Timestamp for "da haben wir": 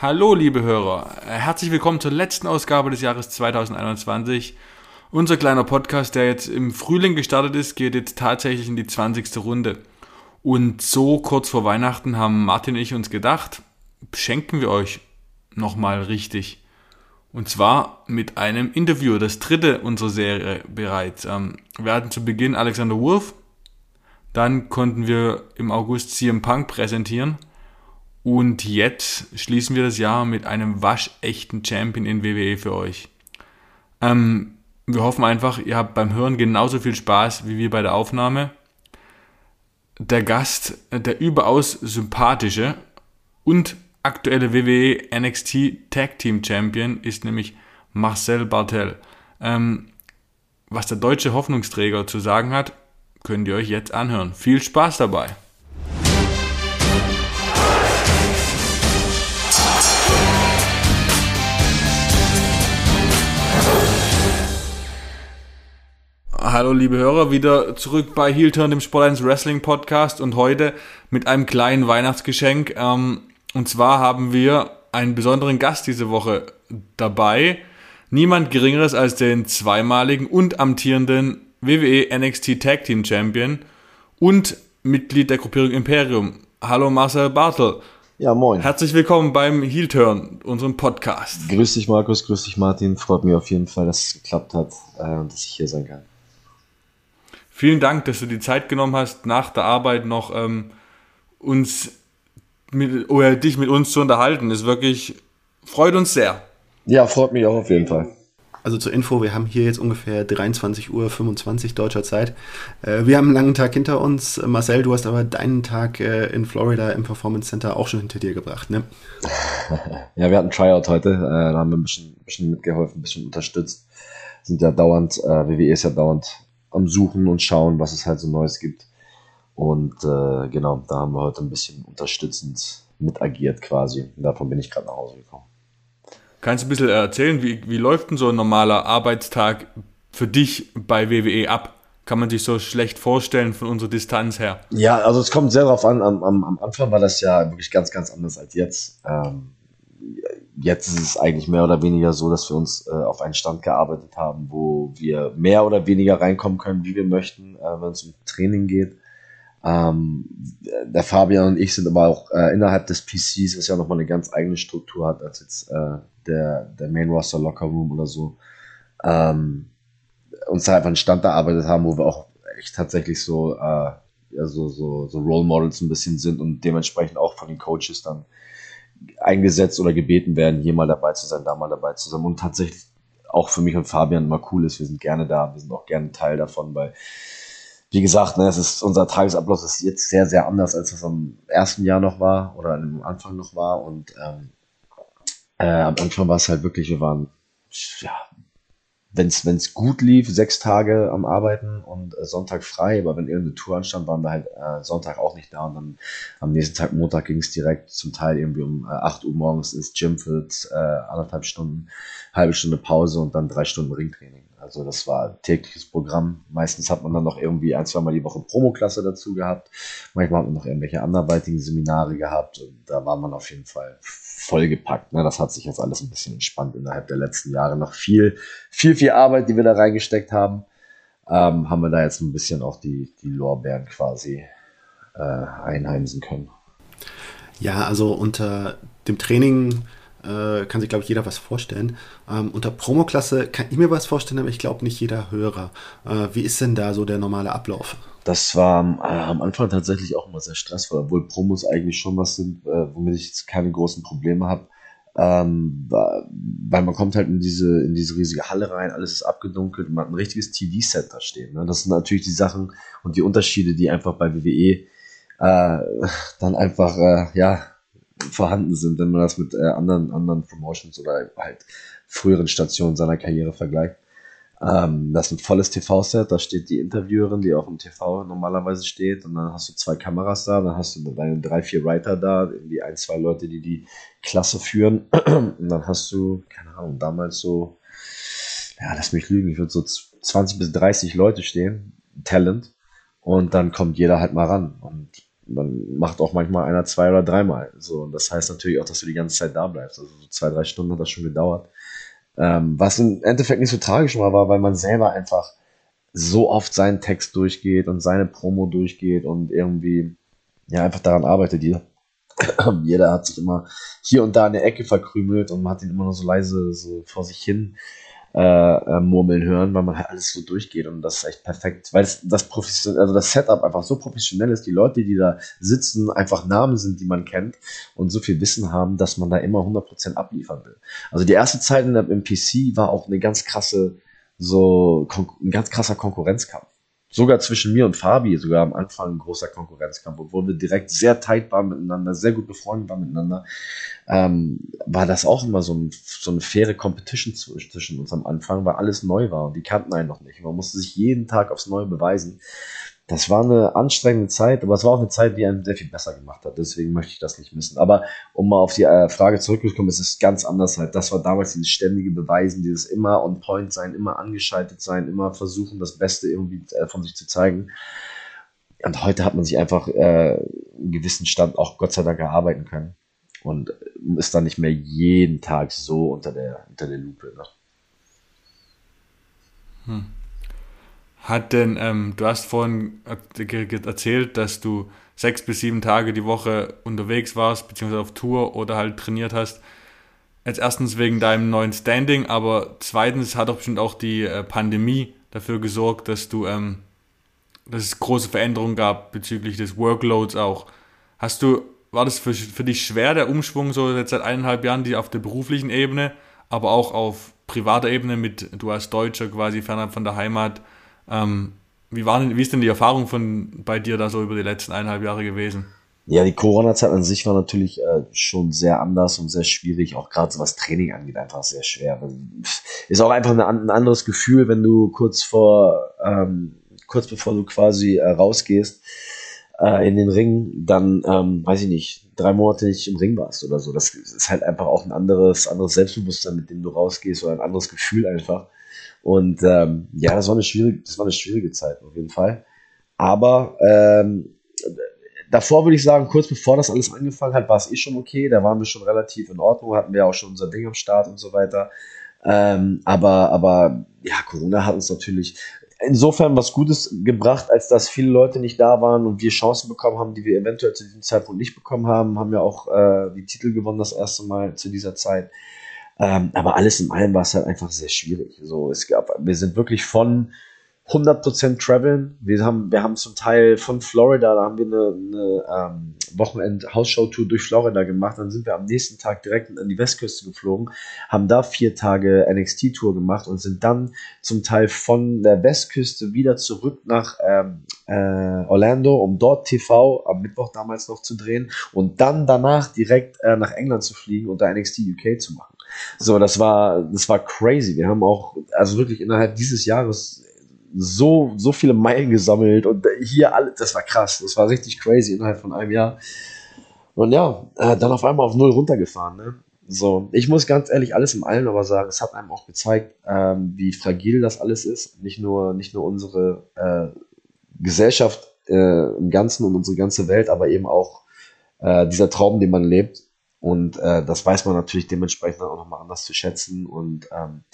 121.52-121.76, 130.88-131.22, 474.34-474.64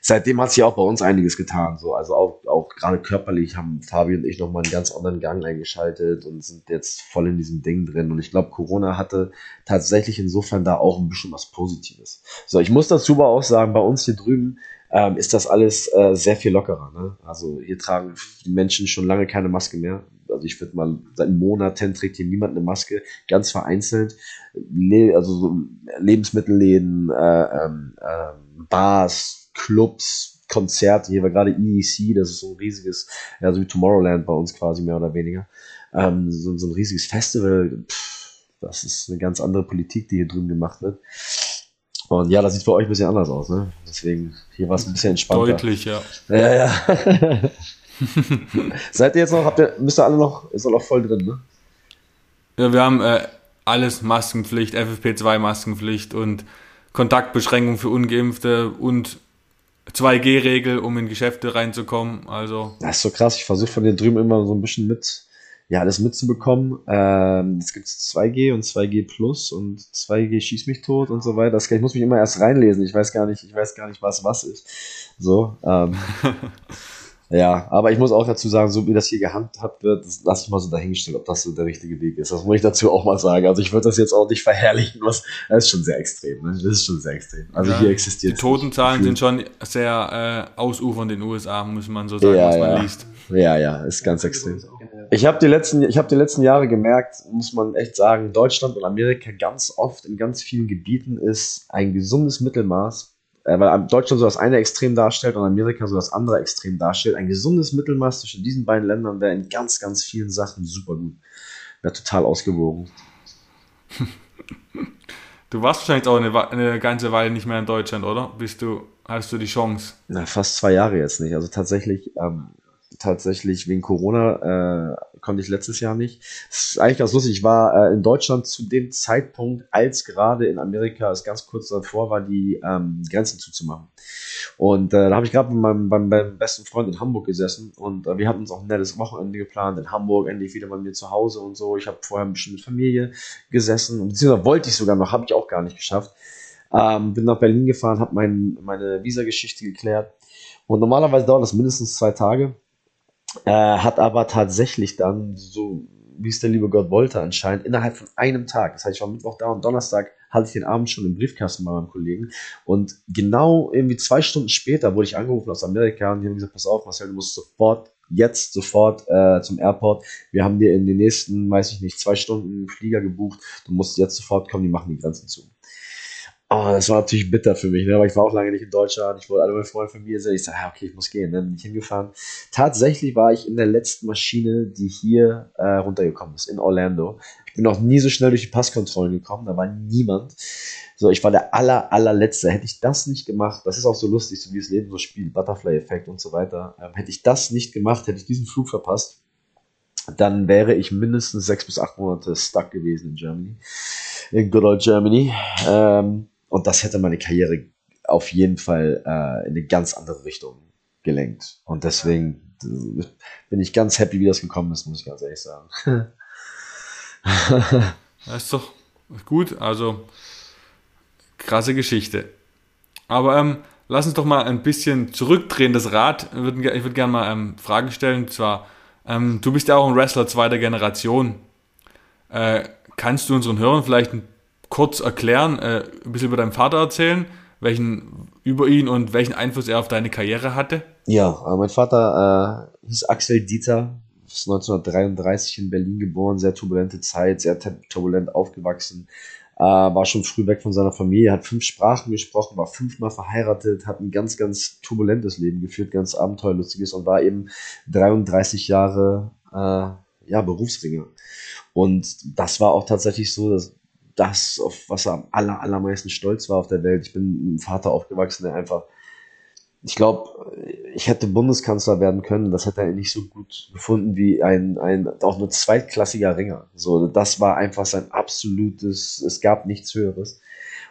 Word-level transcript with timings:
seitdem 0.00 0.40
hat 0.40 0.52
sich 0.52 0.62
auch 0.62 0.76
bei 0.76 0.82
uns 0.82 1.02
einiges 1.02 1.36
getan. 1.36 1.78
So, 1.78 1.94
also 1.94 2.14
auch, 2.14 2.40
auch 2.46 2.68
gerade 2.68 3.00
körperlich 3.00 3.56
haben 3.56 3.82
Fabi 3.82 4.16
und 4.16 4.24
ich 4.24 4.38
nochmal 4.38 4.62
einen 4.62 4.72
ganz 4.72 4.92
anderen 4.92 5.20
Gang 5.20 5.44
eingeschaltet 5.44 6.24
und 6.24 6.42
sind 6.42 6.68
jetzt 6.70 7.02
voll 7.02 7.28
in 7.28 7.36
diesem 7.36 7.62
Ding 7.62 7.86
drin. 7.86 8.10
Und 8.10 8.18
ich 8.18 8.30
glaube, 8.30 8.50
Corona 8.50 8.96
hatte 8.96 9.32
tatsächlich 9.64 10.18
insofern 10.18 10.64
da 10.64 10.76
auch 10.76 10.98
ein 10.98 11.08
bisschen 11.08 11.32
was 11.32 11.50
Positives. 11.50 12.22
So, 12.46 12.60
ich 12.60 12.70
muss 12.70 12.88
dazu 12.88 13.14
aber 13.14 13.26
auch 13.26 13.42
sagen, 13.42 13.72
bei 13.72 13.80
uns 13.80 14.04
hier 14.04 14.16
drüben 14.16 14.58
ähm, 14.90 15.16
ist 15.16 15.34
das 15.34 15.46
alles 15.46 15.92
äh, 15.94 16.14
sehr 16.14 16.36
viel 16.36 16.52
lockerer. 16.52 16.92
Ne? 16.94 17.16
Also 17.24 17.60
hier 17.60 17.78
tragen 17.78 18.14
die 18.44 18.50
Menschen 18.50 18.86
schon 18.86 19.06
lange 19.06 19.26
keine 19.26 19.48
Maske 19.48 19.76
mehr. 19.76 20.04
Also 20.36 20.46
ich 20.46 20.60
würde 20.60 20.76
mal, 20.76 20.98
seit 21.14 21.30
Monaten 21.30 21.94
trägt 21.94 22.16
hier 22.16 22.26
niemand 22.26 22.52
eine 22.52 22.64
Maske, 22.64 23.02
ganz 23.28 23.50
vereinzelt. 23.50 24.16
Le 24.54 25.14
also 25.14 25.32
so 25.32 25.56
Lebensmittelläden, 25.98 27.10
äh, 27.10 27.42
äh, 27.42 27.78
Bars, 28.68 29.50
Clubs, 29.54 30.44
Konzerte. 30.48 31.10
Hier 31.10 31.22
war 31.22 31.30
gerade 31.30 31.50
EEC, 31.50 32.14
das 32.14 32.30
ist 32.30 32.40
so 32.40 32.52
ein 32.52 32.56
riesiges, 32.56 33.08
ja, 33.40 33.52
so 33.52 33.60
wie 33.60 33.66
Tomorrowland 33.66 34.26
bei 34.26 34.32
uns 34.32 34.54
quasi 34.54 34.82
mehr 34.82 34.96
oder 34.96 35.12
weniger. 35.12 35.48
Ähm, 35.92 36.30
so, 36.30 36.56
so 36.56 36.68
ein 36.68 36.74
riesiges 36.74 37.06
Festival. 37.06 37.84
Pff, 37.88 38.16
das 38.60 38.84
ist 38.84 39.08
eine 39.08 39.18
ganz 39.18 39.40
andere 39.40 39.66
Politik, 39.66 40.08
die 40.08 40.16
hier 40.16 40.28
drüben 40.28 40.48
gemacht 40.48 40.82
wird. 40.82 41.00
Und 42.08 42.30
ja, 42.30 42.40
das 42.40 42.54
sieht 42.54 42.62
für 42.62 42.72
euch 42.72 42.84
ein 42.86 42.88
bisschen 42.88 43.08
anders 43.08 43.28
aus, 43.28 43.48
ne? 43.48 43.72
Deswegen, 43.86 44.34
hier 44.54 44.68
war 44.68 44.76
es 44.76 44.86
ein 44.86 44.92
bisschen 44.92 45.10
entspannter. 45.10 45.52
Deutlich, 45.52 45.84
ja. 45.84 46.00
Ja, 46.28 46.54
ja. 46.54 47.50
Seid 48.92 49.14
ihr 49.16 49.22
jetzt 49.22 49.32
noch, 49.32 49.44
habt 49.44 49.58
ihr, 49.58 49.74
müsst 49.78 49.98
ihr 49.98 50.04
alle 50.04 50.16
noch, 50.16 50.50
ist 50.52 50.66
noch 50.66 50.82
voll 50.82 51.06
drin, 51.06 51.24
ne? 51.24 51.38
Ja, 52.58 52.72
wir 52.72 52.82
haben 52.82 53.00
äh, 53.00 53.26
alles 53.64 54.02
Maskenpflicht, 54.02 54.74
FFP2 54.74 55.38
Maskenpflicht 55.38 56.14
und 56.14 56.44
Kontaktbeschränkung 56.92 57.76
für 57.76 57.90
Ungeimpfte 57.90 58.70
und 58.70 59.18
2G-Regel, 59.92 60.78
um 60.78 60.96
in 60.98 61.08
Geschäfte 61.08 61.54
reinzukommen. 61.54 62.28
Also. 62.28 62.74
Das 62.80 62.96
ist 62.96 63.02
so 63.02 63.10
krass. 63.10 63.36
Ich 63.36 63.44
versuche 63.44 63.70
von 63.70 63.84
dir 63.84 63.94
drüben 63.94 64.18
immer 64.18 64.46
so 64.46 64.54
ein 64.54 64.62
bisschen 64.62 64.86
mit 64.86 65.26
ja, 65.68 65.80
alles 65.80 65.98
mitzubekommen. 65.98 66.78
Ähm, 66.86 67.58
es 67.58 67.72
gibt 67.72 67.86
2G 67.86 68.52
und 68.54 68.62
2G 68.62 69.06
Plus 69.06 69.50
und 69.50 69.80
2G 69.80 70.40
schieß 70.40 70.68
mich 70.68 70.82
tot 70.82 71.10
und 71.10 71.24
so 71.24 71.36
weiter. 71.36 71.52
Das, 71.52 71.70
ich 71.70 71.80
muss 71.80 71.94
mich 71.94 72.04
immer 72.04 72.18
erst 72.18 72.40
reinlesen. 72.40 72.84
Ich 72.84 72.94
weiß 72.94 73.12
gar 73.12 73.26
nicht, 73.26 73.42
ich 73.42 73.54
weiß 73.54 73.74
gar 73.74 73.88
nicht, 73.88 74.00
was 74.00 74.22
was 74.22 74.44
ist. 74.44 74.68
So, 75.18 75.56
ähm, 75.64 75.96
ja, 77.28 77.66
aber 77.70 77.90
ich 77.90 77.98
muss 77.98 78.12
auch 78.12 78.26
dazu 78.26 78.48
sagen, 78.48 78.70
so 78.70 78.86
wie 78.86 78.94
das 78.94 79.08
hier 79.08 79.18
gehandhabt 79.18 79.82
wird, 79.82 80.04
das 80.04 80.22
lasse 80.24 80.44
ich 80.44 80.50
mal 80.50 80.60
so 80.60 80.70
dahingestellt, 80.70 81.16
ob 81.16 81.24
das 81.24 81.42
so 81.42 81.52
der 81.52 81.64
richtige 81.64 82.00
Weg 82.00 82.18
ist. 82.18 82.30
Das 82.30 82.44
muss 82.44 82.56
ich 82.56 82.62
dazu 82.62 82.92
auch 82.92 83.04
mal 83.04 83.18
sagen. 83.18 83.46
Also 83.46 83.62
ich 83.62 83.72
würde 83.72 83.88
das 83.88 83.96
jetzt 83.96 84.12
auch 84.12 84.28
nicht 84.30 84.44
verherrlichen, 84.44 85.00
was, 85.02 85.24
das 85.48 85.64
ist 85.64 85.70
schon 85.70 85.82
sehr 85.82 85.98
extrem, 85.98 86.42
ne? 86.42 86.52
Das 86.52 86.62
ist 86.64 86.84
schon 86.84 87.00
sehr 87.00 87.14
extrem. 87.14 87.46
Also 87.52 87.72
ja, 87.72 87.80
hier 87.80 87.90
existiert. 87.90 88.34
Die 88.34 88.40
Totenzahlen 88.40 89.02
sind 89.02 89.18
schon 89.18 89.44
sehr 89.64 90.52
äh, 90.56 90.60
ausufernd 90.60 91.10
in 91.10 91.20
den 91.20 91.28
USA, 91.28 91.64
muss 91.64 91.88
man 91.88 92.08
so 92.08 92.18
sagen, 92.18 92.36
ja, 92.36 92.48
was 92.48 92.58
man 92.58 92.70
ja. 92.70 92.80
liest. 92.80 93.06
Ja, 93.30 93.56
ja, 93.56 93.84
ist 93.84 94.04
ganz 94.04 94.22
extrem. 94.22 94.62
Ich 95.10 95.26
habe 95.26 95.38
die, 95.40 95.46
letzten, 95.46 95.82
ich 95.82 95.98
hab 95.98 96.08
die 96.08 96.14
letzten 96.14 96.42
Jahre 96.42 96.68
gemerkt, 96.68 97.16
muss 97.32 97.52
man 97.52 97.74
echt 97.74 97.96
sagen, 97.96 98.32
Deutschland 98.32 98.76
und 98.76 98.84
Amerika 98.84 99.32
ganz 99.32 99.72
oft 99.76 100.04
in 100.04 100.16
ganz 100.16 100.42
vielen 100.42 100.68
Gebieten 100.68 101.18
ist 101.18 101.66
ein 101.68 101.92
gesundes 101.92 102.40
Mittelmaß 102.40 103.15
äh, 103.46 103.58
weil 103.58 103.86
Deutschland 103.86 104.20
so 104.20 104.24
das 104.24 104.36
eine 104.36 104.56
Extrem 104.56 104.94
darstellt 104.94 105.36
und 105.36 105.44
Amerika 105.44 105.86
so 105.86 105.94
das 105.94 106.12
andere 106.12 106.40
Extrem 106.40 106.78
darstellt. 106.78 107.16
Ein 107.16 107.28
gesundes 107.28 107.72
Mittelmaß 107.72 108.20
zwischen 108.20 108.42
diesen 108.42 108.64
beiden 108.64 108.86
Ländern 108.86 109.20
wäre 109.20 109.32
in 109.32 109.48
ganz, 109.48 109.78
ganz 109.78 110.04
vielen 110.04 110.30
Sachen 110.30 110.64
super 110.64 110.96
gut. 110.96 111.14
Wäre 111.82 111.94
total 111.94 112.24
ausgewogen. 112.24 112.90
Du 115.48 115.62
warst 115.62 115.82
wahrscheinlich 115.82 116.08
auch 116.08 116.16
eine, 116.16 116.50
eine, 116.50 116.80
ganze 116.80 117.12
Weile 117.12 117.30
nicht 117.30 117.46
mehr 117.46 117.60
in 117.60 117.66
Deutschland, 117.66 118.04
oder? 118.04 118.32
Bist 118.36 118.60
du, 118.62 118.82
hast 119.06 119.30
du 119.30 119.38
die 119.38 119.46
Chance? 119.46 119.94
Na, 120.08 120.26
fast 120.26 120.56
zwei 120.56 120.72
Jahre 120.72 120.98
jetzt 120.98 121.20
nicht. 121.20 121.34
Also 121.36 121.46
tatsächlich 121.46 122.10
ähm, 122.20 122.48
tatsächlich 122.98 123.68
wegen 123.68 123.82
Corona 123.82 124.92
äh, 124.92 124.96
konnte 125.20 125.42
ich 125.42 125.48
letztes 125.48 125.80
Jahr 125.80 125.94
nicht. 125.94 126.22
Das 126.48 126.66
ist 126.66 126.80
eigentlich 126.80 126.98
ganz 126.98 127.12
lustig. 127.12 127.32
Ich 127.32 127.42
war 127.42 127.90
äh, 127.90 127.92
in 127.92 128.02
Deutschland 128.02 128.46
zu 128.46 128.68
dem 128.68 128.90
Zeitpunkt, 128.90 129.64
als 129.70 130.04
gerade 130.04 130.46
in 130.46 130.58
Amerika 130.58 131.10
es 131.10 131.24
ganz 131.24 131.46
kurz 131.46 131.68
davor 131.68 132.10
war, 132.10 132.20
die 132.20 132.60
ähm, 132.64 133.02
Grenzen 133.10 133.38
zuzumachen. 133.38 133.88
Und 134.56 134.94
äh, 134.94 135.10
da 135.10 135.14
habe 135.14 135.26
ich 135.26 135.32
gerade 135.32 135.52
mit 135.52 135.60
meinem, 135.60 135.88
meinem, 135.88 136.08
meinem, 136.08 136.38
besten 136.38 136.64
Freund 136.64 136.88
in 136.88 137.00
Hamburg 137.00 137.26
gesessen 137.26 137.72
und 137.76 138.06
äh, 138.06 138.16
wir 138.16 138.28
hatten 138.28 138.40
uns 138.40 138.50
auch 138.50 138.62
ein 138.62 138.66
nettes 138.66 138.98
Wochenende 138.98 139.38
geplant 139.38 139.78
in 139.78 139.90
Hamburg, 139.90 140.28
endlich 140.28 140.54
wieder 140.54 140.68
bei 140.68 140.76
mir 140.76 140.92
zu 140.92 141.10
Hause 141.10 141.40
und 141.40 141.56
so. 141.56 141.76
Ich 141.76 141.86
habe 141.86 141.98
vorher 142.02 142.26
ein 142.26 142.32
bisschen 142.32 142.54
mit 142.54 142.62
Familie 142.62 143.12
gesessen 143.50 144.06
beziehungsweise 144.08 144.44
wollte 144.44 144.68
ich 144.68 144.76
sogar 144.76 144.96
noch, 144.96 145.12
habe 145.12 145.24
ich 145.26 145.34
auch 145.34 145.48
gar 145.48 145.62
nicht 145.62 145.76
geschafft. 145.76 146.14
Ähm, 146.72 147.14
bin 147.14 147.24
nach 147.24 147.38
Berlin 147.38 147.66
gefahren, 147.66 148.00
habe 148.00 148.14
mein, 148.14 148.58
meine 148.60 149.02
Visa-Geschichte 149.02 149.64
geklärt. 149.64 150.12
Und 150.66 150.80
normalerweise 150.80 151.26
dauert 151.26 151.42
das 151.42 151.52
mindestens 151.52 151.96
zwei 151.96 152.10
Tage. 152.10 152.54
Äh, 153.44 153.50
hat 153.50 153.98
aber 153.98 154.26
tatsächlich 154.26 154.96
dann, 154.96 155.36
so 155.36 155.86
wie 156.18 156.28
es 156.28 156.40
der 156.40 156.50
liebe 156.50 156.68
Gott 156.68 156.90
wollte, 156.90 157.20
anscheinend 157.20 157.66
innerhalb 157.66 157.96
von 157.96 158.08
einem 158.16 158.46
Tag, 158.46 158.74
das 158.74 158.84
heißt, 158.84 158.96
ich 158.96 159.00
war 159.00 159.08
Mittwoch 159.08 159.36
da 159.38 159.46
und 159.46 159.64
Donnerstag 159.64 160.10
hatte 160.30 160.46
ich 160.46 160.52
den 160.52 160.64
Abend 160.64 160.90
schon 160.90 161.04
im 161.04 161.16
Briefkasten 161.16 161.64
bei 161.64 161.72
meinem 161.72 161.88
Kollegen 161.88 162.30
und 162.64 162.94
genau 163.08 163.70
irgendwie 163.72 163.96
zwei 163.96 164.22
Stunden 164.22 164.48
später 164.48 164.94
wurde 164.94 165.06
ich 165.06 165.16
angerufen 165.16 165.50
aus 165.50 165.64
Amerika 165.64 166.12
und 166.12 166.22
die 166.22 166.28
haben 166.28 166.34
gesagt, 166.34 166.52
pass 166.52 166.66
auf 166.66 166.84
Marcel, 166.84 167.08
du 167.08 167.14
musst 167.14 167.34
sofort, 167.34 167.92
jetzt 168.08 168.52
sofort 168.52 169.04
äh, 169.08 169.40
zum 169.42 169.58
Airport, 169.58 170.04
wir 170.32 170.44
haben 170.44 170.58
dir 170.58 170.74
in 170.74 170.86
den 170.86 170.96
nächsten, 170.96 171.50
weiß 171.50 171.72
ich 171.72 171.80
nicht, 171.80 171.98
zwei 171.98 172.14
Stunden 172.14 172.68
Flieger 172.68 173.00
gebucht, 173.00 173.40
du 173.66 173.72
musst 173.72 173.98
jetzt 173.98 174.16
sofort 174.16 174.50
kommen, 174.50 174.64
die 174.64 174.70
machen 174.70 174.90
die 174.90 174.98
Grenzen 174.98 175.28
zu. 175.28 175.42
Oh, 176.48 176.68
das 176.70 176.88
war 176.88 177.00
natürlich 177.00 177.28
bitter 177.28 177.56
für 177.56 177.66
mich, 177.66 177.88
ne? 177.88 177.98
weil 177.98 178.06
ich 178.06 178.14
war 178.14 178.22
auch 178.22 178.32
lange 178.32 178.52
nicht 178.52 178.62
in 178.62 178.70
Deutschland. 178.70 179.20
Ich 179.20 179.28
wollte 179.28 179.42
alle 179.42 179.52
meine 179.52 179.64
Freunde 179.64 179.90
von 179.90 180.04
mir 180.04 180.20
sehen. 180.20 180.34
Ich 180.34 180.44
sage, 180.44 180.58
ja, 180.60 180.72
okay, 180.72 180.86
ich 180.86 180.94
muss 180.94 181.10
gehen. 181.10 181.32
Dann 181.32 181.46
bin 181.46 181.56
ich 181.56 181.62
hingefahren. 181.62 182.12
Tatsächlich 182.52 183.16
war 183.16 183.32
ich 183.32 183.48
in 183.48 183.56
der 183.56 183.66
letzten 183.66 184.06
Maschine, 184.06 184.66
die 184.66 184.86
hier 184.86 185.50
äh, 185.56 185.66
runtergekommen 185.66 186.36
ist, 186.36 186.48
in 186.48 186.60
Orlando. 186.60 187.18
Ich 187.46 187.54
bin 187.54 187.64
noch 187.64 187.80
nie 187.80 187.98
so 187.98 188.08
schnell 188.08 188.30
durch 188.30 188.42
die 188.42 188.46
Passkontrollen 188.46 189.12
gekommen. 189.12 189.44
Da 189.44 189.56
war 189.56 189.66
niemand. 189.66 190.36
So, 190.96 191.10
ich 191.10 191.24
war 191.24 191.32
der 191.32 191.52
aller, 191.52 191.92
allerletzte. 191.92 192.48
Hätte 192.48 192.64
ich 192.64 192.78
das 192.78 193.08
nicht 193.08 193.26
gemacht, 193.26 193.62
das 193.64 193.76
ist 193.76 193.84
auch 193.84 193.96
so 193.96 194.06
lustig, 194.06 194.40
so 194.40 194.52
wie 194.52 194.58
das 194.58 194.70
Leben 194.70 194.88
so 194.88 194.98
spielt, 194.98 195.34
Butterfly-Effekt 195.34 196.06
und 196.06 196.20
so 196.20 196.32
weiter. 196.32 196.76
Ähm, 196.80 196.94
hätte 196.94 197.10
ich 197.10 197.22
das 197.24 197.50
nicht 197.50 197.74
gemacht, 197.74 198.06
hätte 198.06 198.18
ich 198.18 198.24
diesen 198.24 198.46
Flug 198.46 198.70
verpasst, 198.70 199.22
dann 200.16 200.46
wäre 200.48 200.74
ich 200.74 200.92
mindestens 200.92 201.46
sechs 201.46 201.64
bis 201.64 201.78
acht 201.78 201.98
Monate 201.98 202.36
stuck 202.36 202.70
gewesen 202.70 203.10
in 203.10 203.16
Germany. 203.16 203.56
In 204.30 204.50
good 204.50 204.64
old 204.64 204.82
Germany. 204.82 205.34
Ähm, 205.68 206.28
und 206.56 206.66
das 206.66 206.82
hätte 206.82 206.98
meine 206.98 207.18
Karriere 207.18 207.66
auf 208.04 208.32
jeden 208.32 208.56
Fall 208.56 209.02
äh, 209.04 209.46
in 209.46 209.50
eine 209.50 209.64
ganz 209.64 209.92
andere 209.92 210.24
Richtung 210.24 210.56
gelenkt. 211.02 211.60
Und 211.66 211.84
deswegen 211.84 212.56
äh, 212.64 213.04
bin 213.50 213.60
ich 213.60 213.74
ganz 213.74 213.98
happy, 213.98 214.20
wie 214.20 214.26
das 214.26 214.40
gekommen 214.40 214.72
ist, 214.72 214.86
muss 214.86 215.00
ich 215.00 215.04
ganz 215.04 215.20
ehrlich 215.20 215.42
sagen. 215.42 215.68
das 218.24 218.44
ist 218.44 218.54
doch 218.54 218.72
gut. 219.26 219.60
Also 219.60 220.08
krasse 221.36 221.74
Geschichte. 221.74 222.30
Aber 223.06 223.36
ähm, 223.36 223.58
lass 223.88 224.06
uns 224.06 224.14
doch 224.14 224.24
mal 224.24 224.44
ein 224.44 224.62
bisschen 224.62 225.12
zurückdrehen, 225.12 225.74
das 225.74 225.92
Rad. 225.92 226.30
Ich 226.32 226.38
würde, 226.38 226.70
ich 226.72 226.84
würde 226.84 226.94
gerne 226.94 227.12
mal 227.12 227.30
ähm, 227.30 227.58
Fragen 227.58 227.90
stellen. 227.90 228.22
Und 228.22 228.32
zwar, 228.32 228.66
ähm, 229.04 229.42
du 229.42 229.52
bist 229.52 229.68
ja 229.68 229.76
auch 229.76 229.86
ein 229.86 229.94
Wrestler 229.94 230.26
zweiter 230.26 230.56
Generation. 230.56 231.34
Äh, 232.30 232.66
kannst 232.96 233.28
du 233.28 233.34
unseren 233.34 233.58
Hörern 233.58 233.84
vielleicht 233.84 234.14
ein 234.14 234.26
kurz 234.68 235.00
erklären, 235.00 235.58
äh, 235.58 235.84
ein 236.04 236.12
bisschen 236.12 236.28
über 236.28 236.36
deinen 236.36 236.52
Vater 236.52 236.78
erzählen, 236.78 237.26
welchen 237.60 238.28
über 238.42 238.68
ihn 238.68 238.88
und 238.88 239.12
welchen 239.12 239.32
Einfluss 239.32 239.68
er 239.68 239.78
auf 239.78 239.88
deine 239.88 240.10
Karriere 240.10 240.54
hatte? 240.54 240.82
Ja, 241.06 241.30
äh, 241.46 241.56
mein 241.56 241.68
Vater 241.68 242.70
äh, 242.84 242.86
hieß 242.88 243.04
Axel 243.04 243.44
Dieter, 243.44 243.94
ist 244.26 244.48
1933 244.48 245.58
in 245.58 245.70
Berlin 245.70 245.98
geboren, 245.98 246.38
sehr 246.38 246.54
turbulente 246.54 247.00
Zeit, 247.00 247.40
sehr 247.40 247.58
turbulent 247.88 248.34
aufgewachsen, 248.34 249.08
äh, 249.58 249.62
war 249.62 250.04
schon 250.04 250.24
früh 250.24 250.46
weg 250.46 250.62
von 250.62 250.72
seiner 250.72 250.92
Familie, 250.92 251.32
hat 251.32 251.46
fünf 251.46 251.62
Sprachen 251.62 252.10
gesprochen, 252.10 252.58
war 252.58 252.66
fünfmal 252.66 253.10
verheiratet, 253.10 253.86
hat 253.86 254.00
ein 254.00 254.10
ganz, 254.10 254.36
ganz 254.36 254.80
turbulentes 254.82 255.38
Leben 255.38 255.60
geführt, 255.62 255.90
ganz 255.90 256.14
abenteuerlustiges 256.14 256.92
und 256.92 257.06
war 257.06 257.22
eben 257.22 257.48
33 257.90 258.68
Jahre 258.68 259.30
äh, 259.52 260.30
ja, 260.30 260.42
Berufsringer. 260.42 261.06
Und 261.72 262.38
das 262.38 262.60
war 262.60 262.72
auch 262.72 262.84
tatsächlich 262.84 263.32
so, 263.32 263.50
dass 263.50 263.74
das, 264.16 264.60
auf 264.62 264.88
was 264.88 265.06
er 265.06 265.12
am 265.12 265.28
aller, 265.30 265.60
allermeisten 265.60 266.10
stolz 266.10 266.48
war 266.48 266.58
auf 266.58 266.68
der 266.68 266.82
Welt. 266.82 267.06
Ich 267.06 267.12
bin 267.12 267.32
mit 267.32 267.40
einem 267.42 267.58
Vater 267.58 267.90
aufgewachsen, 267.90 268.44
der 268.44 268.54
einfach, 268.54 268.84
ich 269.82 269.94
glaube, 269.94 270.54
ich 270.94 271.06
hätte 271.06 271.26
Bundeskanzler 271.26 272.00
werden 272.00 272.22
können. 272.22 272.50
Das 272.50 272.66
hätte 272.66 272.80
er 272.80 272.92
nicht 272.92 273.12
so 273.12 273.26
gut 273.26 273.70
gefunden 273.72 274.16
wie 274.16 274.42
ein, 274.42 274.78
ein 274.78 275.06
auch 275.22 275.38
nur 275.38 275.50
zweitklassiger 275.50 276.36
Ringer. 276.36 276.66
So, 276.74 277.06
das 277.06 277.40
war 277.40 277.56
einfach 277.56 277.86
sein 277.86 278.10
absolutes, 278.10 279.22
es 279.22 279.40
gab 279.40 279.66
nichts 279.66 279.94
Höheres. 279.94 280.40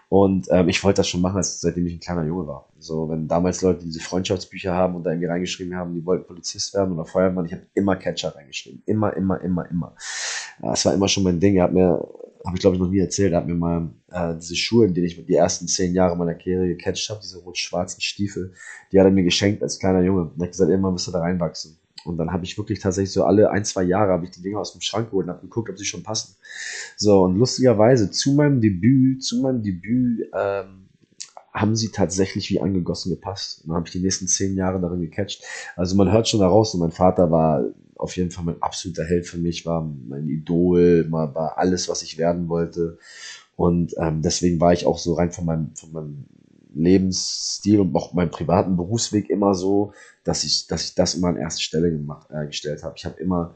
Und 0.08 0.48
ähm, 0.52 0.70
ich 0.70 0.84
wollte 0.84 0.98
das 0.98 1.10
schon 1.10 1.22
machen, 1.22 1.42
seitdem 1.42 1.88
ich 1.88 1.94
ein 1.94 2.00
kleiner 2.00 2.24
Junge 2.26 2.46
war. 2.46 2.70
So, 2.78 3.10
wenn 3.10 3.28
damals 3.28 3.64
Leute 3.64 3.84
diese 3.84 4.00
Freundschaftsbücher 4.00 4.72
haben 4.72 4.96
und 4.96 5.04
da 5.04 5.10
irgendwie 5.10 5.28
reingeschrieben 5.28 5.76
haben, 5.76 5.96
die 5.96 6.06
wollten 6.06 6.28
Polizist 6.28 6.76
werden 6.76 6.94
oder 6.94 7.06
Feuermann, 7.06 7.48
ich 7.48 7.54
habe 7.54 7.64
immer 7.74 7.96
Catcher 7.96 8.36
reingeschrieben. 8.36 8.84
Immer, 8.86 9.16
immer, 9.16 9.42
immer, 9.42 9.68
immer. 9.70 9.96
Das 10.62 10.86
war 10.86 10.94
immer 10.94 11.08
schon 11.08 11.24
mein 11.24 11.40
Ding. 11.40 11.56
Er 11.56 11.64
hat 11.64 11.74
mir 11.74 12.08
habe 12.46 12.56
ich 12.56 12.62
glaube 12.62 12.76
ich 12.76 12.82
noch 12.82 12.90
nie 12.90 13.00
erzählt, 13.00 13.34
er 13.34 13.40
hat 13.40 13.48
mir 13.48 13.56
mal 13.56 13.90
äh, 14.12 14.36
diese 14.36 14.56
Schuhe, 14.56 14.86
in 14.86 14.94
denen 14.94 15.08
ich 15.08 15.26
die 15.26 15.34
ersten 15.34 15.68
zehn 15.68 15.94
Jahre 15.94 16.16
meiner 16.16 16.36
Karriere 16.36 16.68
gecatcht 16.68 17.10
habe, 17.10 17.20
diese 17.24 17.40
rot-schwarzen 17.40 18.02
Stiefel, 18.02 18.54
die 18.92 19.00
hat 19.00 19.06
er 19.06 19.12
mir 19.12 19.24
geschenkt 19.24 19.64
als 19.64 19.80
kleiner 19.80 20.02
Junge. 20.02 20.32
Und 20.36 20.42
hat 20.42 20.52
gesagt, 20.52 20.70
irgendwann 20.70 20.94
müsst 20.94 21.08
ihr 21.08 21.12
da 21.12 21.22
reinwachsen. 21.22 21.78
Und 22.06 22.18
dann 22.18 22.32
habe 22.32 22.46
ich 22.46 22.58
wirklich 22.58 22.80
tatsächlich 22.80 23.12
so 23.12 23.24
alle 23.24 23.50
ein, 23.50 23.66
zwei 23.66 23.84
Jahre 23.84 24.12
habe 24.12 24.26
ich 24.26 24.32
die 24.32 24.42
Dinger 24.42 24.60
aus 24.60 24.74
dem 24.74 24.82
Schrank 24.82 25.10
geholt 25.10 25.26
und 25.26 25.34
habe 25.34 25.42
geguckt, 25.42 25.70
ob 25.72 25.78
sie 25.78 25.86
schon 25.86 26.04
passen. 26.04 26.36
So, 26.98 27.24
und 27.24 27.36
lustigerweise 27.36 28.12
zu 28.12 28.34
meinem 28.34 28.62
Debüt, 28.62 29.24
zu 29.24 29.42
meinem 29.42 29.64
Debüt 29.64 30.30
ähm, 30.38 30.85
haben 31.56 31.76
sie 31.76 31.90
tatsächlich 31.90 32.50
wie 32.50 32.60
angegossen 32.60 33.12
gepasst. 33.12 33.62
Und 33.62 33.70
dann 33.70 33.78
habe 33.78 33.88
ich 33.88 33.94
die 33.94 34.02
nächsten 34.02 34.28
zehn 34.28 34.56
Jahre 34.56 34.80
darin 34.82 35.02
gecatcht. 35.02 35.44
Also 35.76 35.96
man 35.96 36.12
hört 36.12 36.28
schon 36.28 36.42
daraus, 36.42 36.74
und 36.74 36.82
mein 36.82 36.92
Vater 36.92 37.32
war 37.32 37.64
auf 37.96 38.18
jeden 38.18 38.30
Fall 38.30 38.44
mein 38.44 38.62
absoluter 38.62 39.06
Held 39.06 39.26
für 39.26 39.38
mich, 39.38 39.66
war 39.66 39.82
mein 39.82 40.28
Idol, 40.28 41.08
war 41.10 41.58
alles, 41.58 41.88
was 41.88 42.04
ich 42.04 42.18
werden 42.18 42.50
wollte. 42.50 42.98
Und 43.56 43.96
ähm, 43.98 44.22
deswegen 44.22 44.60
war 44.60 44.74
ich 44.74 44.86
auch 44.86 44.98
so 44.98 45.14
rein 45.14 45.32
von 45.32 45.46
meinem, 45.46 45.74
von 45.76 45.94
meinem 45.94 46.26
Lebensstil 46.74 47.80
und 47.80 47.96
auch 47.96 48.14
meinem 48.14 48.32
privaten 48.32 48.76
Berufsweg 48.76 49.30
immer 49.30 49.56
so, 49.56 49.94
dass 50.26 50.44
ich, 50.44 50.68
dass 50.68 50.84
ich 50.84 50.96
das 50.96 51.16
immer 51.16 51.30
an 51.30 51.38
erste 51.38 51.62
Stelle 51.62 51.90
gemacht, 51.90 52.28
äh, 52.32 52.46
gestellt 52.48 52.84
habe. 52.84 52.96
Ich 52.98 53.06
habe 53.06 53.18
immer, 53.22 53.56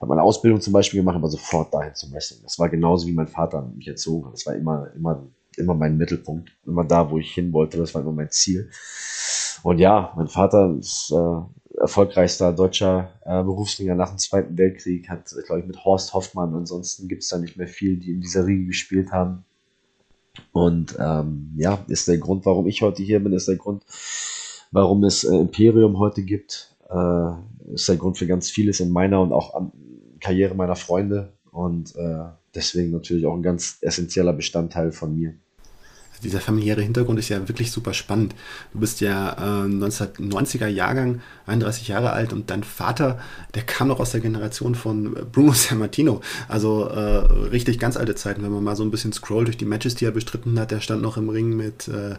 habe 0.00 0.08
meine 0.08 0.22
Ausbildung 0.22 0.60
zum 0.60 0.72
Beispiel 0.72 1.00
gemacht, 1.00 1.16
aber 1.16 1.28
sofort 1.28 1.74
dahin 1.74 1.96
zum 1.96 2.12
Wrestling. 2.12 2.40
Das 2.44 2.60
war 2.60 2.68
genauso 2.68 3.08
wie 3.08 3.12
mein 3.12 3.26
Vater 3.26 3.68
mich 3.74 3.88
erzogen 3.88 4.26
hat. 4.26 4.34
Das 4.34 4.46
war 4.46 4.54
immer, 4.54 4.92
immer, 4.94 5.26
immer 5.58 5.74
mein 5.74 5.96
Mittelpunkt, 5.96 6.50
immer 6.66 6.84
da, 6.84 7.10
wo 7.10 7.18
ich 7.18 7.32
hin 7.32 7.52
wollte. 7.52 7.78
Das 7.78 7.94
war 7.94 8.02
immer 8.02 8.12
mein 8.12 8.30
Ziel. 8.30 8.70
Und 9.62 9.78
ja, 9.78 10.12
mein 10.16 10.28
Vater 10.28 10.76
ist 10.78 11.12
äh, 11.12 11.80
erfolgreichster 11.80 12.52
deutscher 12.52 13.10
äh, 13.24 13.42
Berufsringer 13.42 13.94
nach 13.94 14.10
dem 14.10 14.18
Zweiten 14.18 14.56
Weltkrieg, 14.58 15.08
hat, 15.08 15.34
glaube 15.46 15.60
ich, 15.60 15.66
mit 15.66 15.84
Horst 15.84 16.14
Hoffmann. 16.14 16.54
Ansonsten 16.54 17.08
gibt 17.08 17.22
es 17.22 17.28
da 17.28 17.38
nicht 17.38 17.56
mehr 17.56 17.68
viel, 17.68 17.98
die 17.98 18.12
in 18.12 18.20
dieser 18.20 18.46
Riege 18.46 18.66
gespielt 18.66 19.12
haben. 19.12 19.44
Und 20.52 20.96
ähm, 20.98 21.52
ja, 21.56 21.78
ist 21.88 22.08
der 22.08 22.18
Grund, 22.18 22.44
warum 22.46 22.66
ich 22.66 22.82
heute 22.82 23.02
hier 23.02 23.22
bin, 23.22 23.32
ist 23.32 23.48
der 23.48 23.56
Grund, 23.56 23.84
warum 24.72 25.04
es 25.04 25.24
äh, 25.24 25.36
Imperium 25.36 25.98
heute 25.98 26.22
gibt. 26.22 26.74
Äh, 26.90 27.72
ist 27.72 27.88
der 27.88 27.96
Grund 27.96 28.18
für 28.18 28.26
ganz 28.26 28.50
vieles 28.50 28.80
in 28.80 28.90
meiner 28.90 29.20
und 29.20 29.32
auch 29.32 29.54
an, 29.54 29.72
Karriere 30.20 30.54
meiner 30.54 30.76
Freunde 30.76 31.32
und 31.54 31.94
äh, 31.94 32.24
deswegen 32.54 32.90
natürlich 32.90 33.24
auch 33.26 33.34
ein 33.34 33.42
ganz 33.42 33.78
essentieller 33.80 34.32
Bestandteil 34.32 34.90
von 34.90 35.16
mir 35.16 35.34
dieser 36.24 36.40
familiäre 36.40 36.82
Hintergrund 36.82 37.18
ist 37.18 37.28
ja 37.28 37.46
wirklich 37.48 37.70
super 37.70 37.94
spannend. 37.94 38.34
Du 38.72 38.80
bist 38.80 39.00
ja 39.00 39.32
äh, 39.32 39.68
1990er 39.68 40.66
Jahrgang, 40.66 41.20
31 41.46 41.88
Jahre 41.88 42.12
alt 42.12 42.32
und 42.32 42.50
dein 42.50 42.64
Vater, 42.64 43.18
der 43.54 43.62
kam 43.62 43.88
noch 43.88 44.00
aus 44.00 44.12
der 44.12 44.20
Generation 44.20 44.74
von 44.74 45.14
Bruno 45.30 45.52
Sammartino. 45.54 46.20
Also 46.48 46.88
äh, 46.88 47.48
richtig 47.50 47.78
ganz 47.78 47.96
alte 47.96 48.14
Zeiten, 48.14 48.42
wenn 48.42 48.52
man 48.52 48.64
mal 48.64 48.76
so 48.76 48.82
ein 48.82 48.90
bisschen 48.90 49.12
scrollt 49.12 49.46
durch 49.46 49.56
die 49.56 49.64
Matches, 49.64 49.94
die 49.94 50.06
er 50.06 50.10
bestritten 50.10 50.58
hat. 50.58 50.70
Der 50.70 50.80
stand 50.80 51.02
noch 51.02 51.16
im 51.16 51.28
Ring 51.28 51.56
mit, 51.56 51.88
äh, 51.88 52.12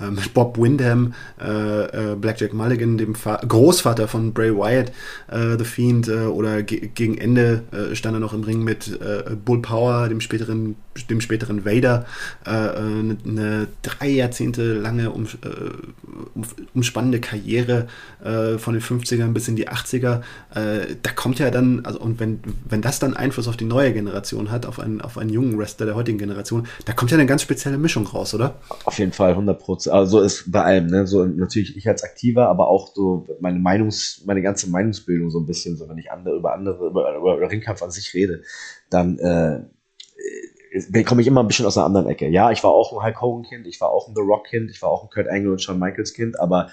äh 0.00 0.10
mit 0.10 0.34
Bob 0.34 0.58
Windham, 0.58 1.14
äh, 1.40 2.12
äh, 2.12 2.16
Blackjack 2.16 2.52
Mulligan, 2.52 2.98
dem 2.98 3.14
Fa 3.14 3.36
Großvater 3.36 4.08
von 4.08 4.32
Bray 4.32 4.54
Wyatt, 4.54 4.92
The 5.28 5.64
Fiend, 5.64 6.08
oder 6.08 6.62
ge 6.62 6.90
gegen 6.94 7.18
Ende 7.18 7.62
stand 7.94 8.16
er 8.16 8.20
noch 8.20 8.32
im 8.32 8.42
Ring 8.42 8.62
mit 8.62 8.98
Bull 9.44 9.62
Power, 9.62 10.08
dem 10.08 10.20
späteren, 10.20 10.76
dem 11.10 11.20
späteren 11.20 11.64
Vader. 11.64 12.06
eine 12.44 13.16
eine 13.26 13.68
drei 13.82 14.08
Jahrzehnte 14.08 14.74
lange 14.74 15.10
um, 15.10 15.24
äh, 15.24 16.38
umspannende 16.74 17.20
Karriere 17.20 17.86
äh, 18.24 18.58
von 18.58 18.74
den 18.74 18.82
50ern 18.82 19.32
bis 19.32 19.48
in 19.48 19.56
die 19.56 19.68
80er. 19.68 20.20
Äh, 20.54 20.96
da 21.02 21.10
kommt 21.12 21.38
ja 21.38 21.50
dann, 21.50 21.84
also 21.84 22.00
und 22.00 22.20
wenn, 22.20 22.40
wenn 22.68 22.82
das 22.82 22.98
dann 22.98 23.14
Einfluss 23.14 23.48
auf 23.48 23.56
die 23.56 23.64
neue 23.64 23.92
Generation 23.92 24.50
hat, 24.50 24.66
auf 24.66 24.80
einen, 24.80 25.00
auf 25.00 25.18
einen 25.18 25.30
jungen 25.30 25.58
Wrestler 25.58 25.86
der 25.86 25.94
heutigen 25.94 26.18
Generation, 26.18 26.66
da 26.84 26.92
kommt 26.92 27.10
ja 27.10 27.16
eine 27.16 27.26
ganz 27.26 27.42
spezielle 27.42 27.78
Mischung 27.78 28.06
raus, 28.06 28.34
oder? 28.34 28.56
Auf 28.84 28.98
jeden 28.98 29.12
Fall, 29.12 29.30
100 29.30 29.58
Prozent. 29.58 29.94
Also 29.94 30.20
ist 30.20 30.50
bei 30.50 30.62
allem, 30.62 30.86
ne? 30.86 31.06
So 31.06 31.24
natürlich 31.24 31.76
ich 31.76 31.88
als 31.88 32.02
Aktiver, 32.02 32.48
aber 32.48 32.68
auch 32.68 32.94
so 32.94 33.26
meine 33.40 33.58
Meinungs, 33.58 34.22
meine 34.26 34.42
ganze 34.42 34.70
Meinungsbildung 34.70 35.30
so 35.30 35.40
ein 35.40 35.46
bisschen, 35.46 35.76
so 35.76 35.88
wenn 35.88 35.98
ich 35.98 36.10
andere 36.10 36.36
über 36.36 36.52
andere, 36.52 36.88
über, 36.88 37.16
über 37.16 37.50
Ringkampf 37.50 37.82
an 37.82 37.90
sich 37.90 38.14
rede, 38.14 38.42
dann 38.90 39.18
äh, 39.18 39.60
komme 41.04 41.20
ich 41.20 41.26
immer 41.26 41.42
ein 41.42 41.46
bisschen 41.46 41.66
aus 41.66 41.76
einer 41.76 41.86
anderen 41.86 42.08
Ecke. 42.08 42.28
Ja, 42.28 42.50
ich 42.50 42.62
war 42.62 42.70
auch 42.70 42.92
ein 42.92 43.04
Hulk 43.04 43.20
Hogan-Kind, 43.20 43.66
ich 43.66 43.80
war 43.80 43.90
auch 43.90 44.08
ein 44.08 44.14
The 44.14 44.22
Rock-Kind, 44.22 44.70
ich 44.70 44.82
war 44.82 44.90
auch 44.90 45.04
ein 45.04 45.10
Kurt 45.10 45.28
Angle 45.28 45.52
und 45.52 45.62
Shawn 45.62 45.78
Michaels-Kind, 45.78 46.38
aber 46.40 46.70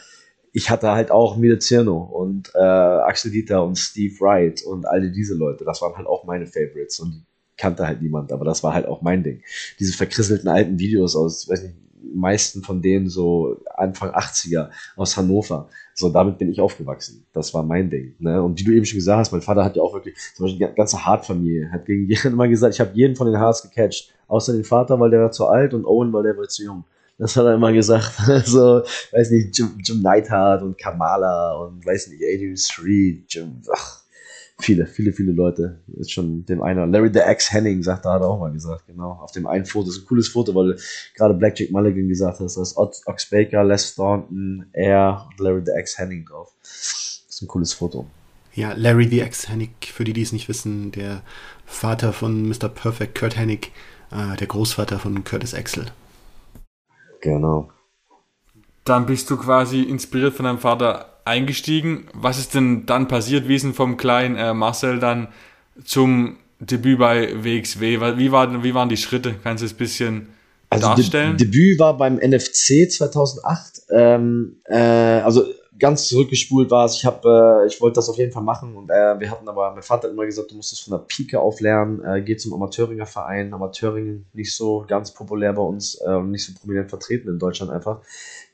ich 0.51 0.69
hatte 0.69 0.91
halt 0.91 1.11
auch 1.11 1.35
Mide 1.35 1.59
Zirno 1.59 1.97
und 1.97 2.51
äh, 2.53 2.59
Axel 2.59 3.31
Dieter 3.31 3.63
und 3.65 3.75
Steve 3.75 4.13
Wright 4.19 4.63
und 4.63 4.85
alle 4.85 5.11
diese 5.11 5.35
Leute. 5.35 5.65
Das 5.65 5.81
waren 5.81 5.95
halt 5.95 6.07
auch 6.07 6.25
meine 6.25 6.45
Favorites 6.45 6.99
und 6.99 7.25
kannte 7.57 7.87
halt 7.87 8.01
niemand, 8.01 8.31
aber 8.31 8.45
das 8.45 8.63
war 8.63 8.73
halt 8.73 8.85
auch 8.85 9.01
mein 9.01 9.23
Ding. 9.23 9.41
Diese 9.79 9.93
verkrisselten 9.93 10.49
alten 10.49 10.79
Videos 10.79 11.15
aus, 11.15 11.49
weiß 11.49 11.63
nicht, 11.63 11.75
meisten 12.13 12.61
von 12.61 12.81
denen 12.81 13.07
so 13.07 13.57
Anfang 13.75 14.11
80er 14.11 14.69
aus 14.95 15.15
Hannover. 15.17 15.69
So, 15.95 16.09
damit 16.09 16.37
bin 16.37 16.49
ich 16.49 16.59
aufgewachsen. 16.59 17.25
Das 17.33 17.53
war 17.53 17.63
mein 17.63 17.89
Ding. 17.89 18.15
Ne? 18.19 18.41
Und 18.41 18.59
wie 18.59 18.63
du 18.63 18.71
eben 18.71 18.85
schon 18.85 18.97
gesagt 18.97 19.19
hast, 19.19 19.31
mein 19.31 19.41
Vater 19.41 19.63
hat 19.63 19.75
ja 19.75 19.83
auch 19.83 19.93
wirklich, 19.93 20.15
zum 20.35 20.45
Beispiel 20.45 20.67
die 20.67 20.75
ganze 20.75 21.05
Hart-Familie, 21.05 21.71
hat 21.71 21.85
gegen 21.85 22.07
jeden 22.09 22.33
immer 22.33 22.47
gesagt, 22.47 22.73
ich 22.73 22.79
habe 22.79 22.91
jeden 22.93 23.15
von 23.15 23.27
den 23.27 23.37
Haars 23.37 23.61
gecatcht. 23.61 24.11
Außer 24.27 24.53
den 24.53 24.63
Vater, 24.63 24.99
weil 24.99 25.11
der 25.11 25.21
war 25.21 25.31
zu 25.31 25.47
alt 25.47 25.73
und 25.73 25.85
Owen, 25.85 26.11
weil 26.13 26.23
der 26.23 26.37
war 26.37 26.47
zu 26.47 26.63
jung. 26.63 26.83
Das 27.17 27.35
hat 27.35 27.45
er 27.45 27.55
immer 27.55 27.71
gesagt. 27.71 28.11
so, 28.45 28.81
weiß 29.11 29.31
nicht, 29.31 29.57
Jim, 29.57 29.77
Jim 29.83 30.01
Neidhart 30.01 30.63
und 30.63 30.77
Kamala 30.77 31.53
und 31.57 31.85
weiß 31.85 32.07
nicht, 32.09 32.23
Adrian 32.23 32.57
Street, 32.57 33.25
Jim, 33.29 33.61
ach, 33.71 34.02
viele, 34.59 34.85
viele, 34.85 35.13
viele 35.13 35.31
Leute. 35.31 35.81
Ist 35.97 36.11
schon 36.11 36.45
dem 36.45 36.61
einer. 36.61 36.85
Larry 36.87 37.11
the 37.13 37.19
X 37.19 37.51
Henning 37.51 37.83
sagt, 37.83 38.05
da 38.05 38.13
hat 38.13 38.21
er 38.21 38.29
auch 38.29 38.39
mal 38.39 38.51
gesagt, 38.51 38.87
genau. 38.87 39.19
Auf 39.21 39.31
dem 39.31 39.47
einen 39.47 39.65
Foto. 39.65 39.87
Das 39.87 39.97
ist 39.97 40.03
ein 40.03 40.07
cooles 40.07 40.27
Foto, 40.27 40.55
weil 40.55 40.77
gerade 41.15 41.33
Blackjack 41.33 41.71
Mulligan 41.71 42.07
gesagt 42.07 42.39
hast, 42.39 42.57
da 42.57 42.61
ist 42.61 42.77
Ox 42.77 43.29
Baker, 43.29 43.63
Les 43.63 43.95
Thornton, 43.95 44.65
er 44.73 45.27
und 45.29 45.39
Larry 45.39 45.61
the 45.65 45.71
X 45.77 45.97
Henning 45.97 46.25
drauf. 46.25 46.53
Das 46.61 47.25
ist 47.29 47.41
ein 47.41 47.47
cooles 47.47 47.73
Foto. 47.73 48.05
Ja, 48.55 48.73
Larry 48.73 49.07
the 49.07 49.21
X 49.21 49.49
Hennig, 49.49 49.71
für 49.91 50.03
die, 50.03 50.13
die 50.13 50.21
es 50.21 50.31
nicht 50.31 50.47
wissen, 50.47 50.91
der 50.91 51.23
Vater 51.65 52.13
von 52.13 52.47
Mr. 52.47 52.69
Perfect, 52.69 53.17
Kurt 53.17 53.35
Hennig, 53.35 53.71
äh, 54.11 54.37
der 54.37 54.47
Großvater 54.47 54.99
von 54.99 55.23
Curtis 55.23 55.55
Axel. 55.55 55.87
Genau. 57.21 57.71
Dann 58.83 59.05
bist 59.05 59.29
du 59.29 59.37
quasi 59.37 59.81
inspiriert 59.81 60.33
von 60.33 60.45
deinem 60.45 60.59
Vater 60.59 61.12
eingestiegen. 61.25 62.05
Was 62.13 62.37
ist 62.37 62.53
denn 62.53 62.85
dann 62.85 63.07
passiert? 63.07 63.47
Wie 63.47 63.55
ist 63.55 63.63
denn 63.63 63.73
vom 63.73 63.97
kleinen 63.97 64.35
äh, 64.35 64.53
Marcel 64.53 64.99
dann 64.99 65.27
zum 65.83 66.37
Debüt 66.59 66.99
bei 66.99 67.43
WXW? 67.43 67.99
Wie, 68.17 68.31
war, 68.31 68.63
wie 68.63 68.73
waren 68.73 68.89
die 68.89 68.97
Schritte? 68.97 69.35
Kannst 69.43 69.61
du 69.61 69.65
es 69.65 69.73
ein 69.73 69.77
bisschen 69.77 70.27
also 70.69 70.87
darstellen? 70.87 71.37
De 71.37 71.47
Debüt 71.47 71.79
war 71.79 71.97
beim 71.97 72.15
NFC 72.15 72.89
2008. 72.89 73.81
Ähm, 73.91 74.57
äh, 74.65 74.77
also 74.77 75.45
ganz 75.83 76.07
zurückgespult 76.07 76.71
war 76.71 76.85
es. 76.85 76.95
Ich 76.95 77.03
äh, 77.03 77.67
ich 77.67 77.81
wollte 77.81 77.95
das 77.95 78.07
auf 78.07 78.17
jeden 78.17 78.31
Fall 78.31 78.41
machen 78.41 78.77
und 78.77 78.89
äh, 78.89 79.19
wir 79.19 79.29
hatten 79.29 79.49
aber, 79.49 79.69
mein 79.73 79.83
Vater 79.83 80.07
hat 80.07 80.13
immer 80.13 80.25
gesagt, 80.25 80.49
du 80.49 80.55
musst 80.55 80.71
es 80.71 80.79
von 80.79 80.91
der 80.91 80.99
Pike 80.99 81.37
auf 81.37 81.59
lernen. 81.59 82.01
Äh, 82.05 82.21
geh 82.21 82.37
zum 82.37 82.53
Amateuringer 82.53 83.05
Verein. 83.05 83.53
Amateuring 83.53 84.23
nicht 84.31 84.55
so 84.55 84.85
ganz 84.87 85.13
populär 85.13 85.51
bei 85.51 85.61
uns 85.61 85.99
äh, 86.01 86.13
und 86.13 86.31
nicht 86.31 86.45
so 86.45 86.53
prominent 86.57 86.89
vertreten 86.89 87.27
in 87.27 87.37
Deutschland 87.37 87.69
einfach. 87.69 87.99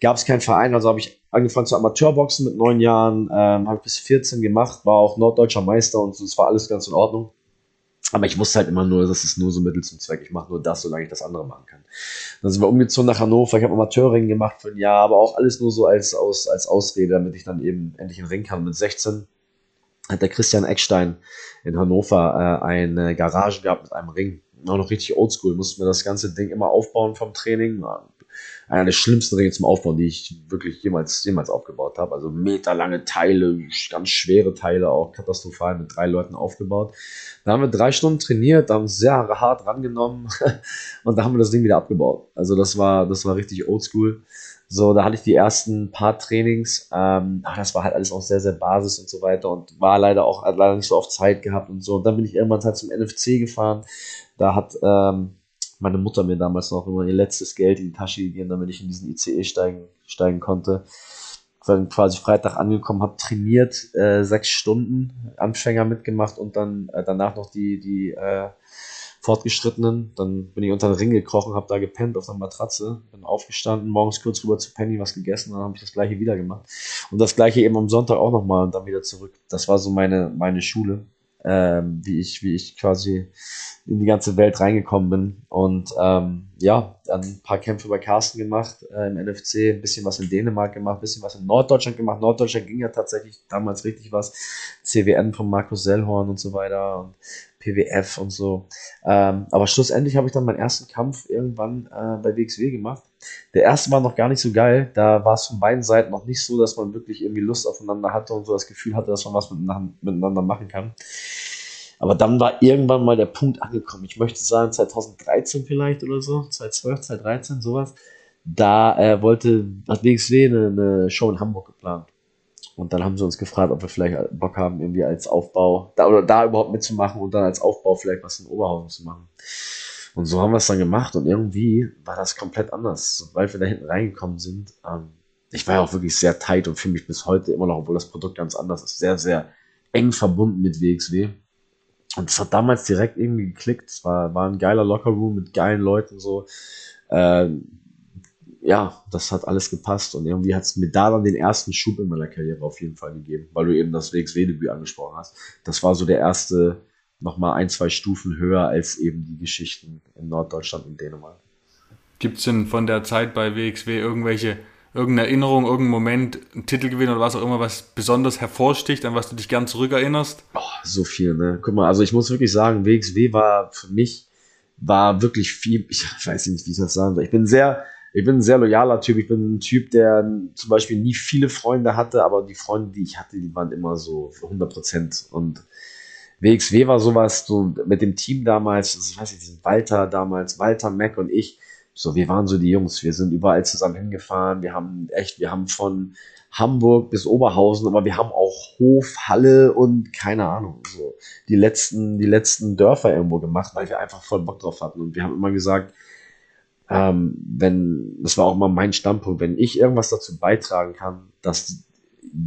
Gab 0.01 0.17
es 0.17 0.25
keinen 0.25 0.41
Verein, 0.41 0.73
also 0.73 0.89
habe 0.89 0.97
ich 0.97 1.21
angefangen 1.29 1.67
zu 1.67 1.75
Amateurboxen 1.75 2.45
mit 2.45 2.57
neun 2.57 2.79
Jahren, 2.79 3.29
ähm, 3.31 3.67
habe 3.67 3.75
ich 3.75 3.83
bis 3.83 3.99
14 3.99 4.41
gemacht, 4.41 4.83
war 4.87 4.95
auch 4.95 5.17
norddeutscher 5.17 5.61
Meister 5.61 5.99
und 5.99 6.19
das 6.19 6.35
war 6.35 6.47
alles 6.47 6.67
ganz 6.67 6.87
in 6.87 6.95
Ordnung. 6.95 7.29
Aber 8.11 8.25
ich 8.25 8.37
wusste 8.37 8.59
halt 8.59 8.67
immer 8.67 8.85
nur, 8.85 9.07
das 9.07 9.23
ist 9.23 9.37
nur 9.37 9.51
so 9.51 9.61
Mittel 9.61 9.83
zum 9.83 9.99
Zweck. 9.99 10.21
Ich 10.23 10.31
mache 10.31 10.49
nur 10.49 10.61
das, 10.61 10.81
solange 10.81 11.03
ich 11.03 11.09
das 11.09 11.21
andere 11.21 11.45
machen 11.45 11.65
kann. 11.67 11.83
Dann 12.41 12.51
sind 12.51 12.61
wir 12.61 12.67
umgezogen 12.67 13.07
nach 13.07 13.19
Hannover. 13.19 13.57
Ich 13.57 13.63
habe 13.63 13.73
Amateurring 13.73 14.27
gemacht 14.27 14.61
für 14.61 14.69
ein 14.69 14.77
Jahr, 14.77 15.01
aber 15.01 15.17
auch 15.17 15.37
alles 15.37 15.59
nur 15.59 15.71
so 15.71 15.85
als, 15.85 16.13
aus, 16.13 16.47
als 16.47 16.67
Ausrede, 16.67 17.13
damit 17.13 17.35
ich 17.35 17.43
dann 17.43 17.63
eben 17.63 17.93
endlich 17.97 18.19
in 18.19 18.25
den 18.25 18.29
Ring 18.29 18.43
kann. 18.43 18.63
Mit 18.63 18.75
16 18.75 19.27
hat 20.09 20.21
der 20.21 20.29
Christian 20.29 20.63
Eckstein 20.63 21.17
in 21.63 21.77
Hannover 21.77 22.61
äh, 22.61 22.65
eine 22.65 23.15
Garage 23.15 23.61
gehabt 23.61 23.83
mit 23.83 23.93
einem 23.93 24.09
Ring. 24.09 24.41
Auch 24.67 24.77
noch 24.77 24.89
richtig 24.89 25.15
oldschool. 25.15 25.55
Mussten 25.55 25.81
wir 25.81 25.85
das 25.85 26.03
ganze 26.03 26.33
Ding 26.33 26.49
immer 26.49 26.69
aufbauen 26.69 27.15
vom 27.15 27.33
Training 27.33 27.83
einer 28.69 28.85
der 28.85 28.91
schlimmsten 28.91 29.35
Ringe 29.35 29.49
zum 29.49 29.65
Aufbauen, 29.65 29.97
die 29.97 30.05
ich 30.05 30.41
wirklich 30.47 30.81
jemals, 30.83 31.23
jemals 31.23 31.49
aufgebaut 31.49 31.97
habe. 31.97 32.13
Also 32.13 32.29
meterlange 32.29 33.03
Teile, 33.03 33.57
ganz 33.89 34.09
schwere 34.09 34.53
Teile, 34.53 34.89
auch 34.89 35.11
katastrophal 35.11 35.77
mit 35.77 35.95
drei 35.95 36.05
Leuten 36.05 36.35
aufgebaut. 36.35 36.93
Da 37.43 37.53
haben 37.53 37.61
wir 37.61 37.67
drei 37.67 37.91
Stunden 37.91 38.19
trainiert, 38.19 38.69
haben 38.69 38.87
sehr 38.87 39.13
hart 39.13 39.65
rangenommen 39.65 40.29
und 41.03 41.17
da 41.17 41.23
haben 41.23 41.33
wir 41.33 41.39
das 41.39 41.49
Ding 41.49 41.63
wieder 41.63 41.77
abgebaut. 41.77 42.27
Also 42.35 42.55
das 42.55 42.77
war, 42.77 43.07
das 43.07 43.25
war 43.25 43.35
richtig 43.35 43.67
oldschool. 43.67 44.21
So, 44.67 44.93
da 44.93 45.03
hatte 45.03 45.15
ich 45.15 45.23
die 45.23 45.33
ersten 45.33 45.89
paar 45.89 46.19
Trainings, 46.19 46.89
ähm, 46.93 47.41
ach, 47.43 47.57
das 47.57 47.73
war 47.73 47.83
halt 47.83 47.95
alles 47.95 48.11
auch 48.11 48.21
sehr, 48.21 48.39
sehr 48.39 48.51
Basis 48.51 48.99
und 48.99 49.09
so 49.09 49.19
weiter 49.23 49.49
und 49.49 49.79
war 49.81 49.97
leider 49.97 50.23
auch 50.25 50.43
leider 50.45 50.75
nicht 50.75 50.87
so 50.87 50.95
oft 50.95 51.11
Zeit 51.11 51.41
gehabt 51.41 51.71
und 51.71 51.83
so. 51.83 51.95
Und 51.95 52.03
dann 52.03 52.15
bin 52.15 52.25
ich 52.25 52.35
irgendwann 52.35 52.61
halt 52.61 52.77
zum 52.77 52.89
NFC 52.89 53.39
gefahren. 53.39 53.83
Da 54.37 54.53
hat 54.53 54.75
ähm, 54.83 55.38
meine 55.79 55.97
Mutter 55.97 56.23
mir 56.23 56.35
damals 56.35 56.71
noch 56.71 56.85
immer 56.87 57.03
ihr 57.05 57.13
letztes 57.13 57.55
Geld 57.55 57.79
in 57.79 57.85
die 57.85 57.93
Tasche 57.93 58.21
gegeben, 58.21 58.49
damit 58.49 58.69
ich 58.69 58.81
in 58.81 58.87
diesen 58.87 59.09
ICE 59.09 59.43
steigen, 59.43 59.87
steigen 60.05 60.39
konnte. 60.39 60.83
Dann 61.65 61.89
quasi 61.89 62.17
Freitag 62.17 62.57
angekommen, 62.57 63.01
habe 63.01 63.17
trainiert, 63.17 63.93
äh, 63.93 64.23
sechs 64.23 64.49
Stunden 64.49 65.33
Anfänger 65.37 65.85
mitgemacht 65.85 66.37
und 66.37 66.55
dann 66.55 66.89
äh, 66.93 67.03
danach 67.03 67.35
noch 67.35 67.49
die, 67.49 67.79
die 67.79 68.11
äh, 68.11 68.49
Fortgeschrittenen. 69.21 70.13
Dann 70.15 70.51
bin 70.51 70.63
ich 70.63 70.71
unter 70.71 70.89
den 70.89 70.95
Ring 70.95 71.11
gekrochen, 71.11 71.53
habe 71.53 71.67
da 71.69 71.77
gepennt 71.77 72.17
auf 72.17 72.25
der 72.25 72.35
Matratze, 72.35 73.01
bin 73.11 73.23
aufgestanden, 73.23 73.89
morgens 73.89 74.21
kurz 74.21 74.43
rüber 74.43 74.57
zu 74.57 74.73
Penny 74.73 74.99
was 74.99 75.13
gegessen, 75.13 75.51
dann 75.53 75.61
habe 75.61 75.75
ich 75.75 75.81
das 75.81 75.93
gleiche 75.93 76.19
wieder 76.19 76.35
gemacht. 76.35 76.67
Und 77.11 77.19
das 77.19 77.35
gleiche 77.35 77.61
eben 77.61 77.77
am 77.77 77.89
Sonntag 77.89 78.17
auch 78.17 78.31
nochmal 78.31 78.63
und 78.63 78.73
dann 78.73 78.85
wieder 78.85 79.01
zurück. 79.01 79.33
Das 79.49 79.67
war 79.67 79.77
so 79.79 79.91
meine, 79.91 80.31
meine 80.35 80.61
Schule 80.61 81.05
ähm, 81.45 82.01
wie 82.03 82.19
ich, 82.19 82.43
wie 82.43 82.53
ich 82.53 82.77
quasi 82.77 83.31
in 83.85 83.99
die 83.99 84.05
ganze 84.05 84.35
Welt 84.37 84.59
reingekommen 84.59 85.09
bin. 85.09 85.41
Und 85.47 85.89
ähm, 86.01 86.49
ja, 86.57 86.99
dann 87.05 87.21
ein 87.21 87.41
paar 87.43 87.57
Kämpfe 87.59 87.87
bei 87.87 87.97
Carsten 87.97 88.39
gemacht, 88.39 88.85
äh, 88.93 89.07
im 89.07 89.15
NFC, 89.15 89.73
ein 89.73 89.81
bisschen 89.81 90.05
was 90.05 90.19
in 90.19 90.29
Dänemark 90.29 90.73
gemacht, 90.73 90.97
ein 90.97 91.01
bisschen 91.01 91.23
was 91.23 91.35
in 91.35 91.45
Norddeutschland 91.45 91.97
gemacht. 91.97 92.21
Norddeutschland 92.21 92.67
ging 92.67 92.79
ja 92.79 92.89
tatsächlich 92.89 93.39
damals 93.49 93.85
richtig 93.85 94.11
was. 94.11 94.33
CWN 94.83 95.33
von 95.33 95.49
Markus 95.49 95.83
Sellhorn 95.83 96.29
und 96.29 96.39
so 96.39 96.53
weiter 96.53 96.99
und 96.99 97.15
PWF 97.59 98.17
und 98.17 98.31
so. 98.31 98.67
Ähm, 99.05 99.47
aber 99.51 99.67
schlussendlich 99.67 100.17
habe 100.17 100.27
ich 100.27 100.33
dann 100.33 100.45
meinen 100.45 100.59
ersten 100.59 100.91
Kampf 100.91 101.29
irgendwann 101.29 101.87
äh, 101.87 102.21
bei 102.21 102.35
WXW 102.35 102.71
gemacht. 102.71 103.03
Der 103.53 103.63
erste 103.63 103.91
war 103.91 103.99
noch 103.99 104.15
gar 104.15 104.29
nicht 104.29 104.39
so 104.39 104.51
geil. 104.51 104.91
Da 104.93 105.23
war 105.25 105.33
es 105.33 105.47
von 105.47 105.59
beiden 105.59 105.83
Seiten 105.83 106.11
noch 106.11 106.25
nicht 106.25 106.43
so, 106.43 106.59
dass 106.59 106.77
man 106.77 106.93
wirklich 106.93 107.21
irgendwie 107.21 107.41
Lust 107.41 107.67
aufeinander 107.67 108.13
hatte 108.13 108.33
und 108.33 108.45
so 108.45 108.53
das 108.53 108.67
Gefühl 108.67 108.95
hatte, 108.95 109.11
dass 109.11 109.25
man 109.25 109.33
was 109.33 109.51
miteinander 109.51 110.41
machen 110.41 110.67
kann. 110.67 110.93
Aber 111.99 112.15
dann 112.15 112.39
war 112.39 112.61
irgendwann 112.61 113.03
mal 113.03 113.17
der 113.17 113.25
Punkt 113.25 113.61
angekommen. 113.61 114.05
Ich 114.05 114.17
möchte 114.17 114.41
sagen 114.41 114.71
2013 114.71 115.65
vielleicht 115.65 116.01
oder 116.03 116.21
so, 116.21 116.43
2012, 116.43 117.01
2013, 117.01 117.61
sowas. 117.61 117.93
Da 118.45 118.97
äh, 118.97 119.21
wollte, 119.21 119.65
hat 119.87 120.03
WXW 120.03 120.45
eine, 120.45 120.67
eine 120.67 121.09
Show 121.09 121.29
in 121.29 121.39
Hamburg 121.39 121.67
geplant. 121.67 122.07
Und 122.77 122.93
dann 122.93 123.03
haben 123.03 123.17
sie 123.17 123.25
uns 123.25 123.37
gefragt, 123.37 123.73
ob 123.73 123.81
wir 123.81 123.89
vielleicht 123.89 124.15
Bock 124.31 124.55
haben, 124.55 124.79
irgendwie 124.79 125.03
als 125.03 125.27
Aufbau, 125.27 125.91
da, 125.97 126.07
oder 126.07 126.23
da 126.23 126.45
überhaupt 126.45 126.71
mitzumachen 126.71 127.19
und 127.21 127.33
dann 127.33 127.43
als 127.43 127.61
Aufbau 127.61 127.95
vielleicht 127.95 128.23
was 128.23 128.39
in 128.39 128.45
Oberhausen 128.45 128.89
zu 128.89 129.03
machen. 129.03 129.27
Und 130.15 130.25
so 130.25 130.41
haben 130.41 130.51
wir 130.51 130.57
es 130.57 130.67
dann 130.67 130.79
gemacht 130.79 131.15
und 131.15 131.25
irgendwie 131.25 131.87
war 132.03 132.15
das 132.15 132.35
komplett 132.35 132.73
anders. 132.73 133.17
Sobald 133.17 133.53
wir 133.53 133.59
da 133.59 133.65
hinten 133.65 133.85
reingekommen 133.85 134.39
sind, 134.39 134.73
ähm, 134.85 135.09
ich 135.51 135.67
war 135.67 135.75
ja 135.75 135.81
auch 135.81 135.93
wirklich 135.93 136.17
sehr 136.17 136.37
tight 136.37 136.67
und 136.67 136.77
fühle 136.77 136.93
mich 136.93 137.07
bis 137.07 137.25
heute 137.25 137.51
immer 137.53 137.67
noch, 137.67 137.77
obwohl 137.77 137.95
das 137.95 138.09
Produkt 138.09 138.37
ganz 138.37 138.55
anders 138.55 138.83
ist, 138.83 138.99
sehr, 138.99 139.17
sehr 139.17 139.49
eng 139.91 140.11
verbunden 140.11 140.61
mit 140.61 140.79
WXW. 140.81 141.29
und 142.17 142.29
es 142.29 142.39
hat 142.39 142.53
damals 142.53 142.85
direkt 142.85 143.17
irgendwie 143.17 143.47
geklickt. 143.47 143.89
Es 143.89 144.03
war, 144.03 144.33
war 144.33 144.49
ein 144.49 144.59
geiler 144.59 144.83
Lockerroom 144.83 145.35
mit 145.35 145.53
geilen 145.53 145.81
Leuten 145.81 146.19
so. 146.19 146.45
Äh, 147.09 147.49
ja, 148.61 149.03
das 149.11 149.31
hat 149.31 149.47
alles 149.47 149.69
gepasst 149.69 150.15
und 150.15 150.25
irgendwie 150.25 150.53
hat 150.53 150.63
es 150.63 150.75
mir 150.75 150.91
da 150.91 151.09
dann 151.09 151.23
den 151.23 151.35
ersten 151.35 151.71
Schub 151.71 151.99
in 151.99 152.07
meiner 152.09 152.27
Karriere 152.27 152.61
auf 152.61 152.81
jeden 152.81 152.95
Fall 152.95 153.13
gegeben, 153.13 153.47
weil 153.53 153.67
du 153.67 153.75
eben 153.75 153.91
das 153.91 154.13
WXW-Debüt 154.13 154.69
angesprochen 154.69 155.17
hast. 155.17 155.35
Das 155.63 155.81
war 155.81 155.95
so 155.95 156.05
der 156.05 156.19
erste, 156.19 156.81
nochmal 157.19 157.53
ein, 157.53 157.69
zwei 157.69 157.89
Stufen 157.89 158.37
höher 158.37 158.67
als 158.67 158.97
eben 158.97 159.25
die 159.25 159.37
Geschichten 159.37 160.01
in 160.15 160.29
Norddeutschland 160.29 160.85
und 160.85 160.99
Dänemark. 160.99 161.37
Gibt 162.19 162.37
es 162.37 162.43
denn 162.43 162.67
von 162.67 162.87
der 162.87 163.03
Zeit 163.03 163.33
bei 163.33 163.55
WXW 163.55 163.97
irgendwelche, 163.97 164.57
irgendeine 164.93 165.27
Erinnerung, 165.27 165.65
irgendein 165.65 165.91
Moment, 165.91 166.39
ein 166.55 166.65
Titelgewinn 166.65 167.09
oder 167.09 167.19
was 167.19 167.35
auch 167.35 167.41
immer, 167.41 167.59
was 167.59 167.81
besonders 167.81 168.41
hervorsticht, 168.41 169.05
an 169.05 169.15
was 169.15 169.29
du 169.29 169.35
dich 169.35 169.47
gern 169.47 169.67
zurückerinnerst? 169.67 170.43
Oh, 170.53 170.59
so 170.83 171.03
viel, 171.03 171.33
ne? 171.33 171.59
Guck 171.61 171.75
mal, 171.75 171.87
also 171.87 172.03
ich 172.03 172.11
muss 172.11 172.29
wirklich 172.29 172.51
sagen, 172.51 172.85
WXW 172.85 173.31
war 173.31 173.71
für 173.71 173.87
mich, 173.87 174.27
war 174.77 175.21
wirklich 175.21 175.53
viel, 175.53 175.85
ich 175.89 176.05
weiß 176.25 176.47
nicht, 176.47 176.65
wie 176.65 176.71
ich 176.71 176.77
das 176.77 176.93
sagen 176.93 177.15
soll. 177.15 177.23
Ich 177.23 177.31
bin 177.31 177.45
sehr, 177.45 177.85
ich 178.11 178.25
bin 178.25 178.37
ein 178.37 178.41
sehr 178.41 178.57
loyaler 178.57 179.01
Typ. 179.01 179.17
Ich 179.17 179.27
bin 179.27 179.55
ein 179.55 179.59
Typ, 179.59 179.91
der 179.91 180.29
zum 180.55 180.69
Beispiel 180.69 180.99
nie 180.99 181.13
viele 181.13 181.49
Freunde 181.49 181.95
hatte, 181.95 182.23
aber 182.23 182.43
die 182.43 182.55
Freunde, 182.55 182.91
die 182.91 183.03
ich 183.03 183.19
hatte, 183.19 183.39
die 183.39 183.53
waren 183.53 183.71
immer 183.71 183.95
so 183.95 184.31
100 184.43 184.73
Prozent. 184.73 185.25
Und 185.31 185.63
WXW 186.41 186.87
war 186.87 186.99
sowas, 186.99 187.45
so 187.45 187.73
mit 187.85 188.01
dem 188.01 188.15
Team 188.15 188.45
damals, 188.45 188.95
ich 188.95 189.19
weiß 189.19 189.33
nicht, 189.33 189.63
Walter 189.63 190.07
damals, 190.07 190.59
Walter, 190.59 190.89
Mac 190.89 191.17
und 191.17 191.29
ich, 191.29 191.59
so, 191.93 192.15
wir 192.15 192.29
waren 192.29 192.47
so 192.47 192.57
die 192.57 192.69
Jungs, 192.69 193.03
wir 193.03 193.13
sind 193.13 193.33
überall 193.33 193.65
zusammen 193.65 193.95
hingefahren, 193.95 194.61
wir 194.61 194.73
haben 194.73 195.09
echt, 195.11 195.39
wir 195.39 195.51
haben 195.51 195.67
von 195.67 196.15
Hamburg 196.51 197.11
bis 197.11 197.25
Oberhausen, 197.25 197.87
aber 197.87 198.05
wir 198.05 198.17
haben 198.17 198.31
auch 198.31 198.79
Hof, 198.79 199.15
Halle 199.27 199.73
und 199.73 200.13
keine 200.13 200.47
Ahnung, 200.47 200.81
so 200.87 201.15
die 201.47 201.55
letzten, 201.55 202.17
die 202.17 202.25
letzten 202.25 202.77
Dörfer 202.77 203.13
irgendwo 203.13 203.39
gemacht, 203.39 203.75
weil 203.75 203.89
wir 203.89 203.99
einfach 203.99 204.23
voll 204.23 204.41
Bock 204.41 204.59
drauf 204.59 204.81
hatten. 204.81 205.01
Und 205.01 205.15
wir 205.15 205.23
haben 205.23 205.35
immer 205.35 205.51
gesagt, 205.51 205.93
ähm, 206.89 207.35
wenn, 207.45 208.17
das 208.23 208.37
war 208.37 208.45
auch 208.45 208.55
mal 208.55 208.69
mein 208.69 208.93
Standpunkt, 208.93 209.41
wenn 209.41 209.57
ich 209.57 209.79
irgendwas 209.79 210.09
dazu 210.09 210.39
beitragen 210.39 210.93
kann, 210.93 211.27
dass 211.41 211.83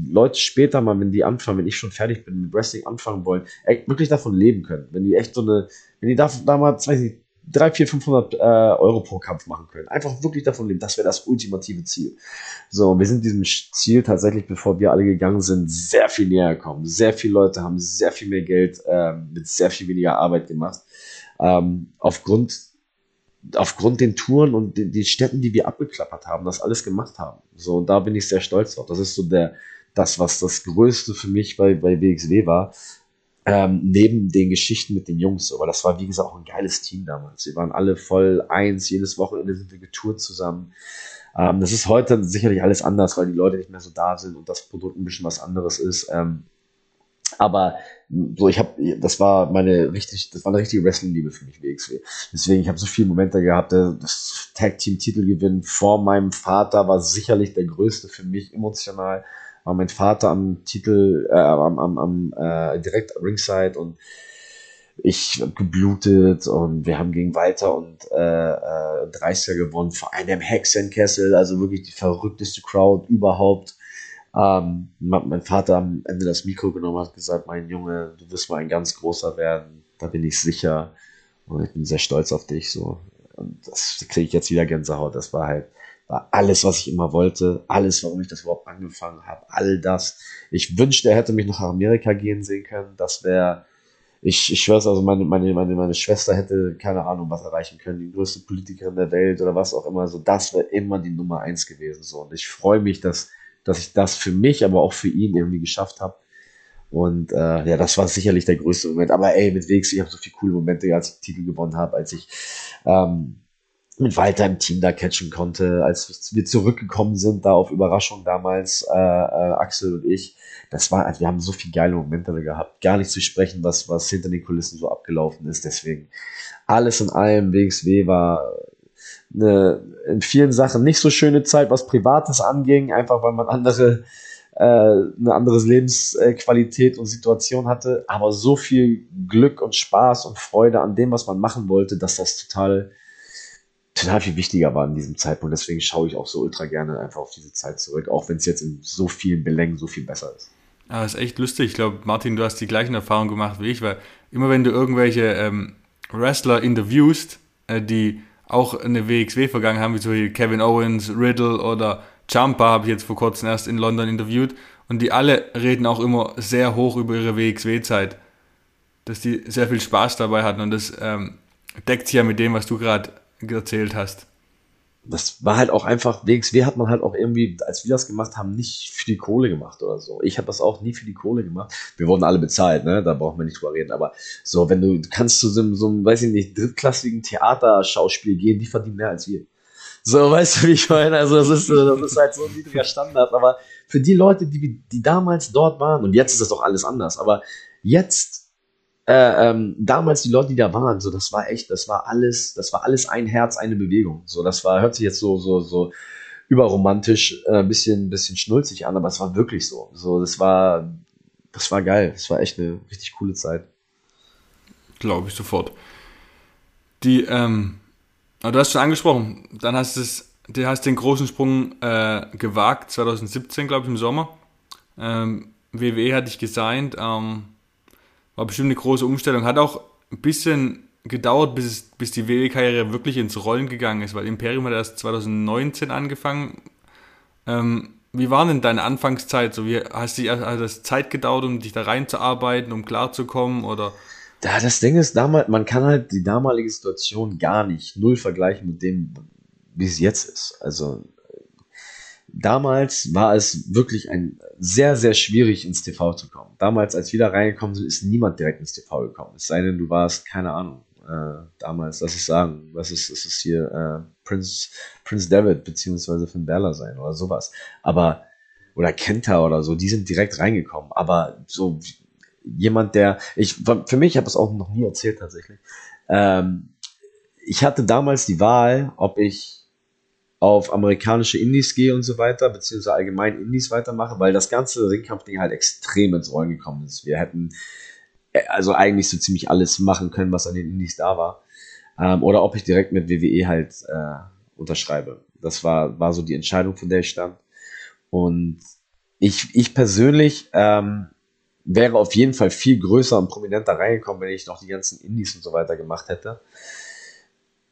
Leute 0.09 0.39
später 0.39 0.81
mal, 0.81 0.99
wenn 0.99 1.13
die 1.13 1.25
anfangen, 1.25 1.59
wenn 1.59 1.67
ich 1.67 1.77
schon 1.77 1.91
fertig 1.91 2.25
bin 2.25 2.43
mit 2.43 2.53
Wrestling 2.53 2.87
anfangen 2.87 3.25
wollen, 3.25 3.45
wirklich 3.87 4.09
davon 4.09 4.35
leben 4.35 4.63
können. 4.63 4.89
Wenn 4.91 5.05
die 5.05 5.15
echt 5.15 5.35
so 5.35 5.43
eine, 5.43 5.69
wenn 6.01 6.09
die 6.09 6.15
da, 6.15 6.31
damals, 6.45 6.87
weiß 6.87 7.01
ich, 7.01 7.23
3, 7.51 7.73
4, 7.73 7.89
500 7.89 8.35
äh, 8.35 8.39
Euro 8.39 9.01
pro 9.01 9.19
Kampf 9.19 9.47
machen 9.47 9.67
können. 9.71 9.89
Einfach 9.89 10.23
wirklich 10.23 10.45
davon 10.45 10.69
leben. 10.69 10.79
Das 10.79 10.97
wäre 10.97 11.07
das 11.07 11.27
ultimative 11.27 11.83
Ziel. 11.85 12.17
So, 12.71 12.99
wir 12.99 13.07
sind 13.07 13.25
diesem 13.25 13.43
Ziel 13.45 14.03
tatsächlich, 14.03 14.47
bevor 14.47 14.79
wir 14.79 14.93
alle 14.93 15.05
gegangen 15.05 15.41
sind, 15.41 15.71
sehr 15.71 16.09
viel 16.09 16.29
näher 16.29 16.55
gekommen. 16.55 16.87
Sehr 16.87 17.13
viele 17.13 17.35
Leute 17.35 17.63
haben 17.63 17.79
sehr 17.79 18.13
viel 18.13 18.29
mehr 18.29 18.43
Geld 18.43 18.81
äh, 18.87 19.15
mit 19.15 19.49
sehr 19.49 19.71
viel 19.71 19.89
weniger 19.89 20.19
Arbeit 20.19 20.47
gemacht. 20.47 20.81
Ähm, 21.41 21.93
aufgrund, 21.99 22.72
aufgrund 23.57 24.01
den 24.01 24.17
Touren 24.17 24.55
und 24.55 24.77
den, 24.77 24.93
den 24.93 25.05
Städten, 25.05 25.41
die 25.41 25.53
wir 25.53 25.67
abgeklappert 25.67 26.27
haben, 26.27 26.45
das 26.45 26.61
alles 26.61 26.85
gemacht 26.85 27.19
haben. 27.19 27.43
So, 27.57 27.79
und 27.79 27.87
da 27.87 28.01
bin 28.01 28.15
ich 28.15 28.29
sehr 28.29 28.41
stolz 28.41 28.75
drauf. 28.75 28.87
Das 28.87 28.99
ist 28.99 29.15
so 29.15 29.25
der, 29.25 29.55
das, 29.95 30.19
was 30.19 30.39
das 30.41 30.65
Größte 30.65 31.15
für 31.15 31.29
mich 31.29 31.57
bei, 31.57 31.75
bei 31.75 32.01
WXW 32.01 32.47
war 32.47 32.73
ähm, 33.45 33.81
neben 33.83 34.29
den 34.29 34.51
Geschichten 34.51 34.95
mit 34.95 35.09
den 35.09 35.19
Jungs. 35.19 35.53
Aber 35.53 35.67
das 35.67 35.85
war, 35.85 35.99
wie 36.01 36.07
gesagt, 36.07 36.29
auch 36.29 36.39
ein 36.39 36.45
geiles 36.45 36.83
Team 36.83 37.05
damals. 37.05 37.47
Wir 37.47 37.57
waren 37.57 37.73
alle 37.73 37.97
voll 37.97 38.45
eins, 38.49 38.89
jedes 38.91 39.19
Wochenende 39.19 39.55
sind 39.55 39.73
wir 39.73 39.79
getourt 39.79 40.21
zusammen. 40.21 40.73
Ähm, 41.37 41.61
das 41.61 41.73
ist 41.73 41.89
heute 41.89 42.23
sicherlich 42.23 42.63
alles 42.63 42.83
anders, 42.83 43.17
weil 43.17 43.27
die 43.27 43.33
Leute 43.33 43.57
nicht 43.57 43.71
mehr 43.71 43.81
so 43.81 43.91
da 43.91 44.17
sind 44.17 44.37
und 44.37 44.49
das 44.49 44.69
Produkt 44.69 44.97
ein 44.97 45.05
bisschen 45.05 45.25
was 45.25 45.41
anderes 45.41 45.79
ist. 45.79 46.09
Ähm, 46.13 46.45
aber 47.39 47.77
so, 48.37 48.49
ich 48.49 48.59
habe, 48.59 48.99
das 48.99 49.21
war 49.21 49.51
meine 49.51 49.93
richtig, 49.93 50.31
das 50.31 50.45
war 50.45 50.53
eine 50.53 50.61
richtige 50.61 50.85
Wrestling-Liebe 50.85 51.31
für 51.31 51.47
mich, 51.47 51.63
WXW. 51.63 52.01
Deswegen, 52.33 52.61
ich 52.61 52.69
habe 52.69 52.79
so 52.79 52.87
viele 52.87 53.09
Momente 53.09 53.41
gehabt. 53.41 53.73
Das 53.73 54.51
Tag-Team-Titelgewinn 54.55 55.63
vor 55.63 56.03
meinem 56.03 56.31
Vater 56.31 56.87
war 56.89 57.01
sicherlich 57.01 57.55
der 57.55 57.65
größte 57.65 58.09
für 58.09 58.25
mich 58.25 58.53
emotional 58.53 59.25
war 59.65 59.75
mein 59.75 59.89
Vater 59.89 60.29
am 60.29 60.65
Titel, 60.65 61.29
äh, 61.31 61.35
am, 61.35 61.79
am, 61.79 61.99
am 61.99 62.35
äh, 62.37 62.81
direkt 62.81 63.13
ringside 63.23 63.79
und 63.79 63.97
ich 64.97 65.41
hab 65.41 65.57
geblutet 65.57 66.47
und 66.47 66.87
wir 66.87 66.99
haben 66.99 67.13
gegen 67.13 67.35
Walter 67.35 67.75
und 67.75 67.99
äh, 68.13 68.53
äh, 68.53 69.07
30er 69.09 69.57
gewonnen, 69.57 69.91
vor 69.91 70.13
einem 70.13 70.41
Hexenkessel, 70.41 71.35
also 71.35 71.59
wirklich 71.61 71.83
die 71.83 71.93
verrückteste 71.93 72.61
Crowd 72.61 73.07
überhaupt. 73.09 73.77
Ähm, 74.35 74.89
mein 74.99 75.43
Vater 75.43 75.77
am 75.77 76.03
Ende 76.07 76.25
das 76.25 76.45
Mikro 76.45 76.73
genommen 76.73 76.99
hat 76.99 77.15
gesagt, 77.15 77.47
mein 77.47 77.69
Junge, 77.69 78.15
du 78.19 78.31
wirst 78.31 78.49
mal 78.49 78.57
ein 78.59 78.69
ganz 78.69 78.95
großer 78.95 79.37
werden, 79.37 79.85
da 79.99 80.07
bin 80.07 80.25
ich 80.25 80.41
sicher 80.41 80.95
und 81.47 81.63
ich 81.63 81.73
bin 81.73 81.85
sehr 81.85 81.99
stolz 81.99 82.33
auf 82.33 82.47
dich 82.47 82.73
so. 82.73 82.99
Und 83.35 83.67
das 83.67 84.05
kriege 84.09 84.27
ich 84.27 84.33
jetzt 84.33 84.51
wieder 84.51 84.65
Gänsehaut. 84.67 85.15
Das 85.15 85.33
war 85.33 85.49
halt, 85.49 85.67
war 86.07 86.29
alles, 86.31 86.65
was 86.65 86.79
ich 86.79 86.93
immer 86.93 87.13
wollte, 87.13 87.65
alles, 87.69 88.03
warum 88.05 88.21
ich 88.21 88.29
das 88.29 88.43
überhaupt 88.43 88.69
angefangen 88.69 89.23
habe, 89.27 89.45
all 89.49 89.81
das. 89.81 90.19
Ich 90.51 90.79
wünschte, 90.79 91.11
er 91.11 91.17
hätte 91.17 91.33
mich 91.33 91.47
nach 91.47 91.61
Amerika 91.61 92.13
gehen 92.15 92.43
sehen 92.43 92.65
können. 92.65 92.95
Das 92.97 93.25
wäre, 93.25 93.67
ich, 94.23 94.53
ich 94.53 94.63
schwör's 94.63 94.87
also, 94.87 95.03
meine, 95.03 95.25
meine, 95.25 95.53
meine, 95.53 95.75
meine 95.75 95.95
Schwester 95.95 96.35
hätte 96.35 96.77
keine 96.81 97.05
Ahnung, 97.05 97.29
was 97.29 97.43
erreichen 97.43 97.79
können, 97.79 98.01
die 98.01 98.13
größte 98.13 98.41
Politikerin 98.41 98.97
der 98.97 99.11
Welt 99.11 99.41
oder 99.43 99.55
was 99.55 99.75
auch 99.75 99.87
immer. 99.87 100.09
So, 100.09 100.19
das 100.19 100.55
wäre 100.55 100.65
immer 100.65 100.99
die 100.99 101.11
Nummer 101.11 101.41
eins 101.41 101.67
gewesen. 101.67 102.03
So, 102.03 102.23
und 102.23 102.33
ich 102.33 102.49
freue 102.49 102.81
mich, 102.81 103.01
dass, 103.01 103.31
dass 103.65 103.79
ich 103.79 103.93
das 103.93 104.17
für 104.17 104.33
mich, 104.33 104.65
aber 104.65 104.81
auch 104.81 104.93
für 104.93 105.09
ihn 105.09 105.37
irgendwie 105.37 105.61
geschafft 105.61 106.01
habe. 106.01 106.15
Und 106.91 107.33
äh, 107.33 107.65
ja, 107.65 107.77
das 107.77 107.97
war 107.97 108.07
sicherlich 108.07 108.45
der 108.45 108.57
größte 108.57 108.89
Moment. 108.89 109.11
Aber 109.11 109.35
ey, 109.35 109.51
mit 109.51 109.69
Wegs, 109.69 109.93
ich 109.93 110.01
habe 110.01 110.11
so 110.11 110.19
viele 110.19 110.35
coole 110.35 110.53
Momente, 110.53 110.95
als 110.95 111.09
ich 111.09 111.15
den 111.15 111.23
Titel 111.23 111.47
gewonnen 111.47 111.77
habe, 111.77 111.97
als 111.97 112.13
ich 112.13 112.29
ähm, 112.85 113.37
mit 113.99 114.17
Walter 114.17 114.47
im 114.47 114.59
Team 114.59 114.81
da 114.81 114.93
catchen 114.93 115.31
konnte, 115.31 115.85
als 115.85 116.31
wir 116.35 116.45
zurückgekommen 116.45 117.17
sind, 117.17 117.45
da 117.45 117.53
auf 117.53 117.71
Überraschung 117.71 118.25
damals, 118.25 118.87
äh, 118.93 118.99
äh, 118.99 119.53
Axel 119.55 119.95
und 119.95 120.05
ich. 120.05 120.37
Das 120.71 120.91
war, 120.91 121.07
also 121.07 121.21
wir 121.21 121.29
haben 121.29 121.41
so 121.41 121.53
viele 121.53 121.73
geile 121.73 121.95
Momente 121.95 122.33
gehabt. 122.43 122.83
Gar 122.83 122.99
nicht 122.99 123.11
zu 123.11 123.21
sprechen, 123.21 123.63
was, 123.63 123.89
was 123.89 124.11
hinter 124.11 124.29
den 124.29 124.45
Kulissen 124.45 124.79
so 124.79 124.91
abgelaufen 124.91 125.47
ist. 125.49 125.65
Deswegen 125.65 126.09
alles 126.67 127.01
in 127.01 127.11
allem, 127.11 127.53
WXW 127.53 128.07
war 128.07 128.43
eine, 129.35 129.81
in 130.07 130.21
vielen 130.21 130.53
Sachen 130.53 130.85
nicht 130.85 130.99
so 130.99 131.11
schöne 131.11 131.43
Zeit, 131.43 131.71
was 131.71 131.87
Privates 131.87 132.41
anging, 132.41 132.93
einfach 132.93 133.23
weil 133.23 133.33
man 133.33 133.49
andere, 133.49 134.05
äh, 134.57 134.65
eine 134.65 135.35
andere 135.35 135.59
Lebensqualität 135.59 136.99
und 136.99 137.07
Situation 137.07 137.69
hatte, 137.69 138.05
aber 138.09 138.33
so 138.33 138.57
viel 138.57 139.07
Glück 139.29 139.63
und 139.63 139.75
Spaß 139.75 140.27
und 140.27 140.39
Freude 140.39 140.81
an 140.81 140.95
dem, 140.95 141.11
was 141.11 141.27
man 141.27 141.39
machen 141.39 141.69
wollte, 141.69 141.97
dass 141.97 142.17
das 142.17 142.47
total 142.47 142.91
total 143.95 144.21
viel 144.21 144.37
wichtiger 144.37 144.75
war 144.75 144.87
in 144.87 144.95
diesem 144.95 145.17
Zeitpunkt. 145.17 145.53
Deswegen 145.53 145.81
schaue 145.81 146.09
ich 146.09 146.17
auch 146.17 146.27
so 146.27 146.41
ultra 146.41 146.67
gerne 146.67 146.99
einfach 146.99 147.21
auf 147.21 147.31
diese 147.31 147.53
Zeit 147.53 147.81
zurück, 147.81 148.09
auch 148.09 148.29
wenn 148.29 148.37
es 148.37 148.47
jetzt 148.47 148.63
in 148.63 148.79
so 148.81 149.09
vielen 149.09 149.45
Belängen 149.45 149.77
so 149.77 149.87
viel 149.87 150.05
besser 150.05 150.33
ist. 150.37 150.51
Ja, 150.89 151.05
ist 151.05 151.15
echt 151.15 151.39
lustig. 151.39 151.71
Ich 151.71 151.75
glaube, 151.75 152.01
Martin, 152.05 152.37
du 152.37 152.43
hast 152.43 152.57
die 152.57 152.67
gleichen 152.67 152.95
Erfahrungen 152.95 153.29
gemacht 153.29 153.61
wie 153.61 153.71
ich, 153.71 153.83
weil 153.83 153.99
immer 154.31 154.49
wenn 154.51 154.65
du 154.65 154.71
irgendwelche 154.71 155.33
ähm, 155.35 155.77
Wrestler 156.11 156.63
interviewst, 156.63 157.39
äh, 157.67 157.81
die 157.81 158.23
auch 158.47 158.79
eine 158.79 159.09
WXW-Vergangenheit 159.09 159.85
haben, 159.85 159.95
wie 159.95 160.01
zum 160.01 160.13
Beispiel 160.13 160.33
Kevin 160.33 160.61
Owens, 160.61 161.11
Riddle 161.11 161.61
oder 161.63 162.03
Jumper, 162.31 162.65
habe 162.67 162.85
ich 162.85 162.91
jetzt 162.91 163.05
vor 163.05 163.17
kurzem 163.17 163.49
erst 163.49 163.69
in 163.69 163.79
London 163.79 164.09
interviewt, 164.09 164.55
und 164.89 165.01
die 165.01 165.13
alle 165.13 165.51
reden 165.55 165.87
auch 165.87 166.01
immer 166.01 166.35
sehr 166.37 166.75
hoch 166.75 166.97
über 166.97 167.15
ihre 167.15 167.37
WXW-Zeit, 167.37 168.17
dass 169.05 169.21
die 169.21 169.43
sehr 169.47 169.69
viel 169.69 169.81
Spaß 169.81 170.17
dabei 170.17 170.43
hatten 170.43 170.61
und 170.61 170.71
das 170.71 170.93
ähm, 171.01 171.39
deckt 171.89 172.07
sich 172.07 172.15
ja 172.15 172.25
mit 172.25 172.39
dem, 172.39 172.55
was 172.55 172.67
du 172.67 172.79
gerade 172.79 173.11
erzählt 173.41 173.95
hast. 173.95 174.27
Das 175.05 175.45
war 175.45 175.57
halt 175.57 175.71
auch 175.71 175.85
einfach, 175.85 176.27
WXW 176.27 176.65
hat 176.65 176.77
man 176.77 176.89
halt 176.89 177.03
auch 177.03 177.15
irgendwie, 177.15 177.57
als 177.67 177.85
wir 177.85 177.91
das 177.91 178.07
gemacht 178.07 178.37
haben, 178.37 178.53
nicht 178.53 178.91
für 178.93 179.05
die 179.05 179.17
Kohle 179.17 179.49
gemacht 179.49 179.83
oder 179.83 179.99
so. 179.99 180.21
Ich 180.23 180.39
habe 180.39 180.47
das 180.47 180.61
auch 180.61 180.81
nie 180.81 180.95
für 180.95 181.05
die 181.05 181.13
Kohle 181.13 181.43
gemacht. 181.43 181.73
Wir 181.97 182.07
wurden 182.07 182.23
alle 182.23 182.39
bezahlt, 182.39 182.85
ne? 182.85 183.03
Da 183.03 183.15
brauchen 183.15 183.39
wir 183.39 183.45
nicht 183.45 183.61
drüber 183.61 183.73
reden. 183.73 183.91
Aber 183.91 184.13
so, 184.45 184.71
wenn 184.71 184.81
du 184.81 185.03
kannst 185.11 185.41
zu 185.41 185.49
so 185.49 185.61
einem, 185.61 185.75
so 185.75 185.89
einem 185.89 186.05
weiß 186.05 186.23
ich 186.23 186.33
nicht, 186.33 186.57
drittklassigen 186.57 187.23
Theaterschauspiel 187.23 188.37
gehen, 188.37 188.61
die 188.61 188.67
verdienen 188.67 188.97
mehr 188.97 189.09
als 189.09 189.27
wir. 189.27 189.45
So, 190.05 190.31
weißt 190.31 190.63
du, 190.63 190.67
wie 190.69 190.73
ich 190.73 190.89
meine? 190.89 191.17
Also, 191.19 191.37
das 191.37 191.49
ist, 191.49 191.69
das 191.69 192.01
ist 192.01 192.17
halt 192.17 192.35
so 192.35 192.45
ein 192.45 192.55
niedriger 192.55 192.85
Standard. 192.85 193.33
Aber 193.33 193.57
für 193.89 194.01
die 194.01 194.15
Leute, 194.15 194.47
die, 194.47 194.83
die 194.91 195.03
damals 195.03 195.51
dort 195.53 195.81
waren, 195.81 196.05
und 196.05 196.13
jetzt 196.15 196.33
ist 196.33 196.41
das 196.41 196.49
doch 196.49 196.63
alles 196.63 196.85
anders, 196.85 197.19
aber 197.19 197.43
jetzt 197.83 198.42
äh, 199.13 199.51
ähm, 199.51 199.77
damals 199.79 200.23
die 200.23 200.31
Leute, 200.31 200.49
die 200.49 200.57
da 200.57 200.73
waren, 200.73 200.99
so 201.01 201.11
das 201.11 201.33
war 201.33 201.51
echt, 201.51 201.71
das 201.71 201.87
war 201.87 202.07
alles, 202.07 202.55
das 202.55 202.73
war 202.73 202.85
alles 202.85 203.07
ein 203.09 203.27
Herz, 203.27 203.59
eine 203.59 203.77
Bewegung. 203.77 204.23
So, 204.25 204.43
das 204.43 204.65
war, 204.65 204.81
hört 204.81 204.95
sich 204.95 205.05
jetzt 205.05 205.19
so, 205.19 205.37
so, 205.37 205.61
so 205.61 205.93
überromantisch, 206.49 207.43
äh, 207.47 207.63
bisschen, 207.63 208.09
bisschen 208.09 208.39
schnulzig 208.39 208.87
an, 208.87 208.97
aber 208.97 209.09
es 209.09 209.21
war 209.21 209.35
wirklich 209.35 209.69
so. 209.69 209.91
So, 209.93 210.19
das 210.19 210.39
war, 210.39 210.91
das 211.53 211.71
war 211.71 211.83
geil. 211.83 212.13
Das 212.13 212.31
war 212.31 212.41
echt 212.41 212.59
eine 212.59 212.81
richtig 212.91 213.13
coole 213.13 213.35
Zeit. 213.35 213.65
Glaube 214.99 215.29
ich 215.29 215.35
sofort. 215.35 215.73
Die, 217.03 217.25
ähm, 217.25 217.81
du 218.41 218.59
hast 218.59 218.73
schon 218.73 218.81
angesprochen, 218.81 219.47
dann 219.61 219.77
hast 219.77 219.97
es, 219.97 220.31
du 220.49 220.67
hast 220.67 220.87
den 220.87 220.97
großen 220.97 221.27
Sprung 221.27 221.75
äh, 221.83 222.27
gewagt, 222.39 222.91
2017, 222.93 223.69
glaube 223.69 223.85
ich, 223.85 223.91
im 223.91 223.99
Sommer. 223.99 224.31
Ähm, 224.97 225.49
WWE 225.73 226.15
hat 226.15 226.29
dich 226.29 226.39
gesigned, 226.39 226.97
ähm, 226.99 227.45
War 228.37 228.47
bestimmt 228.47 228.67
eine 228.67 228.75
große 228.75 229.07
Umstellung. 229.07 229.45
Hat 229.45 229.59
auch 229.59 229.83
ein 230.11 230.21
bisschen 230.21 230.89
gedauert, 231.05 231.55
bis, 231.55 231.91
bis 231.99 232.13
die 232.13 232.29
WWE-Karriere 232.29 232.93
wirklich 232.93 233.17
ins 233.17 233.43
Rollen 233.45 233.69
gegangen 233.69 234.03
ist, 234.03 234.15
weil 234.15 234.27
Imperium 234.27 234.67
hat 234.67 234.73
erst 234.73 234.99
2019 234.99 235.91
angefangen. 235.91 236.63
Ähm, 237.47 237.95
wie 238.13 238.31
war 238.31 238.47
denn 238.47 238.61
deine 238.61 238.83
Anfangszeit? 238.83 239.55
So, 239.55 239.67
wie 239.67 239.81
hast 239.81 240.19
du 240.19 240.31
hat 240.31 240.61
das 240.61 240.83
Zeit 240.83 241.11
gedauert, 241.11 241.45
um 241.45 241.61
dich 241.61 241.73
da 241.73 241.83
reinzuarbeiten, 241.83 242.73
um 242.73 242.85
klarzukommen 242.85 243.65
oder? 243.65 243.93
Ja, 244.45 244.61
das 244.61 244.81
Ding 244.81 244.97
ist, 244.97 245.17
damals, 245.17 245.49
man 245.49 245.65
kann 245.65 245.85
halt 245.85 246.13
die 246.13 246.23
damalige 246.23 246.69
Situation 246.69 247.39
gar 247.39 247.67
nicht 247.67 247.97
null 247.97 248.17
vergleichen 248.17 248.67
mit 248.67 248.83
dem, 248.83 249.15
wie 249.75 249.87
es 249.87 249.99
jetzt 249.99 250.29
ist. 250.29 250.59
Also 250.61 251.05
damals 252.29 253.15
war 253.15 253.35
es 253.35 253.75
wirklich 253.75 254.11
ein 254.11 254.41
sehr, 254.65 254.95
sehr 254.95 255.13
schwierig 255.13 255.67
ins 255.67 255.83
TV 255.83 256.15
zu 256.15 256.31
kommen. 256.31 256.55
Damals, 256.59 256.95
als 256.95 257.13
wir 257.13 257.19
da 257.19 257.29
reingekommen 257.29 257.75
sind, 257.75 257.85
ist 257.85 258.05
niemand 258.05 258.39
direkt 258.39 258.61
ins 258.61 258.73
TV 258.73 259.01
gekommen. 259.09 259.33
Es 259.35 259.49
sei 259.49 259.61
denn, 259.61 259.77
du 259.77 259.91
warst, 259.91 260.25
keine 260.25 260.53
Ahnung, 260.53 260.85
äh, 261.01 261.43
damals, 261.59 262.01
lass 262.01 262.15
es 262.15 262.27
sagen, 262.27 262.71
was 262.73 262.93
ist, 262.93 263.11
ist 263.11 263.25
es 263.25 263.39
hier, 263.39 263.65
äh, 263.73 264.09
Prince, 264.23 264.69
Prince 265.05 265.29
David 265.29 265.65
beziehungsweise 265.65 266.29
Finn 266.29 266.47
Balor 266.47 266.75
sein 266.75 266.97
oder 266.97 267.13
sowas. 267.13 267.51
Aber, 267.83 268.23
oder 268.77 268.93
Kenta 268.93 269.45
oder 269.45 269.65
so, 269.65 269.75
die 269.75 269.89
sind 269.89 270.09
direkt 270.09 270.39
reingekommen. 270.39 270.93
Aber 270.93 271.43
so 271.49 271.81
jemand, 272.45 272.95
der, 272.95 273.19
ich, 273.35 273.57
für 273.87 273.97
mich, 273.97 274.13
ich 274.13 274.17
habe 274.17 274.29
es 274.29 274.37
auch 274.37 274.53
noch 274.53 274.73
nie 274.73 274.85
erzählt 274.85 275.19
tatsächlich, 275.19 275.59
ähm, 276.09 276.69
ich 277.45 277.65
hatte 277.65 277.83
damals 277.83 278.27
die 278.27 278.39
Wahl, 278.39 278.93
ob 278.97 279.19
ich 279.19 279.62
auf 280.43 280.73
amerikanische 280.73 281.39
Indies 281.39 281.73
gehe 281.77 281.95
und 281.95 282.03
so 282.03 282.19
weiter, 282.19 282.51
beziehungsweise 282.51 282.95
allgemein 282.95 283.41
Indies 283.41 283.71
weitermache, 283.71 284.19
weil 284.19 284.33
das 284.33 284.51
ganze 284.51 284.91
Ringkampfding 284.91 285.39
halt 285.39 285.53
extrem 285.53 286.15
ins 286.15 286.33
Rollen 286.33 286.51
gekommen 286.51 286.83
ist. 286.85 287.07
Wir 287.07 287.17
hätten 287.17 287.51
äh, 288.33 288.43
also 288.49 288.75
eigentlich 288.75 289.09
so 289.09 289.19
ziemlich 289.19 289.51
alles 289.51 289.79
machen 289.79 290.11
können, 290.11 290.33
was 290.33 290.49
an 290.49 290.55
den 290.55 290.69
Indies 290.69 290.97
da 290.97 291.17
war. 291.17 291.45
Ähm, 291.97 292.25
oder 292.25 292.43
ob 292.43 292.57
ich 292.57 292.65
direkt 292.65 292.91
mit 292.91 293.09
WWE 293.09 293.47
halt 293.47 293.73
äh, 293.87 294.17
unterschreibe. 294.57 295.21
Das 295.41 295.63
war, 295.63 296.01
war 296.01 296.13
so 296.13 296.23
die 296.23 296.35
Entscheidung, 296.35 296.77
von 296.77 296.89
der 296.89 296.99
ich 296.99 297.11
stand. 297.11 297.37
Und 298.11 298.59
ich, 299.21 299.55
ich 299.55 299.75
persönlich 299.75 300.49
ähm, 300.55 301.07
wäre 301.65 301.97
auf 301.97 302.17
jeden 302.17 302.35
Fall 302.35 302.51
viel 302.51 302.81
größer 302.81 303.17
und 303.17 303.29
prominenter 303.29 303.75
reingekommen, 303.75 304.21
wenn 304.23 304.35
ich 304.35 304.49
noch 304.49 304.59
die 304.59 304.67
ganzen 304.67 305.05
Indies 305.05 305.37
und 305.37 305.45
so 305.45 305.53
weiter 305.53 305.77
gemacht 305.77 306.09
hätte. 306.09 306.41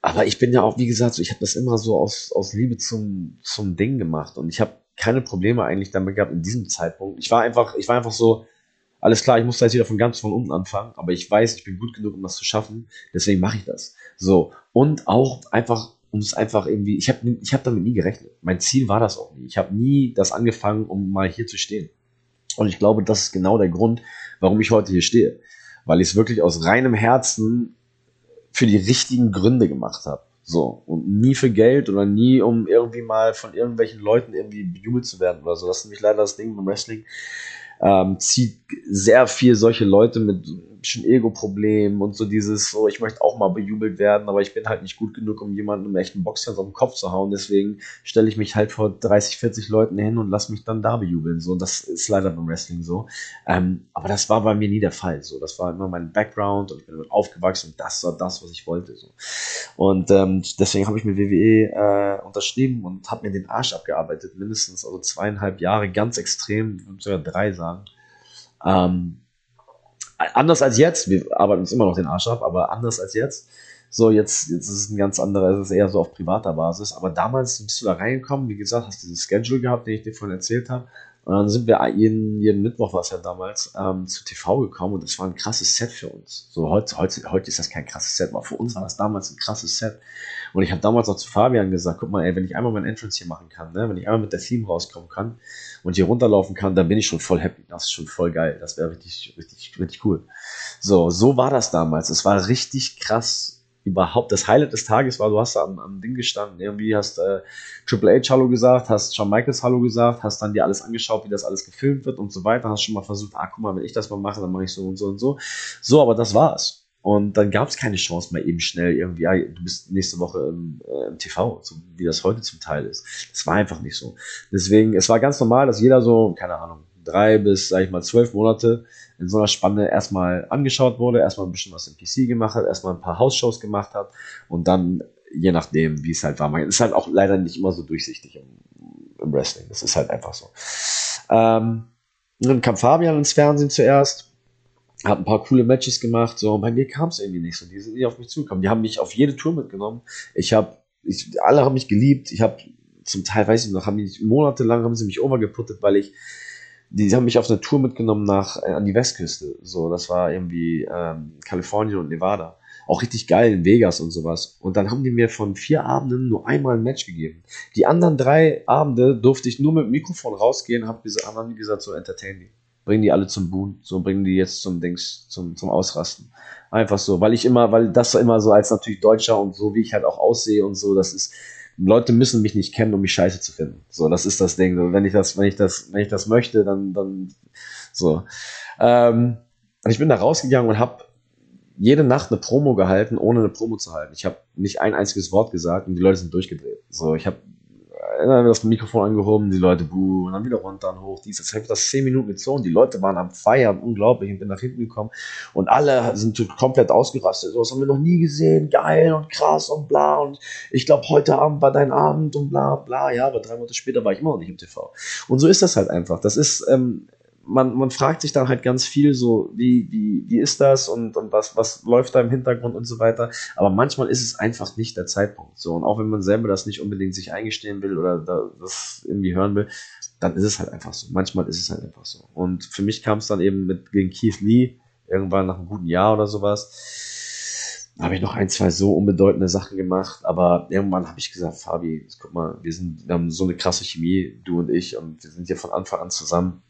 Aber 0.03 0.27
ich 0.27 0.39
bin 0.39 0.53
ja 0.53 0.63
auch, 0.63 0.79
wie 0.79 0.87
gesagt, 0.87 1.19
ich 1.19 1.31
habe 1.31 1.41
das 1.41 1.57
immer 1.57 1.77
so 1.77 1.99
aus, 1.99 2.33
aus 2.35 2.55
Liebe 2.55 2.79
zum, 2.79 3.39
zum 3.43 3.77
Ding 3.77 3.99
gemacht 3.99 4.39
und 4.39 4.49
ich 4.49 4.61
habe 4.61 4.73
keine 4.97 5.21
Probleme 5.21 5.63
eigentlich 5.63 5.91
damit 5.91 6.17
gehabt 6.17 6.33
in 6.33 6.43
diesem 6.43 6.69
Zeitpunkt. 6.69 7.19
Ich 7.21 7.31
war 7.31 7.43
einfach, 7.43 7.75
ich 7.77 7.89
war 7.89 7.97
einfach 7.97 8.13
so, 8.13 8.47
alles 9.01 9.23
klar, 9.23 9.39
ich 9.39 9.45
muss 9.45 9.59
da 9.59 9.67
jetzt 9.67 9.75
wieder 9.75 9.85
von 9.85 9.99
ganz 9.99 10.21
von 10.21 10.33
unten 10.33 10.53
anfangen, 10.53 10.93
aber 10.97 11.13
ich 11.13 11.31
weiß, 11.31 11.57
ich 11.57 11.65
bin 11.65 11.79
gut 11.79 11.95
genug, 11.95 12.15
um 12.15 12.23
das 12.23 12.37
zu 12.37 12.45
schaffen, 12.45 12.89
deswegen 13.15 13.41
mache 13.41 13.57
ich 13.59 13.65
das. 13.65 13.95
So, 14.17 14.53
und 14.73 15.07
auch 15.09 15.41
einfach, 15.53 15.95
um 16.11 16.21
es 16.21 16.35
einfach 16.35 16.67
irgendwie, 16.67 16.97
ich 16.97 17.09
habe 17.09 17.39
ich 17.41 17.55
hab 17.55 17.65
damit 17.65 17.83
nie 17.83 17.95
gerechnet. 17.95 18.33
Mein 18.43 18.61
Ziel 18.61 18.89
war 18.89 19.01
das 19.01 19.17
auch 19.17 19.35
nie. 19.35 19.47
Ich 19.47 19.57
habe 19.57 19.75
nie 19.75 20.13
das 20.13 20.33
angefangen, 20.33 20.85
um 20.85 21.11
mal 21.11 21.29
hier 21.31 21.47
zu 21.47 21.57
stehen. 21.57 21.89
Und 22.57 22.69
ich 22.69 22.79
glaube, 22.79 23.03
das 23.03 23.23
ist 23.23 23.33
genau 23.33 23.59
der 23.59 23.69
Grund, 23.69 24.03
warum 24.41 24.61
ich 24.61 24.71
heute 24.71 24.93
hier 24.93 25.03
stehe. 25.03 25.41
Weil 25.87 26.01
ich 26.01 26.09
es 26.09 26.17
wirklich 26.17 26.43
aus 26.43 26.65
reinem 26.65 26.95
Herzen 26.95 27.77
für 28.53 28.67
die 28.67 28.77
richtigen 28.77 29.33
Gründe 29.33 29.69
gemacht 29.69 30.07
habe. 30.07 30.23
So. 30.43 30.83
Und 30.87 31.09
nie 31.09 31.35
für 31.35 31.51
Geld 31.51 31.89
oder 31.89 32.05
nie, 32.05 32.41
um 32.41 32.67
irgendwie 32.67 33.03
mal 33.03 33.35
von 33.35 33.55
irgendwelchen 33.55 34.01
Leuten 34.01 34.35
irgendwie 34.35 34.65
bejubelt 34.65 35.07
zu 35.07 35.21
werden 35.21 35.43
oder 35.43 35.57
so. 35.57 35.67
Das 35.67 35.79
ist 35.79 35.85
nämlich 35.85 36.01
leider 36.01 36.19
das 36.19 36.37
Ding 36.37 36.57
beim 36.57 36.67
Wrestling 36.67 37.05
ähm, 37.81 38.19
zieht 38.19 38.59
sehr 38.89 39.27
viel 39.27 39.55
solche 39.55 39.85
Leute 39.85 40.21
mit 40.21 40.47
bisschen 40.81 41.05
Ego-Problemen 41.05 42.01
und 42.03 42.17
so 42.17 42.25
dieses, 42.25 42.71
so 42.71 42.89
ich 42.89 43.01
möchte 43.01 43.21
auch 43.23 43.39
mal 43.39 43.49
bejubelt 43.49 43.99
werden, 43.99 44.29
aber 44.29 44.41
ich 44.41 44.55
bin 44.55 44.67
halt 44.67 44.83
nicht 44.83 44.97
gut 44.97 45.15
genug, 45.15 45.41
um 45.43 45.55
jemanden 45.55 45.87
im 45.87 45.97
echten 45.97 46.23
Boxkampf 46.23 46.59
auf 46.59 46.67
den 46.67 46.73
Kopf 46.73 46.95
zu 46.95 47.13
hauen. 47.13 47.31
Deswegen 47.31 47.81
stelle 48.03 48.29
ich 48.29 48.37
mich 48.37 48.57
halt 48.57 48.73
vor 48.73 48.91
30, 48.91 49.37
40 49.37 49.69
Leuten 49.69 49.99
hin 49.99 50.19
und 50.19 50.31
lasse 50.31 50.53
mich 50.53 50.65
dann 50.65 50.83
da 50.83 50.97
bejubeln. 50.97 51.41
So, 51.41 51.57
das 51.57 51.81
ist 51.81 52.09
leider 52.09 52.31
beim 52.31 52.49
Wrestling 52.49 52.83
so. 52.83 53.09
Ähm, 53.47 53.87
aber 53.95 54.09
das 54.09 54.29
war 54.29 54.43
bei 54.43 54.55
mir 54.55 54.69
nie 54.69 54.81
der 54.81 54.93
Fall. 54.93 55.23
So, 55.23 55.39
das 55.39 55.59
war 55.59 55.71
immer 55.71 55.89
mein 55.89 56.13
Background 56.13 56.73
und 56.73 56.81
ich 56.81 56.87
bin 56.87 56.97
damit 56.97 57.11
aufgewachsen 57.11 57.71
und 57.71 57.81
das 57.81 58.03
war 58.05 58.17
das, 58.17 58.43
was 58.43 58.51
ich 58.51 58.67
wollte. 58.67 58.95
So. 58.97 59.09
Und 59.77 60.11
ähm, 60.11 60.43
deswegen 60.59 60.87
habe 60.87 60.99
ich 60.99 61.05
mit 61.05 61.17
WWE 61.17 61.71
äh, 61.73 62.27
unterschrieben 62.27 62.85
und 62.85 63.11
habe 63.11 63.27
mir 63.27 63.33
den 63.33 63.49
Arsch 63.49 63.73
abgearbeitet, 63.73 64.37
mindestens 64.37 64.85
also 64.85 64.99
zweieinhalb 64.99 65.61
Jahre, 65.61 65.91
ganz 65.91 66.19
extrem, 66.19 66.97
sogar 66.99 67.19
drei 67.19 67.53
sagen. 67.53 67.85
Ähm, 68.65 69.21
anders 70.35 70.63
als 70.63 70.79
jetzt, 70.79 71.09
wir 71.09 71.27
arbeiten 71.39 71.61
uns 71.61 71.73
immer 71.73 71.87
noch 71.87 71.97
den 71.97 72.07
Arsch 72.07 72.29
ab, 72.29 72.43
aber 72.43 72.71
anders 72.71 73.01
als 73.01 73.15
jetzt. 73.15 73.49
So, 73.93 74.11
jetzt, 74.11 74.49
jetzt 74.51 74.69
ist 74.69 74.75
es 74.75 74.91
ein 74.91 74.97
ganz 74.97 75.19
anderer, 75.19 75.59
es 75.59 75.67
ist 75.67 75.77
eher 75.77 75.89
so 75.89 76.01
auf 76.01 76.15
privater 76.15 76.53
Basis. 76.53 76.93
Aber 76.93 77.11
damals 77.11 77.61
bist 77.61 77.81
du 77.81 77.87
da 77.87 77.95
reingekommen, 77.95 78.49
wie 78.49 78.57
gesagt, 78.57 78.87
hast 78.87 79.03
diesen 79.03 79.17
Schedule 79.17 79.61
gehabt, 79.61 79.87
den 79.87 79.95
ich 79.95 80.03
dir 80.03 80.15
vorhin 80.15 80.37
erzählt 80.37 80.71
habe. 80.71 80.87
Und 81.25 81.35
dann 81.35 81.49
sind 81.49 81.67
wir 81.67 81.87
jeden, 81.89 82.41
jeden 82.41 82.63
Mittwoch, 82.63 82.93
war 82.93 83.01
es 83.01 83.11
ja 83.11 83.19
damals, 83.19 83.73
ähm, 83.79 84.07
zu 84.07 84.25
TV 84.25 84.61
gekommen 84.61 84.95
und 84.95 85.03
das 85.03 85.19
war 85.19 85.27
ein 85.27 85.35
krasses 85.35 85.77
Set 85.77 85.91
für 85.91 86.09
uns. 86.09 86.49
So 86.51 86.69
heute, 86.71 86.97
heute, 86.97 87.31
heute 87.31 87.49
ist 87.49 87.59
das 87.59 87.69
kein 87.69 87.85
krasses 87.85 88.17
Set, 88.17 88.31
aber 88.31 88.43
für 88.43 88.57
uns 88.57 88.75
war 88.75 88.83
das 88.83 88.97
damals 88.97 89.31
ein 89.31 89.37
krasses 89.37 89.79
Set. 89.79 89.99
Und 90.53 90.63
ich 90.63 90.71
habe 90.71 90.81
damals 90.81 91.09
auch 91.09 91.17
zu 91.17 91.29
Fabian 91.29 91.71
gesagt, 91.71 92.01
guck 92.01 92.11
mal, 92.11 92.25
ey, 92.25 92.35
wenn 92.35 92.45
ich 92.45 92.57
einmal 92.57 92.73
mein 92.73 92.85
Entrance 92.85 93.19
hier 93.19 93.27
machen 93.27 93.49
kann, 93.49 93.73
ne, 93.73 93.89
wenn 93.89 93.97
ich 93.97 94.07
einmal 94.07 94.21
mit 94.21 94.33
der 94.33 94.41
Theme 94.41 94.67
rauskommen 94.67 95.09
kann 95.09 95.39
und 95.83 95.97
hier 95.97 96.07
runterlaufen 96.07 96.55
kann, 96.55 96.75
dann 96.75 96.89
bin 96.89 96.99
ich 96.99 97.07
schon 97.07 97.21
voll 97.21 97.41
happy. 97.41 97.65
Das 97.69 97.85
ist 97.85 97.93
schon 97.93 98.07
voll 98.07 98.33
geil. 98.33 98.59
Das 98.61 98.77
wäre 98.77 98.91
richtig, 98.91 99.35
richtig, 99.37 99.79
richtig 99.79 100.05
cool. 100.05 100.25
So, 100.81 101.11
so 101.11 101.37
war 101.37 101.51
das 101.51 101.71
damals. 101.71 102.11
Es 102.11 102.25
war 102.25 102.49
richtig 102.49 102.99
krass 103.01 103.61
überhaupt 103.85 104.31
das 104.31 104.47
Highlight 104.47 104.73
des 104.73 104.85
Tages 104.85 105.19
war, 105.19 105.31
du 105.31 105.39
hast 105.39 105.57
am, 105.57 105.79
am 105.79 106.01
Ding 106.01 106.15
gestanden, 106.15 106.61
irgendwie 106.61 106.95
hast 106.95 107.19
äh, 107.19 107.41
Triple 107.87 108.21
H 108.21 108.31
Hallo 108.31 108.49
gesagt, 108.49 108.91
hast 108.91 109.17
Shawn 109.17 109.31
Michaels 109.31 109.63
Hallo 109.63 109.81
gesagt, 109.81 110.23
hast 110.23 110.41
dann 110.43 110.53
dir 110.53 110.65
alles 110.65 110.83
angeschaut, 110.83 111.25
wie 111.25 111.31
das 111.31 111.45
alles 111.45 111.65
gefilmt 111.65 112.05
wird 112.05 112.19
und 112.19 112.33
so 112.33 112.45
weiter, 112.45 112.69
hast 112.69 112.83
schon 112.83 112.95
mal 112.95 113.03
versucht, 113.03 113.33
ah, 113.35 113.47
guck 113.47 113.63
mal, 113.63 113.75
wenn 113.77 113.85
ich 113.85 113.93
das 113.93 114.11
mal 114.11 114.19
mache, 114.19 114.41
dann 114.41 114.53
mache 114.53 114.65
ich 114.65 114.73
so 114.73 114.87
und 114.87 114.97
so 114.97 115.07
und 115.07 115.19
so. 115.19 115.39
So, 115.81 116.03
aber 116.03 116.15
das 116.15 116.35
war's. 116.35 116.80
Und 117.03 117.35
dann 117.35 117.51
gab 117.51 117.69
es 117.69 117.77
keine 117.77 117.97
Chance 117.97 118.35
mehr 118.35 118.45
eben 118.45 118.61
schnell 118.61 118.95
irgendwie, 118.95 119.23
ja, 119.23 119.33
du 119.35 119.63
bist 119.63 119.91
nächste 119.91 120.19
Woche 120.19 120.49
im, 120.49 120.81
äh, 120.87 121.09
im 121.09 121.19
TV, 121.19 121.61
so 121.63 121.77
wie 121.97 122.05
das 122.05 122.25
heute 122.25 122.43
zum 122.43 122.61
Teil 122.61 122.85
ist. 122.85 123.05
Das 123.33 123.47
war 123.47 123.55
einfach 123.55 123.81
nicht 123.81 123.97
so. 123.97 124.17
Deswegen, 124.53 124.95
es 124.95 125.09
war 125.09 125.19
ganz 125.19 125.41
normal, 125.41 125.67
dass 125.67 125.81
jeder 125.81 126.03
so, 126.03 126.35
keine 126.39 126.57
Ahnung, 126.57 126.81
drei 127.05 127.39
bis, 127.39 127.71
sag 127.71 127.85
ich 127.85 127.91
mal, 127.91 128.03
zwölf 128.03 128.35
Monate 128.35 128.85
in 129.19 129.29
so 129.29 129.39
einer 129.39 129.49
Spanne 129.49 129.91
erstmal 129.91 130.47
angeschaut 130.51 130.99
wurde, 130.99 131.21
erstmal 131.21 131.47
ein 131.47 131.53
bisschen 131.53 131.73
was 131.73 131.87
im 131.87 131.97
PC 131.97 132.29
gemacht 132.29 132.55
hat, 132.55 132.67
erstmal 132.67 132.95
ein 132.95 133.01
paar 133.01 133.19
Hausshows 133.19 133.61
gemacht 133.61 133.95
hat 133.95 134.11
und 134.49 134.69
dann, 134.69 135.03
je 135.35 135.53
nachdem, 135.53 136.03
wie 136.05 136.11
es 136.11 136.23
halt 136.23 136.39
war, 136.39 136.49
man 136.49 136.69
ist 136.69 136.81
halt 136.81 136.93
auch 136.93 137.09
leider 137.09 137.39
nicht 137.39 137.57
immer 137.57 137.73
so 137.73 137.83
durchsichtig 137.83 138.37
im, 138.37 138.59
im 139.19 139.33
Wrestling. 139.33 139.67
Das 139.69 139.83
ist 139.83 139.97
halt 139.97 140.11
einfach 140.11 140.35
so. 140.35 140.51
Ähm, 141.31 141.85
dann 142.41 142.61
kam 142.61 142.77
Fabian 142.77 143.19
ins 143.19 143.33
Fernsehen 143.33 143.71
zuerst, 143.71 144.30
hat 145.05 145.19
ein 145.19 145.25
paar 145.25 145.43
coole 145.43 145.65
Matches 145.65 146.01
gemacht, 146.01 146.39
so, 146.39 146.59
bei 146.59 146.71
mir 146.71 146.87
kam 146.87 147.09
es 147.09 147.21
irgendwie 147.21 147.41
nicht 147.41 147.57
so. 147.57 147.67
Die 147.67 147.81
sind 147.81 147.95
nicht 147.95 148.07
auf 148.07 148.19
mich 148.19 148.29
zugekommen. 148.29 148.63
Die 148.63 148.69
haben 148.69 148.83
mich 148.83 149.01
auf 149.01 149.15
jede 149.15 149.35
Tour 149.37 149.55
mitgenommen. 149.55 150.03
Ich 150.35 150.53
habe, 150.53 150.77
ich, 151.03 151.31
alle 151.43 151.65
haben 151.65 151.75
mich 151.75 151.89
geliebt. 151.89 152.33
Ich 152.33 152.41
habe 152.43 152.59
zum 153.05 153.25
Teil, 153.25 153.49
weiß 153.49 153.67
ich 153.67 153.73
noch, 153.73 153.87
haben 153.87 153.97
mich 153.97 154.21
monatelang 154.21 154.85
haben 154.85 154.95
sie 154.95 155.07
mich 155.07 155.23
overgeputtet, 155.23 155.83
weil 155.83 155.97
ich 155.97 156.13
die 156.91 157.15
haben 157.15 157.25
mich 157.25 157.39
auf 157.39 157.49
eine 157.49 157.61
Tour 157.61 157.79
mitgenommen 157.79 158.25
nach 158.25 158.63
äh, 158.63 158.73
an 158.73 158.85
die 158.85 158.95
Westküste. 158.95 159.57
So, 159.63 159.91
das 159.91 160.11
war 160.11 160.33
irgendwie 160.33 160.89
ähm, 160.93 161.35
Kalifornien 161.45 161.99
und 161.99 162.09
Nevada. 162.09 162.59
Auch 162.89 163.03
richtig 163.03 163.29
geil 163.29 163.53
in 163.53 163.65
Vegas 163.65 164.01
und 164.01 164.11
sowas. 164.11 164.59
Und 164.61 164.77
dann 164.77 164.91
haben 164.91 165.05
die 165.05 165.13
mir 165.13 165.29
von 165.29 165.55
vier 165.55 165.85
Abenden 165.85 166.29
nur 166.29 166.49
einmal 166.49 166.77
ein 166.77 166.83
Match 166.83 167.07
gegeben. 167.07 167.45
Die 167.77 167.87
anderen 167.87 168.17
drei 168.17 168.65
Abende 168.67 169.15
durfte 169.15 169.49
ich 169.49 169.61
nur 169.61 169.73
mit 169.73 169.85
dem 169.85 169.93
Mikrofon 169.93 170.35
rausgehen, 170.35 170.89
hab 170.89 171.05
haben 171.25 171.51
die 171.51 171.55
gesagt, 171.55 171.83
so 171.83 171.93
entertain 171.93 172.41
die. 172.41 172.51
Bringen 172.91 173.03
die 173.05 173.13
alle 173.13 173.29
zum 173.29 173.51
Boon, 173.51 173.79
so 173.83 174.01
bringen 174.01 174.25
die 174.25 174.35
jetzt 174.35 174.63
zum 174.63 174.81
Dings, 174.81 175.29
zum, 175.29 175.55
zum 175.55 175.71
Ausrasten. 175.71 176.33
Einfach 176.73 176.99
so, 176.99 177.21
weil 177.21 177.33
ich 177.33 177.45
immer, 177.45 177.71
weil 177.71 177.93
das 177.93 178.17
immer 178.17 178.41
so 178.41 178.51
als 178.51 178.73
natürlich 178.73 178.99
Deutscher 178.99 179.41
und 179.41 179.55
so, 179.55 179.77
wie 179.77 179.83
ich 179.83 179.93
halt 179.95 180.05
auch 180.05 180.19
aussehe 180.19 180.67
und 180.67 180.75
so, 180.75 180.97
das 180.97 181.15
ist, 181.15 181.33
Leute 181.77 182.13
müssen 182.13 182.43
mich 182.43 182.57
nicht 182.57 182.75
kennen, 182.75 182.93
um 182.93 183.01
mich 183.01 183.13
scheiße 183.13 183.41
zu 183.41 183.53
finden. 183.53 183.85
So, 183.91 184.09
das 184.09 184.27
ist 184.27 184.41
das 184.41 184.57
Ding. 184.57 184.93
Wenn 184.93 185.05
ich 185.05 185.13
das, 185.13 185.39
wenn 185.39 185.45
ich 185.45 185.55
das, 185.55 185.93
wenn 185.93 186.01
ich 186.01 186.09
das 186.09 186.27
möchte, 186.27 186.65
dann, 186.65 186.93
dann 186.93 187.33
so. 187.93 188.25
Ähm, 188.81 189.37
ich 189.87 190.01
bin 190.01 190.09
da 190.09 190.17
rausgegangen 190.17 190.69
und 190.69 190.81
habe 190.81 191.05
jede 191.79 192.03
Nacht 192.03 192.33
eine 192.33 192.41
Promo 192.41 192.75
gehalten, 192.75 193.19
ohne 193.19 193.39
eine 193.39 193.51
Promo 193.51 193.77
zu 193.77 193.93
halten. 193.93 194.15
Ich 194.17 194.25
habe 194.25 194.39
nicht 194.57 194.81
ein 194.81 194.95
einziges 194.95 195.31
Wort 195.31 195.53
gesagt 195.53 195.87
und 195.87 195.95
die 195.95 196.03
Leute 196.03 196.19
sind 196.19 196.35
durchgedreht. 196.35 196.83
So, 196.89 197.15
ich 197.15 197.29
habe 197.29 197.37
dann 198.19 198.29
haben 198.29 198.45
wir 198.45 198.49
das 198.49 198.65
Mikrofon 198.65 199.11
angehoben, 199.11 199.51
die 199.51 199.59
Leute 199.59 199.85
buh, 199.85 200.27
und 200.27 200.33
dann 200.33 200.45
wieder 200.45 200.59
runter 200.59 200.91
und 200.93 201.01
hoch, 201.01 201.21
dies, 201.23 201.41
ich 201.41 201.55
habe 201.55 201.67
das 201.67 201.89
zehn 201.89 202.05
Minuten 202.05 202.29
gezogen, 202.29 202.63
die 202.63 202.71
Leute 202.71 203.01
waren 203.03 203.17
am 203.17 203.31
Feiern, 203.31 203.79
unglaublich, 203.79 204.31
ich 204.31 204.39
bin 204.39 204.49
nach 204.49 204.61
hinten 204.61 204.81
gekommen. 204.81 205.11
Und 205.53 205.69
alle 205.69 206.17
sind 206.17 206.47
komplett 206.59 206.91
ausgerastet, 206.91 207.53
so 207.53 207.61
was 207.61 207.71
haben 207.71 207.81
wir 207.81 207.87
noch 207.87 207.99
nie 207.99 208.21
gesehen, 208.21 208.71
geil 208.71 209.13
und 209.13 209.31
krass 209.31 209.69
und 209.69 209.89
bla. 209.89 210.19
Und 210.19 210.39
ich 210.71 210.87
glaube, 210.87 211.09
heute 211.09 211.39
Abend 211.39 211.63
war 211.63 211.73
dein 211.73 211.93
Abend 211.93 212.37
und 212.37 212.51
bla 212.51 212.77
bla, 212.77 213.13
ja, 213.13 213.27
aber 213.27 213.41
drei 213.41 213.57
Monate 213.57 213.75
später 213.75 214.05
war 214.05 214.13
ich 214.13 214.21
immer 214.21 214.31
noch 214.31 214.39
nicht 214.39 214.51
im 214.51 214.59
TV. 214.59 214.93
Und 215.29 215.39
so 215.39 215.49
ist 215.49 215.63
das 215.63 215.77
halt 215.77 215.91
einfach, 215.91 216.21
das 216.21 216.37
ist, 216.37 216.67
ähm, 216.69 217.09
man, 217.51 217.75
man 217.75 217.91
fragt 217.91 218.23
sich 218.23 218.33
dann 218.33 218.49
halt 218.49 218.63
ganz 218.63 218.87
viel 218.87 219.13
so, 219.13 219.53
wie, 219.55 219.89
wie, 219.91 220.25
wie 220.29 220.39
ist 220.39 220.61
das 220.61 220.89
und, 220.89 221.17
und 221.17 221.33
was, 221.33 221.57
was 221.57 221.83
läuft 221.83 222.15
da 222.15 222.21
im 222.21 222.31
Hintergrund 222.31 222.77
und 222.77 222.85
so 222.85 222.99
weiter. 222.99 223.31
Aber 223.57 223.71
manchmal 223.71 224.09
ist 224.09 224.23
es 224.23 224.39
einfach 224.39 224.77
nicht 224.77 224.97
der 224.97 225.07
Zeitpunkt. 225.07 225.59
So, 225.59 225.75
und 225.75 225.85
auch 225.85 225.99
wenn 225.99 226.09
man 226.09 226.23
selber 226.23 226.49
das 226.49 226.67
nicht 226.67 226.81
unbedingt 226.81 227.15
sich 227.15 227.33
eingestehen 227.33 227.83
will 227.83 227.99
oder 227.99 228.19
da, 228.19 228.51
das 228.61 229.05
irgendwie 229.07 229.35
hören 229.35 229.55
will, 229.57 229.69
dann 230.21 230.37
ist 230.37 230.45
es 230.45 230.59
halt 230.61 230.71
einfach 230.71 230.93
so. 230.93 231.09
Manchmal 231.13 231.49
ist 231.49 231.61
es 231.61 231.71
halt 231.71 231.83
einfach 231.83 232.05
so. 232.05 232.29
Und 232.35 232.65
für 232.65 232.83
mich 232.83 233.03
kam 233.03 233.19
es 233.19 233.27
dann 233.27 233.41
eben 233.41 233.67
mit 233.67 233.91
gegen 233.91 234.11
Keith 234.11 234.41
Lee, 234.41 234.79
irgendwann 235.09 235.47
nach 235.47 235.59
einem 235.59 235.67
guten 235.67 235.87
Jahr 235.87 236.15
oder 236.15 236.29
sowas. 236.29 237.09
Da 237.97 238.05
habe 238.05 238.15
ich 238.15 238.23
noch 238.23 238.35
ein, 238.35 238.49
zwei 238.49 238.71
so 238.71 238.95
unbedeutende 238.95 239.49
Sachen 239.49 239.77
gemacht, 239.77 240.25
aber 240.25 240.69
irgendwann 240.71 241.07
habe 241.07 241.19
ich 241.19 241.33
gesagt, 241.33 241.57
Fabi, 241.57 242.07
guck 242.19 242.33
mal, 242.33 242.59
wir 242.63 242.73
sind, 242.73 243.07
wir 243.07 243.15
haben 243.15 243.31
so 243.31 243.45
eine 243.45 243.57
krasse 243.57 243.85
Chemie, 243.85 244.41
du 244.45 244.61
und 244.61 244.71
ich, 244.71 244.97
und 244.97 245.23
wir 245.23 245.31
sind 245.31 245.49
ja 245.49 245.57
von 245.57 245.73
Anfang 245.73 246.01
an 246.01 246.11
zusammen 246.11 246.63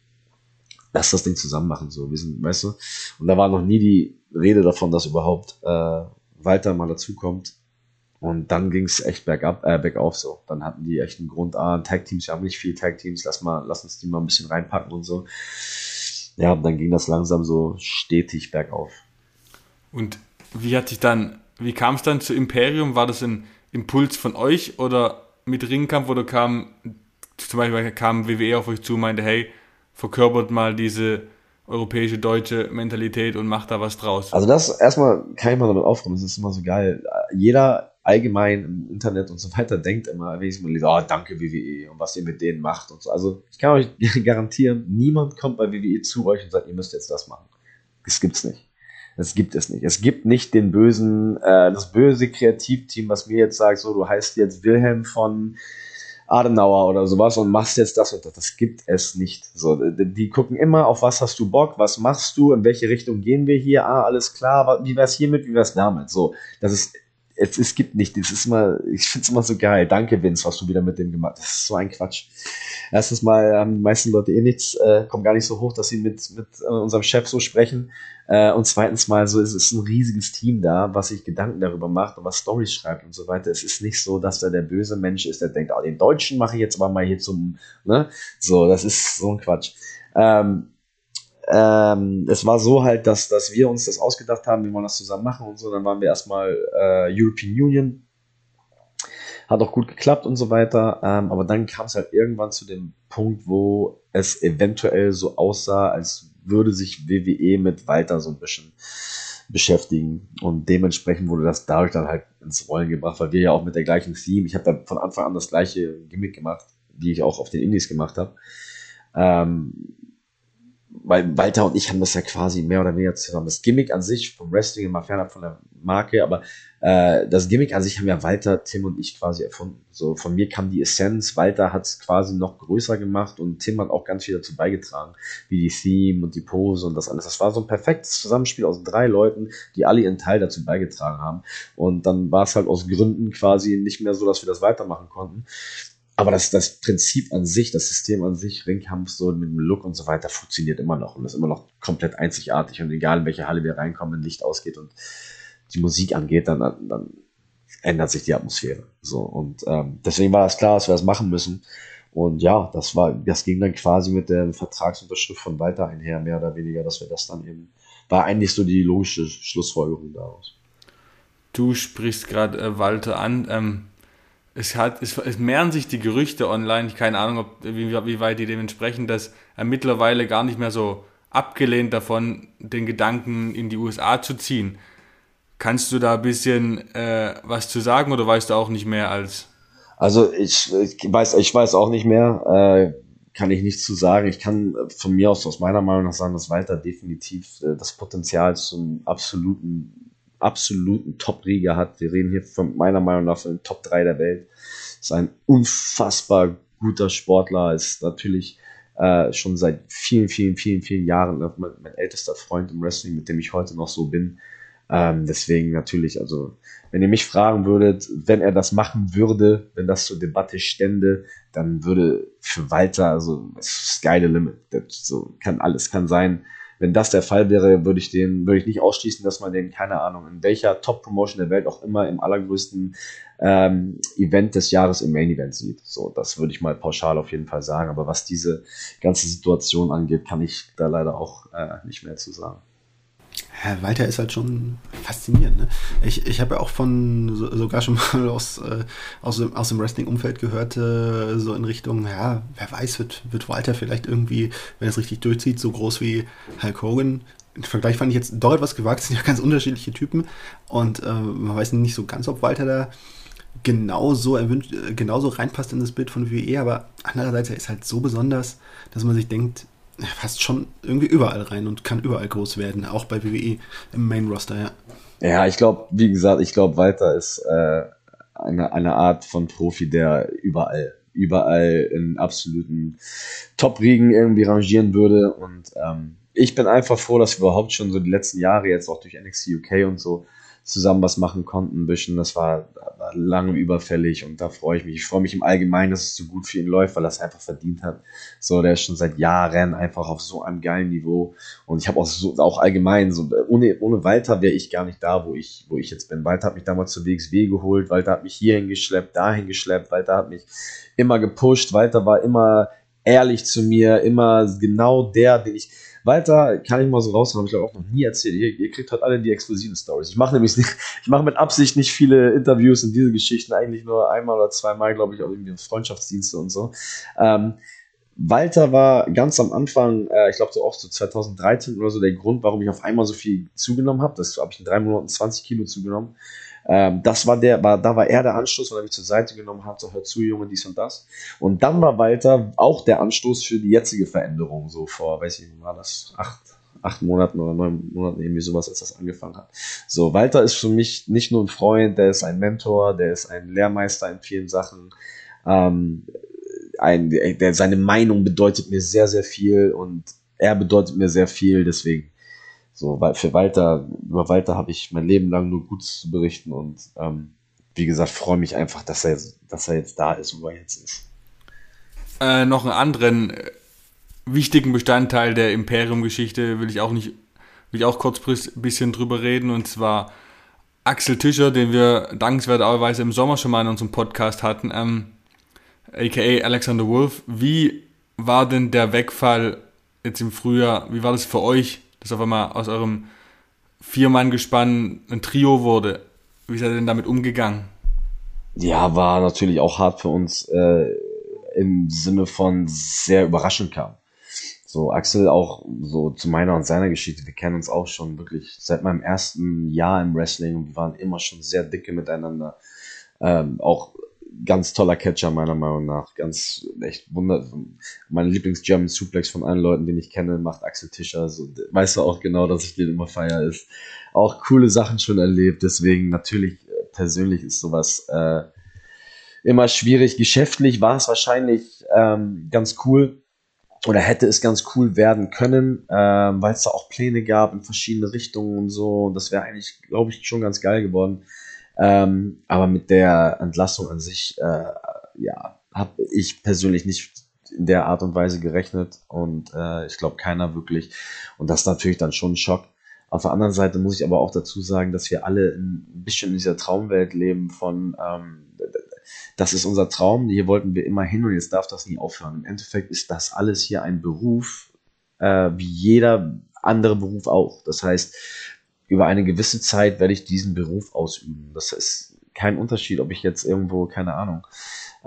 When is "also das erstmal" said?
34.32-35.24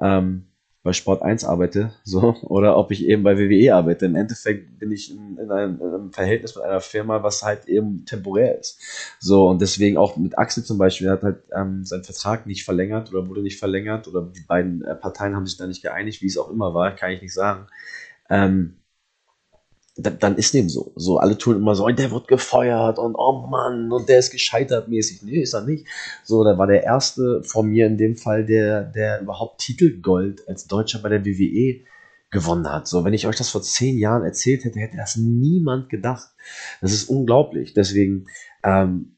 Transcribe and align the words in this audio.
ähm, 0.02 0.46
bei 0.84 0.94
Sport 0.94 1.22
1 1.22 1.44
arbeite, 1.44 1.94
so, 2.04 2.36
oder 2.44 2.78
ob 2.78 2.92
ich 2.92 3.06
eben 3.06 3.24
bei 3.24 3.38
WWE 3.38 3.76
arbeite. 3.76 4.06
Im 4.06 4.16
Endeffekt 4.16 4.80
bin 4.80 4.92
ich 4.92 5.12
in, 5.12 5.38
in, 5.38 5.52
einem, 5.52 5.82
in, 5.82 5.88
einem, 5.88 6.14
Verhältnis 6.14 6.56
mit 6.56 6.64
einer 6.64 6.80
Firma, 6.80 7.24
was 7.24 7.44
halt 7.44 7.68
eben 7.68 8.06
temporär 8.06 8.58
ist. 8.58 8.80
So, 9.20 9.50
und 9.50 9.62
deswegen 9.62 9.98
auch 9.98 10.16
mit 10.16 10.38
Axel 10.38 10.64
zum 10.64 10.78
Beispiel, 10.78 11.10
hat 11.10 11.24
halt 11.24 11.44
ähm, 11.54 11.84
seinen 11.84 12.06
Vertrag 12.06 12.46
nicht 12.46 12.64
verlängert 12.64 13.14
oder 13.14 13.28
wurde 13.28 13.42
nicht 13.42 13.60
verlängert 13.60 14.08
oder 14.08 14.22
die 14.22 14.46
beiden 14.48 14.82
äh, 14.84 14.96
Parteien 14.96 15.36
haben 15.36 15.46
sich 15.46 15.58
da 15.58 15.68
nicht 15.68 15.82
geeinigt, 15.82 16.22
wie 16.22 16.28
es 16.28 16.38
auch 16.38 16.50
immer 16.50 16.74
war, 16.74 16.96
kann 16.96 17.12
ich 17.12 17.22
nicht 17.22 17.34
sagen. 17.34 17.68
Ähm, 18.30 18.78
dann, 19.96 20.18
dann 20.20 20.38
ist 20.38 20.54
dem 20.54 20.70
so. 20.70 20.92
So, 20.96 21.18
alle 21.20 21.38
tun 21.38 21.58
immer 21.58 21.76
so, 21.76 21.88
der 21.88 22.12
wird 22.12 22.28
gefeuert 22.28 22.98
und 22.98 23.16
oh 23.16 23.48
Mann, 23.48 23.92
und 23.92 24.10
der 24.10 24.20
ist 24.20 24.32
gescheitert 24.32 24.88
mäßig. 24.88 25.22
Nee, 25.24 25.42
ist 25.42 25.54
er 25.54 25.62
nicht. 25.62 25.86
So, 26.24 26.44
da 26.44 26.58
war 26.58 26.68
der 26.68 26.84
erste 26.84 27.44
von 27.44 27.70
mir 27.70 27.86
in 27.86 27.98
dem 27.98 28.16
Fall, 28.18 28.46
der, 28.46 28.84
der 28.84 29.22
überhaupt 29.22 29.62
Titelgold 29.62 30.48
als 30.48 30.68
Deutscher 30.68 31.00
bei 31.00 31.10
der 31.10 31.26
WWE 31.26 31.82
gewonnen 32.32 32.68
hat. 32.68 32.88
So, 32.88 33.06
wenn 33.06 33.14
ich 33.14 33.28
euch 33.28 33.36
das 33.36 33.50
vor 33.50 33.62
zehn 33.62 34.00
Jahren 34.00 34.24
erzählt 34.24 34.66
hätte, 34.66 34.80
hätte 34.80 34.98
das 34.98 35.16
niemand 35.16 35.90
gedacht. 35.90 36.30
Das 36.82 36.92
ist 36.92 37.08
unglaublich. 37.08 37.74
Deswegen, 37.74 38.26
ähm, 38.64 39.13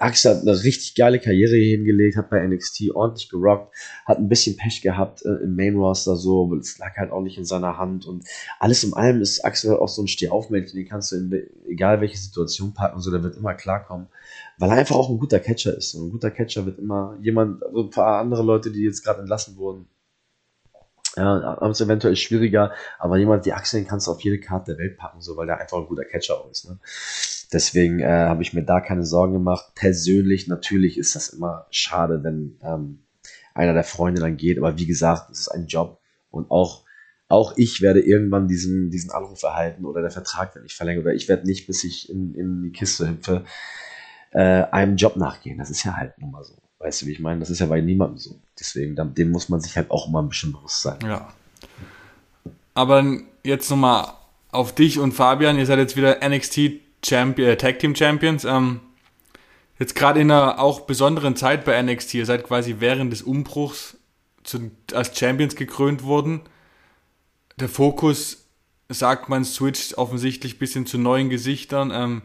Axel 0.00 0.34
hat 0.34 0.42
eine 0.42 0.62
richtig 0.62 0.94
geile 0.94 1.18
Karriere 1.18 1.56
hingelegt, 1.56 2.16
hat 2.16 2.30
bei 2.30 2.46
NXT 2.46 2.90
ordentlich 2.94 3.28
gerockt, 3.28 3.74
hat 4.04 4.18
ein 4.18 4.28
bisschen 4.28 4.56
Pech 4.56 4.82
gehabt 4.82 5.24
äh, 5.24 5.44
im 5.44 5.56
Main 5.56 5.76
Roster 5.76 6.16
so, 6.16 6.44
aber 6.44 6.56
es 6.56 6.78
lag 6.78 6.96
halt 6.96 7.10
auch 7.10 7.22
nicht 7.22 7.38
in 7.38 7.44
seiner 7.44 7.78
Hand 7.78 8.06
und 8.06 8.24
alles 8.58 8.84
in 8.84 8.94
allem 8.94 9.20
ist 9.20 9.44
Axel 9.44 9.76
auch 9.76 9.88
so 9.88 10.02
ein 10.02 10.08
Stehaufmännchen, 10.08 10.78
den 10.78 10.88
kannst 10.88 11.12
du 11.12 11.16
in 11.16 11.46
egal 11.68 12.00
welche 12.00 12.16
Situation 12.18 12.74
packen, 12.74 13.00
so 13.00 13.10
der 13.10 13.22
wird 13.22 13.36
immer 13.36 13.54
klarkommen, 13.54 14.08
weil 14.58 14.70
er 14.70 14.76
einfach 14.76 14.96
auch 14.96 15.10
ein 15.10 15.18
guter 15.18 15.40
Catcher 15.40 15.76
ist 15.76 15.94
und 15.94 16.08
ein 16.08 16.10
guter 16.10 16.30
Catcher 16.30 16.66
wird 16.66 16.78
immer 16.78 17.16
jemand, 17.20 17.62
also 17.64 17.84
ein 17.84 17.90
paar 17.90 18.20
andere 18.20 18.42
Leute, 18.42 18.70
die 18.70 18.82
jetzt 18.82 19.02
gerade 19.02 19.20
entlassen 19.20 19.56
wurden, 19.56 19.86
ja, 21.16 21.58
haben 21.60 21.70
es 21.70 21.80
eventuell 21.80 22.16
schwieriger, 22.16 22.72
aber 22.98 23.16
jemand, 23.16 23.46
die 23.46 23.52
Axel 23.52 23.84
kannst 23.84 24.06
du 24.06 24.12
auf 24.12 24.20
jede 24.20 24.38
Karte 24.38 24.72
der 24.72 24.84
Welt 24.84 24.98
packen, 24.98 25.22
so, 25.22 25.36
weil 25.36 25.46
der 25.46 25.58
einfach 25.58 25.78
ein 25.78 25.86
guter 25.86 26.04
Catcher 26.04 26.38
auch 26.38 26.50
ist. 26.50 26.68
Ne? 26.68 26.78
Deswegen 27.52 28.00
äh, 28.00 28.06
habe 28.06 28.42
ich 28.42 28.52
mir 28.52 28.62
da 28.62 28.80
keine 28.80 29.04
Sorgen 29.04 29.32
gemacht. 29.32 29.72
Persönlich 29.74 30.46
natürlich 30.48 30.98
ist 30.98 31.14
das 31.14 31.28
immer 31.28 31.66
schade, 31.70 32.22
wenn 32.22 32.58
ähm, 32.62 32.98
einer 33.54 33.72
der 33.72 33.84
Freunde 33.84 34.20
dann 34.20 34.36
geht. 34.36 34.58
Aber 34.58 34.78
wie 34.78 34.86
gesagt, 34.86 35.30
es 35.30 35.40
ist 35.40 35.48
ein 35.48 35.66
Job 35.66 36.00
und 36.30 36.50
auch 36.50 36.84
auch 37.28 37.54
ich 37.56 37.82
werde 37.82 38.00
irgendwann 38.00 38.46
diesen, 38.46 38.90
diesen 38.90 39.10
Anruf 39.10 39.42
erhalten 39.42 39.84
oder 39.84 40.00
der 40.00 40.12
Vertrag 40.12 40.54
wird 40.54 40.62
nicht 40.62 40.76
verlängert 40.76 41.04
oder 41.04 41.14
ich 41.14 41.28
werde 41.28 41.44
nicht, 41.44 41.66
bis 41.66 41.82
ich 41.82 42.08
in, 42.08 42.34
in 42.34 42.62
die 42.62 42.70
Kiste 42.70 43.08
hüpfe, 43.08 43.44
äh, 44.30 44.62
einem 44.70 44.96
Job 44.96 45.16
nachgehen. 45.16 45.58
Das 45.58 45.70
ist 45.70 45.82
ja 45.82 45.96
halt 45.96 46.16
nun 46.18 46.30
mal 46.30 46.44
so. 46.44 46.54
Weißt 46.78 47.02
du, 47.02 47.06
wie 47.06 47.12
ich 47.12 47.20
meine? 47.20 47.40
Das 47.40 47.50
ist 47.50 47.60
ja 47.60 47.66
bei 47.66 47.80
niemandem 47.80 48.18
so. 48.18 48.38
Deswegen, 48.58 48.96
dem 49.14 49.30
muss 49.30 49.48
man 49.48 49.60
sich 49.60 49.76
halt 49.76 49.90
auch 49.90 50.08
immer 50.08 50.22
ein 50.22 50.28
bisschen 50.28 50.52
bewusst 50.52 50.82
sein. 50.82 50.98
Ja. 51.02 51.32
Aber 52.74 53.04
jetzt 53.42 53.70
nochmal 53.70 54.12
auf 54.50 54.74
dich 54.74 54.98
und 54.98 55.12
Fabian. 55.12 55.58
Ihr 55.58 55.66
seid 55.66 55.78
jetzt 55.78 55.96
wieder 55.96 56.18
NXT 56.26 56.80
Champion, 57.04 57.48
äh, 57.48 57.56
Tag 57.56 57.78
Team 57.78 57.94
Champions. 57.94 58.44
Ähm, 58.44 58.80
jetzt 59.78 59.94
gerade 59.94 60.20
in 60.20 60.30
einer 60.30 60.58
auch 60.58 60.80
besonderen 60.80 61.36
Zeit 61.36 61.64
bei 61.64 61.80
NXT. 61.80 62.14
Ihr 62.14 62.26
seid 62.26 62.44
quasi 62.44 62.76
während 62.78 63.12
des 63.12 63.22
Umbruchs 63.22 63.96
zu, 64.44 64.70
als 64.92 65.16
Champions 65.18 65.56
gekrönt 65.56 66.04
worden. 66.04 66.40
Der 67.58 67.68
Fokus, 67.68 68.46
sagt 68.88 69.28
man, 69.28 69.44
switcht 69.44 69.98
offensichtlich 69.98 70.56
ein 70.56 70.58
bisschen 70.58 70.86
zu 70.86 70.98
neuen 70.98 71.30
Gesichtern. 71.30 71.90
Ähm, 71.92 72.22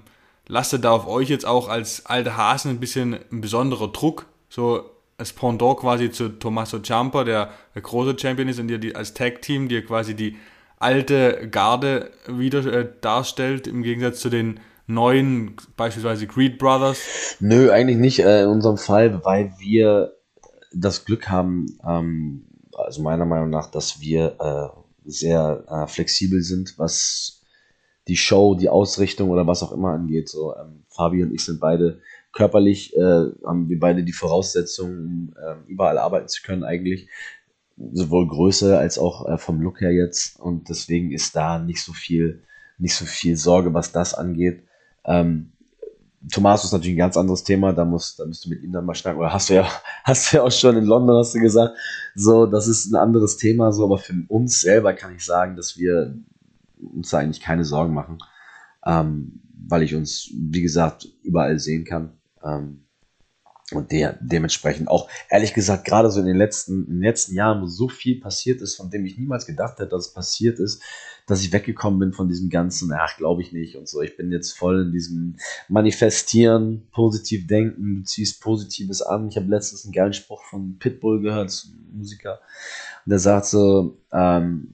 lastet 0.48 0.84
da 0.84 0.92
auf 0.92 1.08
euch 1.08 1.30
jetzt 1.30 1.46
auch 1.46 1.70
als 1.70 2.06
alte 2.06 2.38
Hasen 2.38 2.72
ein 2.72 2.80
bisschen 2.80 3.18
ein 3.32 3.42
besonderer 3.42 3.88
Druck? 3.88 4.26
So 4.52 4.84
als 5.18 5.32
Pendant 5.32 5.78
quasi 5.78 6.12
zu 6.12 6.28
Tommaso 6.28 6.80
Ciampa, 6.80 7.24
der 7.24 7.52
der 7.74 7.82
große 7.82 8.18
Champion 8.20 8.50
ist 8.50 8.60
und 8.60 8.70
ihr 8.70 8.80
die 8.80 8.94
als 8.94 9.14
Tag 9.14 9.42
Team, 9.42 9.70
die 9.70 9.82
quasi 9.82 10.14
die 10.14 10.36
alte 10.78 11.48
Garde 11.50 12.12
wieder 12.28 12.66
äh, 12.66 12.90
darstellt, 13.00 13.66
im 13.66 13.82
Gegensatz 13.82 14.20
zu 14.20 14.30
den 14.30 14.60
neuen, 14.88 15.56
beispielsweise 15.78 16.28
Creed 16.28 16.58
Brothers? 16.58 17.38
Nö, 17.40 17.72
eigentlich 17.72 17.98
nicht 17.98 18.20
äh, 18.20 18.44
in 18.44 18.50
unserem 18.50 18.78
Fall, 18.78 19.24
weil 19.24 19.54
wir 19.58 20.18
das 20.74 21.06
Glück 21.06 21.30
haben, 21.30 21.78
ähm, 21.88 22.46
also 22.74 23.02
meiner 23.02 23.26
Meinung 23.26 23.52
nach, 23.52 23.72
dass 23.72 24.02
wir 24.02 24.36
äh, 24.38 25.10
sehr 25.10 25.64
äh, 25.70 25.88
flexibel 25.88 26.42
sind, 26.42 26.78
was 26.78 27.42
die 28.10 28.18
Show, 28.18 28.56
die 28.56 28.68
Ausrichtung 28.68 29.30
oder 29.30 29.48
was 29.48 29.64
auch 29.64 29.72
immer 29.72 29.92
angeht. 29.92 30.28
So, 30.28 30.54
ähm, 30.58 30.84
Fabi 30.90 31.24
und 31.24 31.34
ich 31.34 31.46
sind 31.46 31.62
beide 31.62 32.02
körperlich, 32.34 32.96
äh, 32.96 33.26
haben 33.46 33.70
wir 33.70 33.80
beide 33.80 34.04
die 34.04 34.14
Voraussetzungen, 34.14 35.36
äh, 35.38 35.56
überall 35.70 35.98
arbeiten 35.98 36.28
zu 36.28 36.42
können 36.44 36.64
eigentlich. 36.64 37.10
Sowohl 37.94 38.28
Größe 38.28 38.78
als 38.78 39.00
auch 39.00 39.28
äh, 39.28 39.38
vom 39.38 39.62
Look 39.62 39.82
her 39.82 39.92
jetzt. 39.92 40.40
Und 40.40 40.70
deswegen 40.70 41.12
ist 41.12 41.36
da 41.36 41.60
nicht 41.60 41.84
so 41.84 41.94
viel, 41.94 42.44
nicht 42.78 42.96
so 42.96 43.06
viel 43.06 43.38
Sorge, 43.38 43.74
was 43.74 43.92
das 43.92 44.14
angeht. 44.14 44.64
Ähm, 45.06 45.52
Thomas 46.30 46.64
ist 46.64 46.72
natürlich 46.72 46.96
ein 46.96 47.00
ganz 47.00 47.18
anderes 47.18 47.44
Thema, 47.44 47.74
da 47.74 47.84
musst, 47.84 48.20
da 48.20 48.26
musst 48.26 48.46
du 48.46 48.50
mit 48.50 48.62
ihm 48.62 48.72
dann 48.72 48.86
mal 48.86 48.94
schnacken, 48.94 49.20
oder 49.20 49.34
hast 49.34 49.50
du 49.50 49.56
ja, 49.56 49.68
hast 50.04 50.32
du 50.32 50.38
ja 50.38 50.44
auch 50.44 50.52
schon 50.52 50.78
in 50.78 50.86
London, 50.86 51.18
hast 51.18 51.34
du 51.34 51.40
gesagt, 51.40 51.76
so, 52.14 52.46
das 52.46 52.68
ist 52.68 52.92
ein 52.92 52.96
anderes 52.96 53.38
Thema, 53.38 53.72
so, 53.72 53.86
aber 53.86 53.98
für 53.98 54.14
uns 54.28 54.62
selber 54.62 54.94
kann 54.94 55.16
ich 55.16 55.26
sagen, 55.26 55.56
dass 55.56 55.78
wir 55.78 56.16
uns 56.80 57.10
da 57.10 57.20
eigentlich 57.20 57.42
keine 57.42 57.66
Sorgen 57.66 57.94
machen, 57.94 58.20
ähm, 58.86 59.42
weil 59.68 59.84
ich 59.84 59.96
uns, 59.96 60.30
wie 60.34 60.62
gesagt, 60.62 61.08
überall 61.24 61.58
sehen 61.60 61.86
kann. 61.86 62.12
Ähm, 62.44 62.86
und 63.74 63.92
der 63.92 64.18
dementsprechend 64.22 64.90
auch, 64.90 65.10
ehrlich 65.30 65.54
gesagt, 65.54 65.86
gerade 65.86 66.12
so 66.12 66.20
in 66.20 66.26
den 66.26 66.36
letzten, 66.36 66.86
in 66.88 66.96
den 66.96 67.04
letzten 67.04 67.36
Jahren, 67.36 67.62
wo 67.62 67.68
so 67.68 67.88
viel 67.88 68.20
passiert 68.20 68.62
ist, 68.62 68.76
von 68.76 68.90
dem 68.90 69.06
ich 69.06 69.18
niemals 69.18 69.46
gedacht 69.46 69.80
hätte, 69.80 69.90
dass 69.90 70.08
es 70.08 70.14
passiert 70.14 70.60
ist, 70.60 70.82
dass 71.26 71.42
ich 71.42 71.54
weggekommen 71.54 72.00
bin 72.00 72.14
von 72.14 72.28
diesem 72.28 72.50
ganzen, 72.50 72.92
ach, 72.92 73.16
glaube 73.18 73.42
ich 73.42 73.54
nicht 73.54 73.78
und 73.78 73.88
so. 73.88 74.02
Ich 74.02 74.18
bin 74.18 74.32
jetzt 74.32 74.58
voll 74.58 74.82
in 74.82 74.92
diesem 74.92 75.38
Manifestieren, 75.70 76.88
positiv 76.92 77.48
denken, 77.48 77.98
du 77.98 78.04
ziehst 78.04 78.42
Positives 78.42 79.02
an. 79.02 79.30
Ich 79.30 79.38
habe 79.38 79.48
letztens 79.48 79.86
einen 79.86 79.94
geilen 79.94 80.14
Spruch 80.14 80.44
von 80.44 80.78
Pitbull 80.78 81.22
gehört, 81.22 81.68
Musiker, 81.94 82.42
und 83.06 83.12
der 83.12 83.20
sagt 83.20 83.46
so, 83.46 83.98
um, 84.12 84.74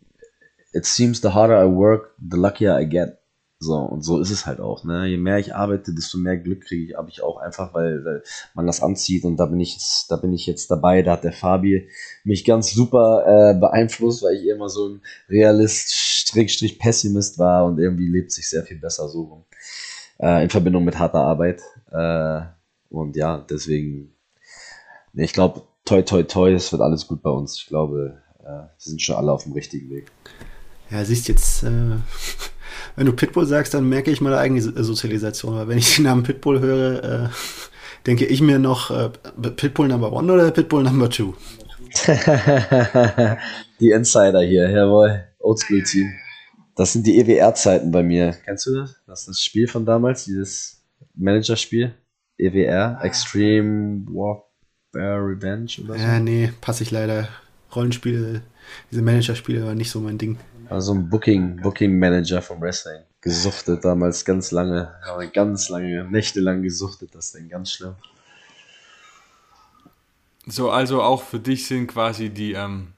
it 0.74 0.86
seems 0.86 1.22
the 1.22 1.30
harder 1.30 1.64
I 1.64 1.68
work, 1.68 2.16
the 2.20 2.38
luckier 2.38 2.80
I 2.80 2.88
get. 2.88 3.20
So, 3.60 3.76
und 3.76 4.04
so 4.04 4.20
ist 4.20 4.30
es 4.30 4.46
halt 4.46 4.60
auch. 4.60 4.84
Ne? 4.84 5.08
Je 5.08 5.18
mehr 5.18 5.40
ich 5.40 5.56
arbeite, 5.56 5.94
desto 5.94 6.20
mehr 6.20 6.38
Glück 6.38 6.66
kriege 6.66 6.84
ich, 6.84 6.96
habe 6.96 7.10
ich 7.10 7.24
auch 7.24 7.38
einfach, 7.38 7.74
weil, 7.74 8.06
weil 8.06 8.24
man 8.54 8.68
das 8.68 8.84
anzieht 8.84 9.24
und 9.24 9.38
da 9.38 9.48
bin 9.48 9.60
ich 9.60 9.74
jetzt, 9.74 10.12
da 10.12 10.16
bin 10.18 10.32
ich 10.32 10.46
jetzt 10.46 10.70
dabei. 10.70 11.02
Da 11.02 11.14
hat 11.14 11.24
der 11.24 11.34
Fabi 11.34 11.90
mich 12.24 12.46
ganz 12.46 12.72
super 12.72 13.24
äh, 13.26 13.60
beeinflusst, 13.60 14.22
weil 14.22 14.36
ich 14.36 14.48
immer 14.48 14.70
so 14.70 14.90
ein 14.90 15.02
Realist, 15.28 15.92
Strich, 15.92 16.78
Pessimist 16.78 17.40
war 17.40 17.66
und 17.66 17.80
irgendwie 17.80 18.08
lebt 18.08 18.32
sich 18.32 18.48
sehr 18.48 18.64
viel 18.64 18.78
besser 18.78 19.10
so 19.10 19.24
rum. 19.24 19.46
Äh, 20.20 20.44
in 20.44 20.50
Verbindung 20.52 20.84
mit 20.86 21.00
harter 21.00 21.22
Arbeit. 21.22 21.62
Äh, 21.92 22.42
und 22.90 23.16
ja, 23.16 23.40
deswegen, 23.50 24.14
ich 25.14 25.34
glaube, 25.34 25.64
toi, 25.84 26.04
toi, 26.04 26.22
toi, 26.24 26.54
es 26.54 26.72
wird 26.72 26.84
alles 26.84 27.08
gut 27.08 27.24
bei 27.24 27.32
uns. 27.32 27.58
Ich 27.58 27.66
glaube, 27.66 28.22
äh, 28.42 28.46
wir 28.46 28.70
sind 28.78 29.02
schon 29.02 29.16
alle 29.16 29.32
auf 29.32 29.44
dem 29.44 29.54
richtigen 29.54 29.90
Weg. 29.90 30.12
Ja, 30.92 31.04
siehst 31.04 31.28
jetzt, 31.28 31.64
äh, 31.64 31.98
wenn 32.96 33.06
du 33.06 33.14
Pitbull 33.14 33.46
sagst, 33.46 33.74
dann 33.74 33.88
merke 33.88 34.12
ich 34.12 34.22
meine 34.22 34.38
eigene 34.38 34.62
Sozialisation. 34.62 35.54
Aber 35.54 35.68
wenn 35.68 35.78
ich 35.78 35.96
den 35.96 36.06
Namen 36.06 36.24
Pitbull 36.24 36.60
höre, 36.60 37.04
äh, 37.04 37.30
denke 38.06 38.26
ich 38.26 38.42
mir 38.42 38.60
noch 38.60 38.92
äh, 38.92 39.10
Pitbull 39.56 39.88
Number 39.88 40.12
One 40.12 40.32
oder 40.32 40.52
Pitbull 40.52 40.84
Number 40.84 41.10
Two? 41.10 41.34
die 43.80 43.92
Insider 43.92 44.42
hier, 44.42 44.70
jawohl. 44.70 45.24
Oldschool-Team. 45.40 46.12
Das 46.76 46.94
sind 46.94 47.08
die 47.08 47.20
EWR-Zeiten 47.20 47.92
bei 47.92 48.04
mir. 48.04 48.36
Kennst 48.46 48.68
du 48.68 48.76
das? 48.76 48.96
Das 49.08 49.22
ist 49.22 49.30
das 49.30 49.42
Spiel 49.42 49.68
von 49.68 49.86
damals, 49.86 50.26
dieses 50.26 50.84
Manager-Spiel. 51.16 51.94
EWR, 52.38 53.00
Extreme 53.02 54.06
Warfare 54.08 55.26
Revenge 55.26 55.72
oder 55.84 55.96
so. 55.96 56.00
Ja, 56.00 56.20
nee, 56.20 56.52
passe 56.62 56.84
ich 56.84 56.92
leider. 56.92 57.30
Rollenspiele, 57.76 58.42
diese 58.92 59.02
Manager-Spiele 59.02 59.66
war 59.66 59.76
nicht 59.76 59.90
so 59.90 60.00
mein 60.00 60.18
Ding. 60.18 60.38
Also 60.70 60.94
ein 60.94 61.10
Booking, 61.10 61.62
Booking 61.62 61.98
Manager 61.98 62.42
vom 62.42 62.62
Wrestling. 62.62 63.02
Gesuchtet 63.22 63.84
damals 63.86 64.26
ganz 64.26 64.52
lange, 64.52 64.94
aber 65.08 65.26
ganz 65.28 65.70
lange, 65.70 66.04
nächtelang 66.06 66.62
gesuchtet, 66.62 67.14
das 67.14 67.32
Ding, 67.32 67.50
ganz 67.50 67.72
schlimm. 67.72 67.96
So, 70.46 70.72
also 70.72 71.02
auch 71.02 71.24
für 71.24 71.40
dich 71.40 71.68
sind 71.68 71.88
quasi 71.88 72.30
die, 72.30 72.54
ähm, 72.54 72.94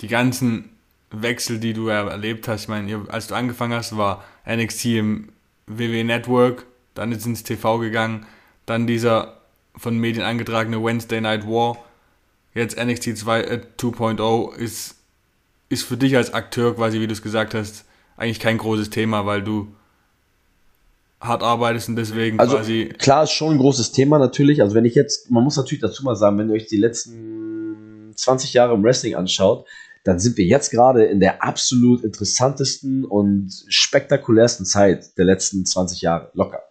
die 0.00 0.08
ganzen 0.08 0.70
Wechsel, 1.10 1.60
die 1.60 1.72
du 1.72 1.88
erlebt 1.88 2.48
hast. 2.48 2.62
Ich 2.62 2.68
meine, 2.68 3.06
als 3.08 3.28
du 3.28 3.34
angefangen 3.34 3.74
hast, 3.74 3.96
war 3.96 4.24
NXT 4.46 4.84
im 4.86 5.28
WWE 5.66 6.04
Network, 6.04 6.66
dann 6.94 7.12
ist 7.12 7.26
ins 7.26 7.42
TV 7.42 7.78
gegangen, 7.78 8.26
dann 8.66 8.86
dieser 8.86 9.40
von 9.76 9.98
Medien 9.98 10.24
angetragene 10.24 10.82
Wednesday 10.82 11.20
Night 11.20 11.46
War, 11.46 11.76
jetzt 12.54 12.76
NXT 12.76 13.08
2.0 13.08 14.58
äh, 14.58 14.64
ist 14.64 14.93
ist 15.74 15.84
für 15.84 15.96
dich 15.96 16.16
als 16.16 16.32
Akteur 16.32 16.74
quasi, 16.74 17.00
wie 17.00 17.06
du 17.06 17.12
es 17.12 17.22
gesagt 17.22 17.54
hast, 17.54 17.84
eigentlich 18.16 18.40
kein 18.40 18.58
großes 18.58 18.90
Thema, 18.90 19.26
weil 19.26 19.42
du 19.42 19.68
hart 21.20 21.42
arbeitest 21.42 21.88
und 21.88 21.96
deswegen 21.96 22.38
also, 22.38 22.56
quasi. 22.56 22.92
Klar, 22.98 23.24
ist 23.24 23.32
schon 23.32 23.54
ein 23.54 23.58
großes 23.58 23.92
Thema 23.92 24.18
natürlich. 24.18 24.62
Also 24.62 24.74
wenn 24.74 24.84
ich 24.84 24.94
jetzt, 24.94 25.30
man 25.30 25.44
muss 25.44 25.56
natürlich 25.56 25.80
dazu 25.80 26.04
mal 26.04 26.16
sagen, 26.16 26.38
wenn 26.38 26.48
ihr 26.48 26.54
euch 26.54 26.66
die 26.66 26.76
letzten 26.76 28.12
20 28.14 28.52
Jahre 28.54 28.74
im 28.74 28.82
Wrestling 28.82 29.14
anschaut, 29.14 29.66
dann 30.04 30.18
sind 30.18 30.36
wir 30.36 30.44
jetzt 30.44 30.70
gerade 30.70 31.04
in 31.04 31.18
der 31.18 31.42
absolut 31.42 32.04
interessantesten 32.04 33.04
und 33.04 33.50
spektakulärsten 33.68 34.66
Zeit 34.66 35.16
der 35.16 35.24
letzten 35.24 35.64
20 35.64 36.02
Jahre. 36.02 36.30
Locker. 36.34 36.62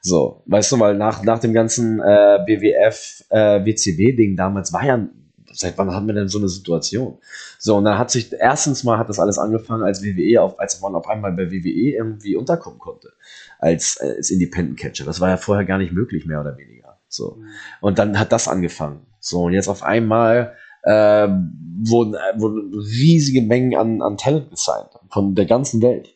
So, 0.00 0.42
weißt 0.46 0.72
du, 0.72 0.80
weil 0.80 0.96
nach, 0.96 1.22
nach 1.22 1.38
dem 1.38 1.54
ganzen 1.54 2.00
äh, 2.00 2.38
BWF, 2.44 3.24
äh, 3.30 3.64
WCW-Ding 3.64 4.36
damals 4.36 4.72
war 4.72 4.84
ja 4.84 5.08
seit 5.54 5.78
wann 5.78 5.92
haben 5.92 6.06
wir 6.06 6.14
denn 6.14 6.28
so 6.28 6.38
eine 6.38 6.48
Situation? 6.48 7.18
So, 7.58 7.76
und 7.76 7.84
dann 7.84 7.98
hat 7.98 8.10
sich, 8.10 8.32
erstens 8.32 8.84
mal 8.84 8.98
hat 8.98 9.08
das 9.08 9.18
alles 9.18 9.38
angefangen, 9.38 9.82
als 9.82 10.02
WWE, 10.02 10.42
auf, 10.42 10.58
als 10.58 10.80
man 10.80 10.94
auf 10.94 11.08
einmal 11.08 11.32
bei 11.32 11.50
WWE 11.50 11.96
irgendwie 11.96 12.36
unterkommen 12.36 12.78
konnte, 12.78 13.12
als, 13.58 13.98
als 14.00 14.30
Independent 14.30 14.78
Catcher. 14.78 15.04
Das 15.04 15.20
war 15.20 15.28
ja 15.28 15.36
vorher 15.36 15.64
gar 15.64 15.78
nicht 15.78 15.92
möglich, 15.92 16.26
mehr 16.26 16.40
oder 16.40 16.56
weniger. 16.56 16.98
So. 17.08 17.36
Mhm. 17.38 17.46
Und 17.80 17.98
dann 17.98 18.18
hat 18.18 18.32
das 18.32 18.48
angefangen. 18.48 19.06
So, 19.20 19.44
und 19.44 19.52
jetzt 19.52 19.68
auf 19.68 19.82
einmal 19.82 20.54
äh, 20.82 21.28
wurden, 21.28 22.14
wurden 22.36 22.74
riesige 22.74 23.42
Mengen 23.42 23.76
an, 23.76 24.02
an 24.02 24.16
Talent 24.16 24.50
gesigned 24.50 24.90
von 25.10 25.34
der 25.34 25.46
ganzen 25.46 25.80
Welt. 25.82 26.14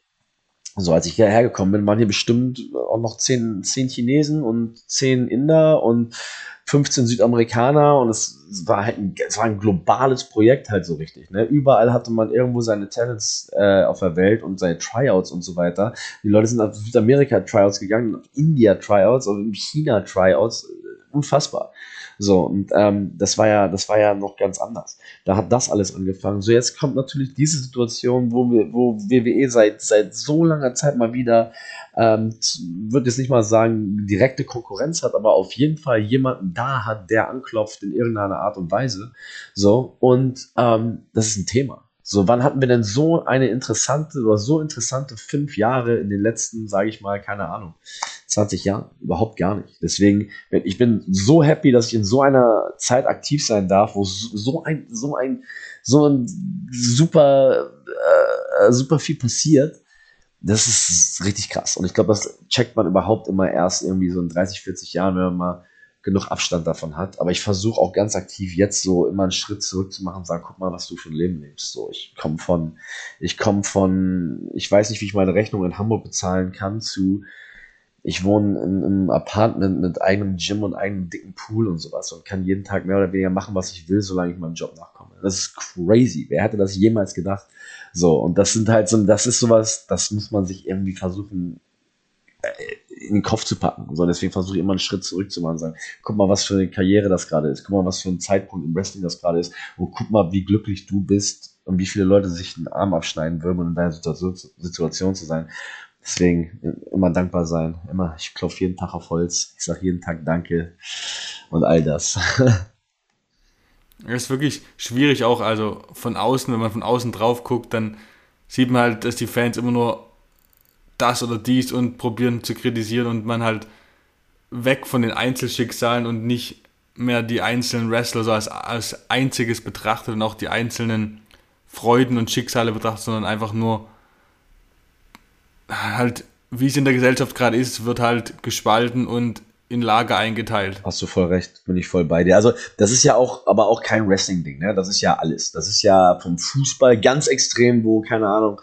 So, 0.76 0.92
als 0.92 1.06
ich 1.06 1.14
hierher 1.14 1.42
gekommen 1.42 1.72
bin, 1.72 1.86
waren 1.86 1.98
hier 1.98 2.06
bestimmt 2.06 2.60
auch 2.74 3.00
noch 3.00 3.16
zehn, 3.16 3.64
zehn 3.64 3.88
Chinesen 3.88 4.42
und 4.42 4.78
zehn 4.88 5.26
Inder 5.26 5.82
und 5.82 6.14
15 6.68 7.06
Südamerikaner 7.06 7.98
und 7.98 8.10
es 8.10 8.38
war 8.66 8.84
halt 8.84 8.98
ein, 8.98 9.14
es 9.26 9.38
war 9.38 9.44
ein 9.44 9.58
globales 9.58 10.24
Projekt 10.24 10.68
halt 10.68 10.84
so 10.84 10.96
richtig. 10.96 11.30
Ne? 11.30 11.44
Überall 11.44 11.94
hatte 11.94 12.10
man 12.10 12.30
irgendwo 12.30 12.60
seine 12.60 12.90
Talents 12.90 13.50
äh, 13.56 13.84
auf 13.84 14.00
der 14.00 14.16
Welt 14.16 14.42
und 14.42 14.60
seine 14.60 14.76
Tryouts 14.76 15.30
und 15.30 15.40
so 15.40 15.56
weiter. 15.56 15.94
Die 16.22 16.28
Leute 16.28 16.48
sind 16.48 16.60
auf 16.60 16.74
Südamerika 16.74 17.40
Tryouts 17.40 17.80
gegangen, 17.80 18.16
auf 18.16 18.24
India 18.34 18.74
Tryouts, 18.74 19.26
auf 19.26 19.38
China 19.52 20.02
Tryouts. 20.02 20.70
Unfassbar. 21.10 21.72
So, 22.18 22.40
und 22.40 22.70
ähm, 22.74 23.12
das 23.16 23.38
war 23.38 23.46
ja, 23.46 23.68
das 23.68 23.88
war 23.88 23.98
ja 23.98 24.14
noch 24.14 24.36
ganz 24.36 24.60
anders. 24.60 24.98
Da 25.24 25.36
hat 25.36 25.52
das 25.52 25.70
alles 25.70 25.94
angefangen. 25.94 26.42
So, 26.42 26.50
jetzt 26.50 26.78
kommt 26.78 26.96
natürlich 26.96 27.34
diese 27.34 27.58
Situation, 27.58 28.32
wo 28.32 28.50
wir, 28.50 28.72
wo 28.72 28.98
WWE 28.98 29.48
seit, 29.48 29.80
seit 29.80 30.14
so 30.14 30.44
langer 30.44 30.74
Zeit 30.74 30.96
mal 30.96 31.12
wieder, 31.12 31.52
ähm, 31.96 32.34
würde 32.90 33.06
jetzt 33.06 33.18
nicht 33.18 33.30
mal 33.30 33.44
sagen, 33.44 34.06
direkte 34.06 34.44
Konkurrenz 34.44 35.02
hat, 35.04 35.14
aber 35.14 35.34
auf 35.34 35.52
jeden 35.52 35.78
Fall 35.78 36.00
jemanden 36.00 36.54
da 36.54 36.84
hat, 36.84 37.08
der 37.08 37.30
anklopft 37.30 37.84
in 37.84 37.92
irgendeiner 37.92 38.38
Art 38.38 38.56
und 38.56 38.70
Weise. 38.70 39.12
So, 39.54 39.96
und 40.00 40.48
ähm, 40.56 41.06
das 41.14 41.28
ist 41.28 41.36
ein 41.38 41.46
Thema. 41.46 41.84
So, 42.10 42.26
wann 42.26 42.42
hatten 42.42 42.62
wir 42.62 42.68
denn 42.68 42.84
so 42.84 43.26
eine 43.26 43.48
interessante 43.48 44.20
oder 44.20 44.38
so 44.38 44.62
interessante 44.62 45.18
fünf 45.18 45.58
Jahre 45.58 45.98
in 45.98 46.08
den 46.08 46.22
letzten, 46.22 46.66
sage 46.66 46.88
ich 46.88 47.02
mal, 47.02 47.20
keine 47.20 47.50
Ahnung, 47.50 47.74
20 48.28 48.64
Jahren? 48.64 48.90
Überhaupt 49.00 49.38
gar 49.38 49.56
nicht. 49.56 49.78
Deswegen, 49.82 50.30
ich 50.50 50.78
bin 50.78 51.04
so 51.10 51.42
happy, 51.42 51.72
dass 51.72 51.88
ich 51.88 51.94
in 51.94 52.04
so 52.04 52.22
einer 52.22 52.74
Zeit 52.76 53.06
aktiv 53.06 53.44
sein 53.44 53.68
darf, 53.68 53.96
wo 53.96 54.04
so 54.04 54.62
ein, 54.62 54.86
so 54.90 55.16
ein, 55.16 55.44
so 55.82 56.06
ein 56.06 56.26
super, 56.70 57.72
äh, 58.60 58.72
super 58.72 58.98
viel 58.98 59.16
passiert. 59.16 59.80
das 60.40 60.68
ist 60.68 61.24
richtig 61.24 61.48
krass. 61.48 61.76
Und 61.76 61.86
ich 61.86 61.94
glaube, 61.94 62.08
das 62.08 62.38
checkt 62.48 62.76
man 62.76 62.86
überhaupt 62.86 63.28
immer 63.28 63.50
erst 63.50 63.82
irgendwie 63.82 64.10
so 64.10 64.20
in 64.20 64.28
30, 64.28 64.60
40 64.60 64.92
Jahren, 64.92 65.16
wenn 65.16 65.24
man 65.24 65.36
mal 65.36 65.64
genug 66.02 66.30
Abstand 66.30 66.66
davon 66.66 66.96
hat. 66.96 67.20
Aber 67.20 67.30
ich 67.30 67.42
versuche 67.42 67.80
auch 67.80 67.92
ganz 67.92 68.14
aktiv 68.14 68.54
jetzt 68.56 68.82
so 68.82 69.06
immer 69.06 69.24
einen 69.24 69.32
Schritt 69.32 69.62
zurück 69.62 69.92
zu 69.92 70.04
machen 70.04 70.18
und 70.18 70.26
sagen, 70.26 70.44
guck 70.46 70.58
mal, 70.58 70.72
was 70.72 70.86
du 70.86 70.96
für 70.96 71.08
ein 71.08 71.14
Leben 71.14 71.40
lebst. 71.40 71.72
So, 71.72 71.90
ich 71.90 72.14
komme 72.18 72.38
von, 72.38 72.78
ich 73.20 73.36
komme 73.36 73.64
von, 73.64 74.48
ich 74.54 74.70
weiß 74.70 74.90
nicht, 74.90 75.00
wie 75.00 75.06
ich 75.06 75.14
meine 75.14 75.34
Rechnung 75.34 75.64
in 75.64 75.78
Hamburg 75.78 76.04
bezahlen 76.04 76.52
kann, 76.52 76.80
zu, 76.80 77.24
ich 78.02 78.24
wohne 78.24 78.62
in 78.62 78.84
einem 78.84 79.10
Apartment 79.10 79.80
mit 79.80 80.00
eigenem 80.00 80.36
Gym 80.36 80.62
und 80.62 80.74
eigenem 80.74 81.10
dicken 81.10 81.34
Pool 81.34 81.66
und 81.66 81.78
sowas 81.78 82.12
und 82.12 82.24
kann 82.24 82.44
jeden 82.44 82.64
Tag 82.64 82.86
mehr 82.86 82.96
oder 82.96 83.12
weniger 83.12 83.30
machen, 83.30 83.54
was 83.54 83.72
ich 83.72 83.88
will, 83.88 84.00
solange 84.00 84.32
ich 84.32 84.38
meinem 84.38 84.54
Job 84.54 84.76
nachkomme. 84.76 85.10
Das 85.22 85.34
ist 85.34 85.56
crazy. 85.56 86.26
Wer 86.28 86.42
hätte 86.42 86.56
das 86.56 86.76
jemals 86.76 87.14
gedacht? 87.14 87.46
So, 87.92 88.20
und 88.20 88.38
das 88.38 88.52
sind 88.52 88.68
halt 88.68 88.88
so, 88.88 89.04
das 89.04 89.26
ist 89.26 89.40
sowas, 89.40 89.86
das 89.88 90.10
muss 90.12 90.30
man 90.30 90.46
sich 90.46 90.68
irgendwie 90.68 90.94
versuchen, 90.94 91.60
äh, 92.42 92.48
in 93.08 93.14
den 93.14 93.22
Kopf 93.22 93.44
zu 93.44 93.56
packen. 93.56 93.94
So, 93.94 94.06
deswegen 94.06 94.32
versuche 94.32 94.56
ich 94.56 94.62
immer 94.62 94.72
einen 94.72 94.78
Schritt 94.78 95.04
zurück 95.04 95.30
zu 95.30 95.40
machen 95.40 95.52
und 95.52 95.58
sagen, 95.58 95.76
guck 96.02 96.16
mal, 96.16 96.28
was 96.28 96.44
für 96.44 96.54
eine 96.54 96.70
Karriere 96.70 97.08
das 97.08 97.28
gerade 97.28 97.48
ist, 97.48 97.64
guck 97.64 97.76
mal, 97.76 97.84
was 97.84 98.00
für 98.00 98.08
ein 98.08 98.20
Zeitpunkt 98.20 98.66
im 98.66 98.74
Wrestling 98.74 99.02
das 99.02 99.20
gerade 99.20 99.40
ist 99.40 99.52
und 99.76 99.92
guck 99.92 100.10
mal, 100.10 100.30
wie 100.32 100.44
glücklich 100.44 100.86
du 100.86 101.00
bist 101.00 101.58
und 101.64 101.78
wie 101.78 101.86
viele 101.86 102.04
Leute 102.04 102.28
sich 102.28 102.54
den 102.54 102.68
Arm 102.68 102.94
abschneiden 102.94 103.42
würden, 103.42 103.60
um 103.60 103.68
in 103.68 103.74
deiner 103.74 103.92
Situation, 103.92 104.34
Situation 104.56 105.14
zu 105.14 105.26
sein. 105.26 105.48
Deswegen 106.02 106.82
immer 106.90 107.10
dankbar 107.10 107.46
sein. 107.46 107.78
Immer, 107.90 108.14
ich 108.18 108.34
klopfe 108.34 108.60
jeden 108.60 108.76
Tag 108.76 108.94
auf 108.94 109.10
Holz. 109.10 109.54
Ich 109.58 109.64
sage 109.64 109.80
jeden 109.82 110.00
Tag 110.00 110.24
Danke 110.24 110.74
und 111.50 111.64
all 111.64 111.82
das. 111.82 112.18
Es 114.06 114.24
ist 114.24 114.30
wirklich 114.30 114.62
schwierig 114.76 115.24
auch, 115.24 115.40
also 115.40 115.82
von 115.92 116.16
außen, 116.16 116.52
wenn 116.54 116.60
man 116.60 116.70
von 116.70 116.84
außen 116.84 117.10
drauf 117.10 117.42
guckt, 117.42 117.74
dann 117.74 117.96
sieht 118.46 118.70
man 118.70 118.82
halt, 118.82 119.04
dass 119.04 119.16
die 119.16 119.26
Fans 119.26 119.56
immer 119.56 119.72
nur 119.72 120.08
das 120.98 121.22
oder 121.22 121.38
dies 121.38 121.72
und 121.72 121.98
probieren 121.98 122.44
zu 122.44 122.54
kritisieren 122.54 123.08
und 123.08 123.26
man 123.26 123.42
halt 123.42 123.66
weg 124.50 124.86
von 124.86 125.02
den 125.02 125.10
Einzelschicksalen 125.10 126.06
und 126.06 126.26
nicht 126.26 126.62
mehr 126.94 127.22
die 127.22 127.42
einzelnen 127.42 127.90
Wrestler 127.90 128.24
so 128.24 128.32
als, 128.32 128.48
als 128.48 129.10
einziges 129.10 129.60
betrachtet 129.62 130.14
und 130.14 130.22
auch 130.22 130.34
die 130.34 130.48
einzelnen 130.48 131.20
Freuden 131.66 132.18
und 132.18 132.30
Schicksale 132.30 132.72
betrachtet, 132.72 133.04
sondern 133.04 133.24
einfach 133.24 133.52
nur 133.52 133.88
halt, 135.68 136.24
wie 136.50 136.66
es 136.66 136.76
in 136.76 136.84
der 136.84 136.94
Gesellschaft 136.94 137.34
gerade 137.34 137.56
ist, 137.56 137.84
wird 137.84 138.00
halt 138.00 138.42
gespalten 138.42 139.06
und 139.06 139.42
in 139.68 139.82
Lager 139.82 140.16
eingeteilt. 140.16 140.80
Hast 140.84 141.02
du 141.02 141.06
voll 141.06 141.26
recht, 141.26 141.62
bin 141.66 141.76
ich 141.76 141.88
voll 141.88 142.04
bei 142.04 142.24
dir. 142.24 142.36
Also, 142.36 142.52
das 142.78 142.90
ist 142.90 143.04
ja 143.04 143.16
auch, 143.16 143.46
aber 143.46 143.68
auch 143.68 143.82
kein 143.82 144.08
Wrestling-Ding, 144.08 144.58
ne? 144.58 144.74
Das 144.74 144.88
ist 144.88 145.00
ja 145.02 145.18
alles. 145.18 145.52
Das 145.52 145.68
ist 145.68 145.82
ja 145.82 146.18
vom 146.20 146.38
Fußball 146.38 146.98
ganz 146.98 147.26
extrem, 147.26 147.84
wo, 147.84 148.00
keine 148.00 148.28
Ahnung, 148.28 148.60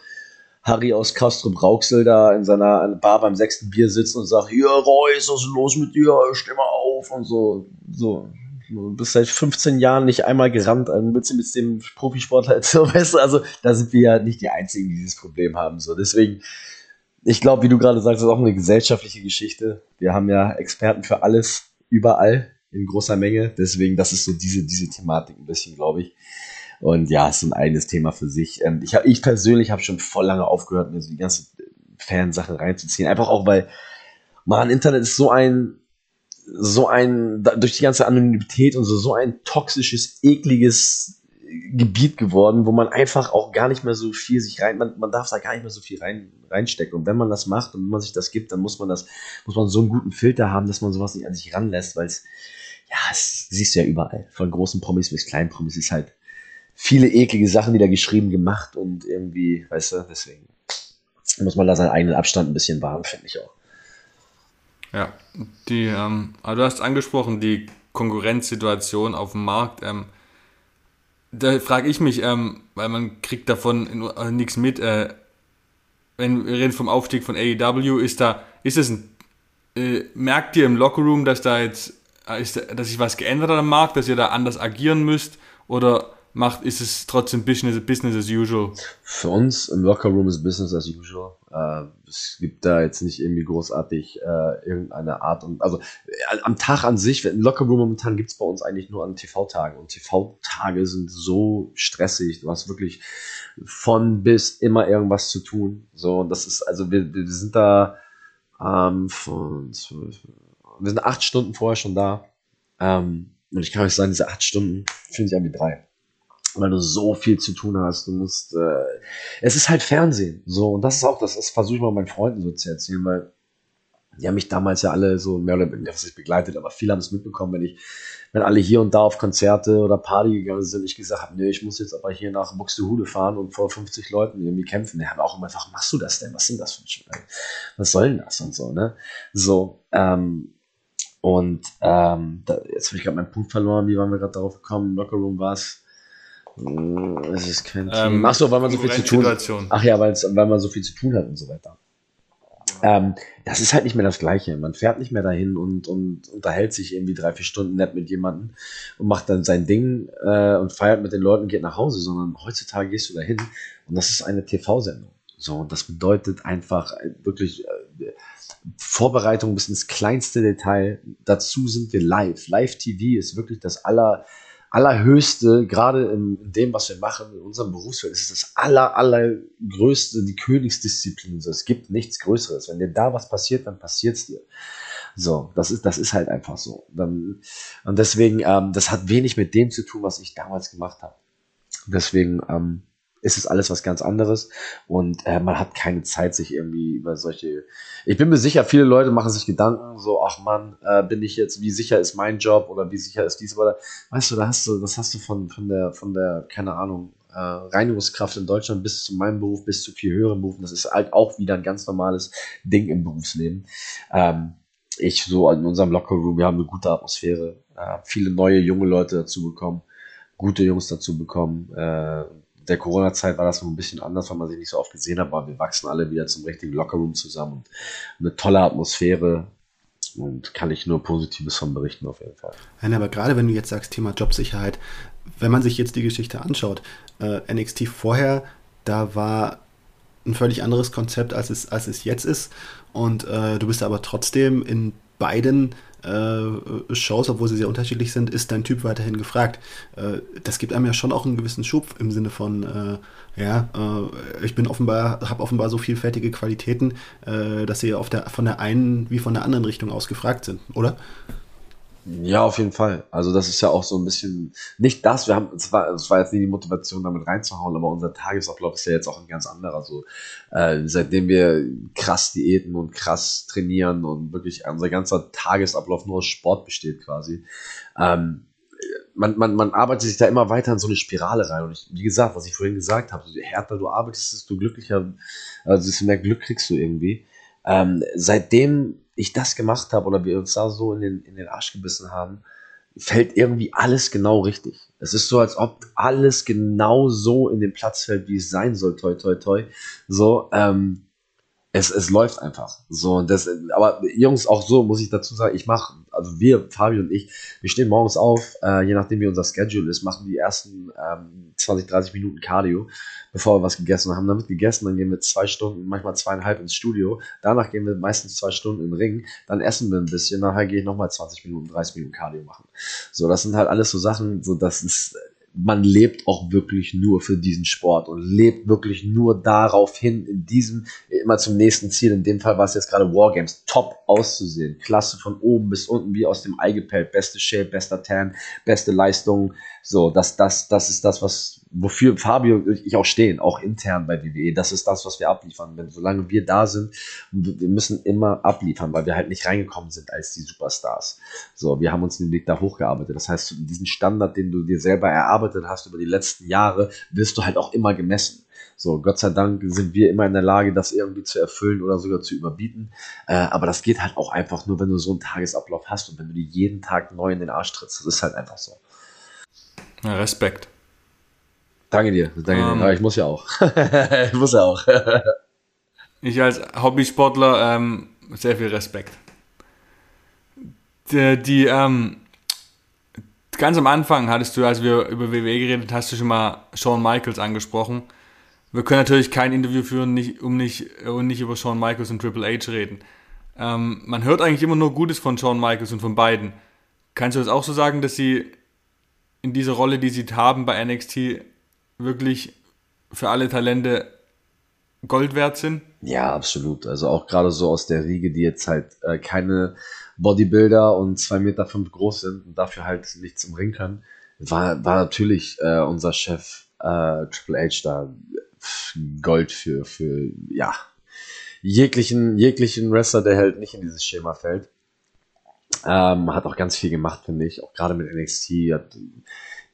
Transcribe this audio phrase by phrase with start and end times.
[0.64, 4.68] Harry aus Castro Brauxel da in seiner Bar beim sechsten Bier sitzt und sagt, hier,
[4.68, 6.18] Reus, was ist los mit dir?
[6.34, 7.70] Steh mal auf und so.
[7.92, 8.30] So.
[8.68, 13.16] Du bist seit 15 Jahren nicht einmal gerannt, ein bisschen mit dem Profisportler, so, weißt
[13.20, 15.80] also da sind wir ja nicht die Einzigen, die dieses Problem haben.
[15.80, 16.42] So, deswegen,
[17.28, 19.82] ich glaube, wie du gerade sagst, ist auch eine gesellschaftliche Geschichte.
[19.98, 23.50] Wir haben ja Experten für alles, überall, in großer Menge.
[23.50, 26.16] Deswegen, das ist so diese, diese Thematik ein bisschen, glaube ich.
[26.82, 28.64] Und ja, ist ein eigenes Thema für sich.
[28.64, 31.48] Ähm, ich, hab, ich persönlich habe schon voll lange aufgehört, mir so die ganze
[31.98, 33.08] Fansache reinzuziehen.
[33.08, 33.70] Einfach auch, weil,
[34.46, 35.80] man, Internet ist so ein,
[36.46, 42.72] so ein, durch die ganze Anonymität und so, so ein toxisches, ekliges Gebiet geworden, wo
[42.72, 45.54] man einfach auch gar nicht mehr so viel sich rein, man, man darf da gar
[45.54, 46.98] nicht mehr so viel rein, reinstecken.
[46.98, 49.08] Und wenn man das macht und wenn man sich das gibt, dann muss man das,
[49.46, 52.08] muss man so einen guten Filter haben, dass man sowas nicht an sich ranlässt, weil
[52.08, 52.24] es,
[52.90, 54.28] ja, es siehst du ja überall.
[54.32, 56.14] Von großen Promis bis kleinen Promis ist halt
[56.74, 60.48] viele eklige Sachen, die da geschrieben, gemacht und irgendwie, weißt du, deswegen
[61.40, 63.52] muss man da seinen eigenen Abstand ein bisschen wahren, finde ich auch.
[64.94, 65.14] Ja,
[65.68, 69.82] die, ähm, also du hast angesprochen, die Konkurrenzsituation auf dem Markt.
[69.84, 70.06] Ähm,
[71.40, 75.14] da frage ich mich, ähm, weil man kriegt davon äh, nichts mit, äh,
[76.18, 79.10] wenn wir reden vom Aufstieg von AEW, ist da, ist es ein,
[79.76, 81.94] äh, merkt ihr im Lockerroom, dass da jetzt,
[82.28, 85.38] äh, ist, dass sich was geändert hat am Markt, dass ihr da anders agieren müsst?
[85.68, 88.74] Oder macht, ist es trotzdem Business, Business as usual?
[89.02, 91.32] Für uns im Lockerroom ist Business as usual.
[91.50, 96.58] Äh, es gibt da jetzt nicht irgendwie großartig äh, irgendeine Art und also äh, am
[96.58, 99.90] Tag an sich, im Lockerroom momentan gibt es bei uns eigentlich nur an TV-Tagen und
[99.90, 102.42] TV-Tage sind so stressig.
[102.42, 103.02] Du hast wirklich
[103.64, 105.88] von bis immer irgendwas zu tun.
[105.94, 107.96] So, das ist, also wir, wir sind da
[108.60, 112.26] ähm, von, wir sind acht Stunden vorher schon da.
[112.80, 115.88] Ähm, und ich kann euch sagen, diese acht Stunden fühlen sich an wie drei
[116.62, 118.08] weil du so viel zu tun hast.
[118.08, 119.00] Du musst, äh,
[119.42, 120.44] es ist halt Fernsehen.
[120.46, 123.32] So, und das ist auch, das, versuche ich mal meinen Freunden so zu erzählen, weil
[124.18, 127.12] die haben mich damals ja alle so mehr oder weniger begleitet, aber viele haben es
[127.12, 127.80] mitbekommen, wenn ich,
[128.32, 131.50] wenn alle hier und da auf Konzerte oder Party gegangen sind, ich gesagt habe, nee,
[131.50, 135.00] ich muss jetzt aber hier nach Buxtehude fahren und vor 50 Leuten irgendwie kämpfen.
[135.00, 136.34] Die haben auch immer gefragt, machst du das denn?
[136.34, 137.12] Was sind das für ein Spiel?
[137.78, 138.96] Was soll denn das und so, ne?
[139.34, 140.56] So, ähm,
[141.26, 143.88] und ähm, da, jetzt habe ich gerade meinen Punkt verloren.
[143.88, 144.96] Wie waren wir gerade darauf gekommen?
[144.96, 145.84] Lockerroom war es
[146.58, 149.50] es ist kein ähm, Ach so, weil man so viel zu tun hat.
[149.70, 151.78] Ach ja, weil, man so viel zu tun hat und so weiter.
[152.82, 154.58] Ähm, das ist halt nicht mehr das Gleiche.
[154.58, 158.10] Man fährt nicht mehr dahin und, und unterhält sich irgendwie drei, vier Stunden nett mit
[158.10, 158.52] jemandem
[158.98, 162.00] und macht dann sein Ding äh, und feiert mit den Leuten und geht nach Hause,
[162.00, 163.38] sondern heutzutage gehst du dahin
[163.88, 165.10] und das ist eine TV-Sendung.
[165.38, 168.14] So, und das bedeutet einfach äh, wirklich äh,
[168.78, 171.00] Vorbereitung bis ins kleinste Detail.
[171.24, 172.48] Dazu sind wir live.
[172.48, 174.26] Live-TV ist wirklich das aller
[174.76, 180.36] allerhöchste, gerade in, dem, was wir machen, in unserem Berufsfeld, ist das aller, allergrößte, die
[180.36, 181.40] Königsdisziplin.
[181.40, 182.68] So, es gibt nichts Größeres.
[182.68, 184.42] Wenn dir da was passiert, dann passiert es dir.
[185.16, 186.88] So, das ist, das ist halt einfach so.
[186.90, 187.40] Dann,
[187.86, 191.16] und deswegen, ähm, das hat wenig mit dem zu tun, was ich damals gemacht habe.
[191.88, 192.82] Deswegen, ähm,
[193.26, 194.50] ist es alles was ganz anderes
[194.88, 197.64] und äh, man hat keine Zeit, sich irgendwie über solche.
[198.06, 201.36] Ich bin mir sicher, viele Leute machen sich Gedanken, so, ach Mann, äh, bin ich
[201.36, 203.78] jetzt, wie sicher ist mein Job oder wie sicher ist dies oder
[204.12, 207.14] weißt du, da hast du, das hast du von, von der, von der, keine Ahnung,
[207.34, 210.62] äh, Reinigungskraft in Deutschland bis zu meinem Beruf, bis zu viel höheren Berufen.
[210.62, 212.32] Das ist halt auch wieder ein ganz normales
[212.64, 213.66] Ding im Berufsleben.
[214.14, 214.54] Ähm,
[214.98, 219.16] ich so in unserem Lockerroom, wir haben eine gute Atmosphäre, äh, viele neue junge Leute
[219.16, 219.82] dazu bekommen,
[220.38, 221.74] gute Jungs dazu bekommen.
[221.76, 222.24] Äh,
[222.68, 225.20] der Corona-Zeit war das noch ein bisschen anders, weil man sich nicht so oft gesehen
[225.20, 227.64] hat, aber wir wachsen alle wieder zum richtigen Lockerroom zusammen
[228.20, 229.48] eine tolle Atmosphäre
[230.18, 232.54] und kann ich nur Positives von berichten auf jeden Fall.
[232.82, 234.80] Nein, aber gerade wenn du jetzt sagst, Thema Jobsicherheit,
[235.40, 236.82] wenn man sich jetzt die Geschichte anschaut,
[237.20, 238.44] äh, NXT vorher,
[238.84, 239.60] da war
[240.26, 242.52] ein völlig anderes Konzept, als es, als es jetzt ist.
[242.94, 248.30] Und äh, du bist aber trotzdem in beiden äh, Shows, obwohl sie sehr unterschiedlich sind,
[248.30, 249.60] ist dein Typ weiterhin gefragt.
[249.96, 253.68] Äh, das gibt einem ja schon auch einen gewissen Schub im Sinne von, äh, ja,
[254.42, 256.94] ich bin offenbar, habe offenbar so vielfältige Qualitäten,
[257.26, 260.62] dass sie auf der, von der einen wie von der anderen Richtung aus gefragt sind,
[260.74, 260.96] oder?
[262.08, 263.04] Ja, auf jeden Fall.
[263.10, 265.28] Also das ist ja auch so ein bisschen nicht das.
[265.28, 268.76] Wir haben, es war, es war jetzt nicht die Motivation, damit reinzuhauen, aber unser Tagesablauf
[268.76, 269.82] ist ja jetzt auch ein ganz anderer.
[269.82, 270.06] So
[270.52, 276.28] äh, seitdem wir krass diäten und krass trainieren und wirklich unser ganzer Tagesablauf nur aus
[276.28, 277.44] Sport besteht quasi.
[278.00, 278.46] Ähm,
[279.16, 281.64] man, man, man arbeitet sich da immer weiter in so eine Spirale rein.
[281.64, 285.12] Und ich, wie gesagt, was ich vorhin gesagt habe, je härter du arbeitest, desto glücklicher,
[285.64, 287.26] also desto mehr Glück kriegst du irgendwie.
[287.66, 291.48] Ähm, seitdem ich das gemacht habe oder wir uns da so in den, in den
[291.48, 292.44] Arsch gebissen haben,
[292.98, 294.80] fällt irgendwie alles genau richtig.
[295.00, 298.76] Es ist so, als ob alles genau so in den Platz fällt, wie es sein
[298.76, 299.66] soll, toi, toi, toi.
[300.08, 301.06] So, ähm,
[301.74, 302.80] es, es läuft einfach.
[302.88, 306.70] So, und das, aber Jungs, auch so muss ich dazu sagen, ich mache, also wir,
[306.70, 310.26] Fabio und ich, wir stehen morgens auf, äh, je nachdem wie unser Schedule ist, machen
[310.26, 312.88] die ersten ähm, 20, 30 Minuten Cardio,
[313.34, 314.28] bevor wir was gegessen haben.
[314.28, 317.22] Damit gegessen, dann gehen wir zwei Stunden, manchmal zweieinhalb ins Studio.
[317.42, 319.26] Danach gehen wir meistens zwei Stunden in den Ring.
[319.48, 320.42] Dann essen wir ein bisschen.
[320.42, 322.68] Nachher gehe ich nochmal 20 Minuten, 30 Minuten Cardio machen.
[323.12, 325.18] So, das sind halt alles so Sachen, so das ist
[325.56, 330.46] man lebt auch wirklich nur für diesen Sport und lebt wirklich nur darauf hin, in
[330.46, 332.12] diesem, immer zum nächsten Ziel.
[332.12, 334.80] In dem Fall war es jetzt gerade Wargames, top auszusehen.
[334.80, 337.12] Klasse von oben bis unten, wie aus dem Ei gepellt.
[337.12, 338.36] Beste Shape, bester Tan,
[338.66, 339.54] beste Leistung.
[339.82, 344.08] So, das, das, das ist das, was, wofür Fabio und ich auch stehen, auch intern
[344.08, 344.54] bei WWE.
[344.54, 345.74] Das ist das, was wir abliefern.
[345.76, 346.96] Wenn, solange wir da sind,
[347.32, 351.20] wir müssen immer abliefern, weil wir halt nicht reingekommen sind als die Superstars.
[351.54, 353.16] So, wir haben uns den Weg da hochgearbeitet.
[353.16, 357.38] Das heißt, diesen Standard, den du dir selber erarbeitet hast über die letzten Jahre, wirst
[357.38, 358.46] du halt auch immer gemessen.
[358.78, 361.98] So, Gott sei Dank sind wir immer in der Lage, das irgendwie zu erfüllen oder
[361.98, 362.92] sogar zu überbieten.
[363.28, 366.20] Äh, aber das geht halt auch einfach nur, wenn du so einen Tagesablauf hast und
[366.20, 368.00] wenn du dir jeden Tag neu in den Arsch trittst.
[368.00, 368.74] Das ist halt einfach so.
[370.04, 370.68] Ja, Respekt.
[371.96, 372.74] Danke dir, danke um, dir.
[372.74, 372.82] Ähm.
[372.82, 373.46] Aber ich muss ja auch.
[374.26, 374.86] ich muss ja auch.
[376.22, 379.14] ich als Hobbysportler ähm, sehr viel Respekt.
[381.12, 382.18] Die, die ähm,
[383.58, 387.02] ganz am Anfang hattest du, als wir über WWE geredet, hast du schon mal Shawn
[387.02, 388.04] Michaels angesprochen.
[388.72, 392.22] Wir können natürlich kein Interview führen, nicht, um nicht, und nicht über Shawn Michaels und
[392.22, 393.00] Triple H reden.
[393.58, 396.52] Ähm, man hört eigentlich immer nur Gutes von Shawn Michaels und von beiden.
[397.14, 398.52] Kannst du das auch so sagen, dass sie
[399.42, 401.40] in dieser Rolle, die sie haben bei NXT,
[401.98, 402.54] wirklich
[403.12, 404.12] für alle Talente
[405.08, 405.82] Gold wert sind?
[406.02, 406.86] Ja, absolut.
[406.88, 409.76] Also auch gerade so aus der Riege, die jetzt halt äh, keine
[410.18, 414.04] Bodybuilder und zwei Meter fünf groß sind und dafür halt nichts im Ring können,
[414.40, 418.14] war, war natürlich äh, unser Chef äh, Triple H da
[419.22, 420.74] Gold für, für ja,
[421.62, 424.70] jeglichen, jeglichen Wrestler, der halt nicht in dieses Schema fällt.
[425.86, 427.64] Ähm, hat auch ganz viel gemacht, finde ich.
[427.64, 428.98] Auch gerade mit NXT hat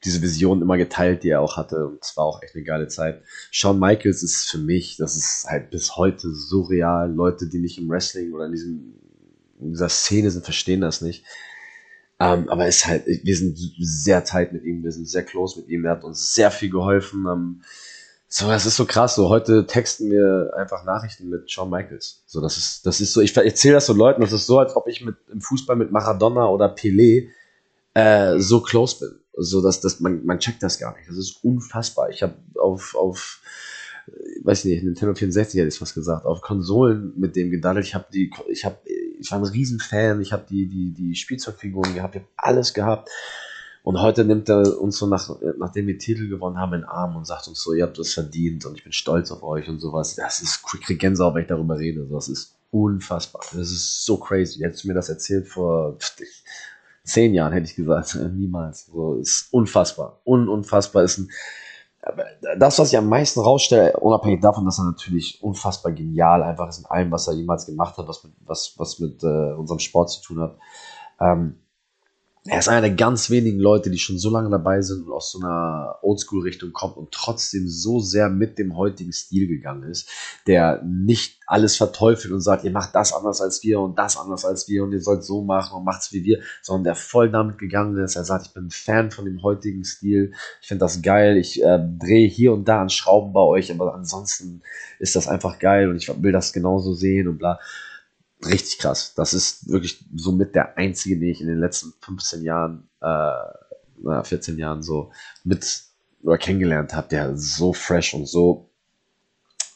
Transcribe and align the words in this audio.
diese 0.04 0.22
Vision 0.22 0.62
immer 0.62 0.76
geteilt, 0.76 1.22
die 1.22 1.30
er 1.30 1.40
auch 1.40 1.56
hatte. 1.56 1.86
Und 1.86 1.98
es 2.02 2.16
war 2.16 2.24
auch 2.24 2.42
echt 2.42 2.54
eine 2.54 2.64
geile 2.64 2.88
Zeit. 2.88 3.22
Shawn 3.50 3.78
Michaels 3.78 4.22
ist 4.22 4.50
für 4.50 4.58
mich, 4.58 4.96
das 4.96 5.16
ist 5.16 5.46
halt 5.48 5.70
bis 5.70 5.96
heute 5.96 6.32
surreal. 6.32 7.12
Leute, 7.12 7.46
die 7.48 7.58
nicht 7.58 7.78
im 7.78 7.88
Wrestling 7.88 8.32
oder 8.32 8.46
in, 8.46 8.52
diesem, 8.52 8.94
in 9.60 9.70
dieser 9.70 9.88
Szene 9.88 10.30
sind, 10.30 10.44
verstehen 10.44 10.80
das 10.80 11.02
nicht. 11.02 11.24
Ähm, 12.18 12.48
aber 12.48 12.66
ist 12.66 12.86
halt, 12.86 13.06
wir 13.06 13.36
sind 13.36 13.58
sehr 13.78 14.24
tight 14.24 14.52
mit 14.52 14.64
ihm, 14.64 14.82
wir 14.82 14.92
sind 14.92 15.08
sehr 15.08 15.24
close 15.24 15.58
mit 15.58 15.68
ihm. 15.68 15.84
Er 15.84 15.92
hat 15.92 16.04
uns 16.04 16.34
sehr 16.34 16.50
viel 16.50 16.70
geholfen. 16.70 17.26
Ähm, 17.26 17.62
so, 18.28 18.48
das 18.48 18.66
ist 18.66 18.76
so 18.76 18.86
krass. 18.86 19.14
So, 19.14 19.28
heute 19.28 19.66
texten 19.66 20.10
wir 20.10 20.52
einfach 20.56 20.84
Nachrichten 20.84 21.28
mit 21.28 21.50
Shawn 21.50 21.70
Michaels. 21.70 22.22
So, 22.26 22.40
das 22.40 22.56
ist, 22.56 22.86
das 22.86 23.00
ist 23.00 23.12
so, 23.12 23.20
ich 23.20 23.36
erzähle 23.36 23.74
das 23.74 23.86
so 23.86 23.92
Leuten, 23.92 24.20
das 24.20 24.32
ist 24.32 24.46
so, 24.46 24.58
als 24.58 24.74
ob 24.74 24.88
ich 24.88 25.04
mit 25.04 25.16
im 25.30 25.40
Fußball 25.40 25.76
mit 25.76 25.92
Maradona 25.92 26.48
oder 26.48 26.74
Pelé 26.74 27.28
äh, 27.94 28.38
so 28.38 28.60
close 28.60 28.98
bin. 28.98 29.18
So, 29.34 29.62
dass, 29.62 29.80
dass 29.80 30.00
man, 30.00 30.24
man 30.24 30.38
checkt 30.38 30.62
das 30.62 30.78
gar 30.78 30.94
nicht. 30.96 31.08
Das 31.08 31.16
ist 31.16 31.42
unfassbar. 31.42 32.10
Ich 32.10 32.22
habe 32.22 32.34
auf, 32.58 32.94
auf, 32.94 33.40
weiß 34.42 34.66
nicht, 34.66 34.84
Nintendo 34.84 35.14
64 35.14 35.58
hätte 35.58 35.68
ich 35.68 35.80
was 35.80 35.94
gesagt, 35.94 36.26
auf 36.26 36.42
Konsolen 36.42 37.12
mit 37.16 37.34
dem 37.34 37.50
gedaddelt. 37.50 37.86
Ich 37.86 37.94
habe 37.94 38.06
die, 38.12 38.30
ich 38.48 38.64
habe, 38.64 38.76
ich 39.18 39.30
war 39.30 39.38
ein 39.38 39.44
Riesenfan. 39.44 40.20
Ich 40.20 40.32
habe 40.32 40.44
die, 40.48 40.66
die, 40.68 40.92
die 40.92 41.14
Spielzeugfiguren 41.14 41.94
gehabt. 41.94 42.14
Ich 42.14 42.20
habe 42.20 42.30
alles 42.36 42.74
gehabt. 42.74 43.08
Und 43.84 44.00
heute 44.00 44.24
nimmt 44.24 44.48
er 44.48 44.80
uns 44.80 44.98
so, 44.98 45.06
nach, 45.06 45.28
nachdem 45.58 45.88
wir 45.88 45.98
Titel 45.98 46.28
gewonnen 46.28 46.58
haben, 46.58 46.74
in 46.74 46.80
den 46.82 46.88
Arm 46.88 47.16
und 47.16 47.26
sagt 47.26 47.48
uns 47.48 47.60
so, 47.60 47.72
ihr 47.72 47.82
habt 47.82 47.98
das 47.98 48.12
verdient 48.12 48.64
und 48.64 48.76
ich 48.76 48.84
bin 48.84 48.92
stolz 48.92 49.32
auf 49.32 49.42
euch 49.42 49.68
und 49.68 49.80
sowas. 49.80 50.14
Das 50.14 50.40
ist, 50.40 50.60
ich 50.74 50.80
krieg 50.82 51.00
Gänsehaut, 51.00 51.34
wenn 51.34 51.42
ich 51.42 51.48
darüber 51.48 51.78
rede. 51.78 52.06
Das 52.10 52.28
ist 52.28 52.54
unfassbar. 52.70 53.42
Das 53.52 53.72
ist 53.72 54.04
so 54.04 54.18
crazy. 54.18 54.60
Hättest 54.60 54.84
du 54.84 54.88
mir 54.88 54.94
das 54.94 55.08
erzählt 55.08 55.48
vor 55.48 55.96
zehn 57.04 57.34
Jahren, 57.34 57.52
hätte 57.52 57.66
ich 57.66 57.76
gesagt. 57.76 58.16
Niemals. 58.34 58.86
So, 58.86 59.14
ist 59.14 59.52
unfassbar. 59.52 60.20
Un 60.24 60.48
unfassbar 60.48 61.04
ist 61.04 61.18
ein, 61.18 61.30
das, 62.58 62.78
was 62.78 62.92
ich 62.92 62.98
am 62.98 63.08
meisten 63.08 63.40
rausstelle, 63.40 63.96
unabhängig 63.98 64.40
davon, 64.40 64.64
dass 64.64 64.78
er 64.78 64.84
natürlich 64.84 65.40
unfassbar 65.42 65.92
genial 65.92 66.42
einfach 66.42 66.68
ist 66.68 66.78
in 66.78 66.86
allem, 66.86 67.12
was 67.12 67.28
er 67.28 67.34
jemals 67.34 67.66
gemacht 67.66 67.96
hat, 67.96 68.08
was 68.08 68.24
mit, 68.24 68.32
was, 68.40 68.74
was 68.76 68.98
mit 68.98 69.22
äh, 69.22 69.52
unserem 69.52 69.78
Sport 69.78 70.10
zu 70.10 70.22
tun 70.22 70.40
hat, 70.40 70.58
ähm, 71.20 71.61
er 72.44 72.58
ist 72.58 72.68
einer 72.68 72.80
der 72.80 72.94
ganz 72.96 73.30
wenigen 73.30 73.60
Leute, 73.60 73.88
die 73.88 73.98
schon 73.98 74.18
so 74.18 74.28
lange 74.28 74.50
dabei 74.50 74.82
sind 74.82 75.06
und 75.06 75.12
aus 75.12 75.30
so 75.30 75.38
einer 75.38 75.98
Oldschool-Richtung 76.02 76.72
kommt 76.72 76.96
und 76.96 77.12
trotzdem 77.12 77.68
so 77.68 78.00
sehr 78.00 78.28
mit 78.28 78.58
dem 78.58 78.76
heutigen 78.76 79.12
Stil 79.12 79.46
gegangen 79.46 79.84
ist, 79.84 80.08
der 80.48 80.82
nicht 80.82 81.38
alles 81.46 81.76
verteufelt 81.76 82.34
und 82.34 82.40
sagt, 82.40 82.64
ihr 82.64 82.72
macht 82.72 82.96
das 82.96 83.12
anders 83.12 83.40
als 83.40 83.62
wir 83.62 83.78
und 83.78 83.96
das 83.96 84.16
anders 84.16 84.44
als 84.44 84.68
wir 84.68 84.82
und 84.82 84.90
ihr 84.90 85.00
sollt 85.00 85.22
so 85.22 85.42
machen 85.42 85.76
und 85.76 85.84
macht's 85.84 86.12
wie 86.12 86.24
wir, 86.24 86.40
sondern 86.62 86.82
der 86.82 86.94
voll 86.96 87.30
damit 87.30 87.58
gegangen 87.58 87.96
ist. 87.98 88.16
Er 88.16 88.24
sagt, 88.24 88.46
ich 88.46 88.54
bin 88.54 88.70
Fan 88.70 89.12
von 89.12 89.24
dem 89.24 89.44
heutigen 89.44 89.84
Stil, 89.84 90.32
ich 90.60 90.66
finde 90.66 90.84
das 90.84 91.00
geil, 91.00 91.36
ich 91.36 91.62
äh, 91.62 91.78
drehe 92.00 92.26
hier 92.26 92.52
und 92.52 92.66
da 92.66 92.82
an 92.82 92.90
Schrauben 92.90 93.32
bei 93.32 93.40
euch, 93.40 93.70
aber 93.70 93.94
ansonsten 93.94 94.62
ist 94.98 95.14
das 95.14 95.28
einfach 95.28 95.60
geil 95.60 95.88
und 95.88 95.96
ich 95.96 96.10
will 96.20 96.32
das 96.32 96.52
genauso 96.52 96.92
sehen 96.92 97.28
und 97.28 97.38
bla 97.38 97.60
richtig 98.44 98.78
krass. 98.78 99.14
Das 99.14 99.34
ist 99.34 99.68
wirklich 99.68 100.04
somit 100.14 100.54
der 100.54 100.76
einzige, 100.76 101.18
den 101.18 101.28
ich 101.28 101.40
in 101.40 101.48
den 101.48 101.58
letzten 101.58 101.92
15 102.00 102.42
Jahren, 102.42 102.88
äh, 103.00 104.22
14 104.24 104.58
Jahren 104.58 104.82
so 104.82 105.12
mit 105.44 105.84
oder 106.22 106.38
kennengelernt 106.38 106.94
habe, 106.94 107.08
der 107.08 107.36
so 107.36 107.72
fresh 107.72 108.14
und 108.14 108.26
so 108.26 108.70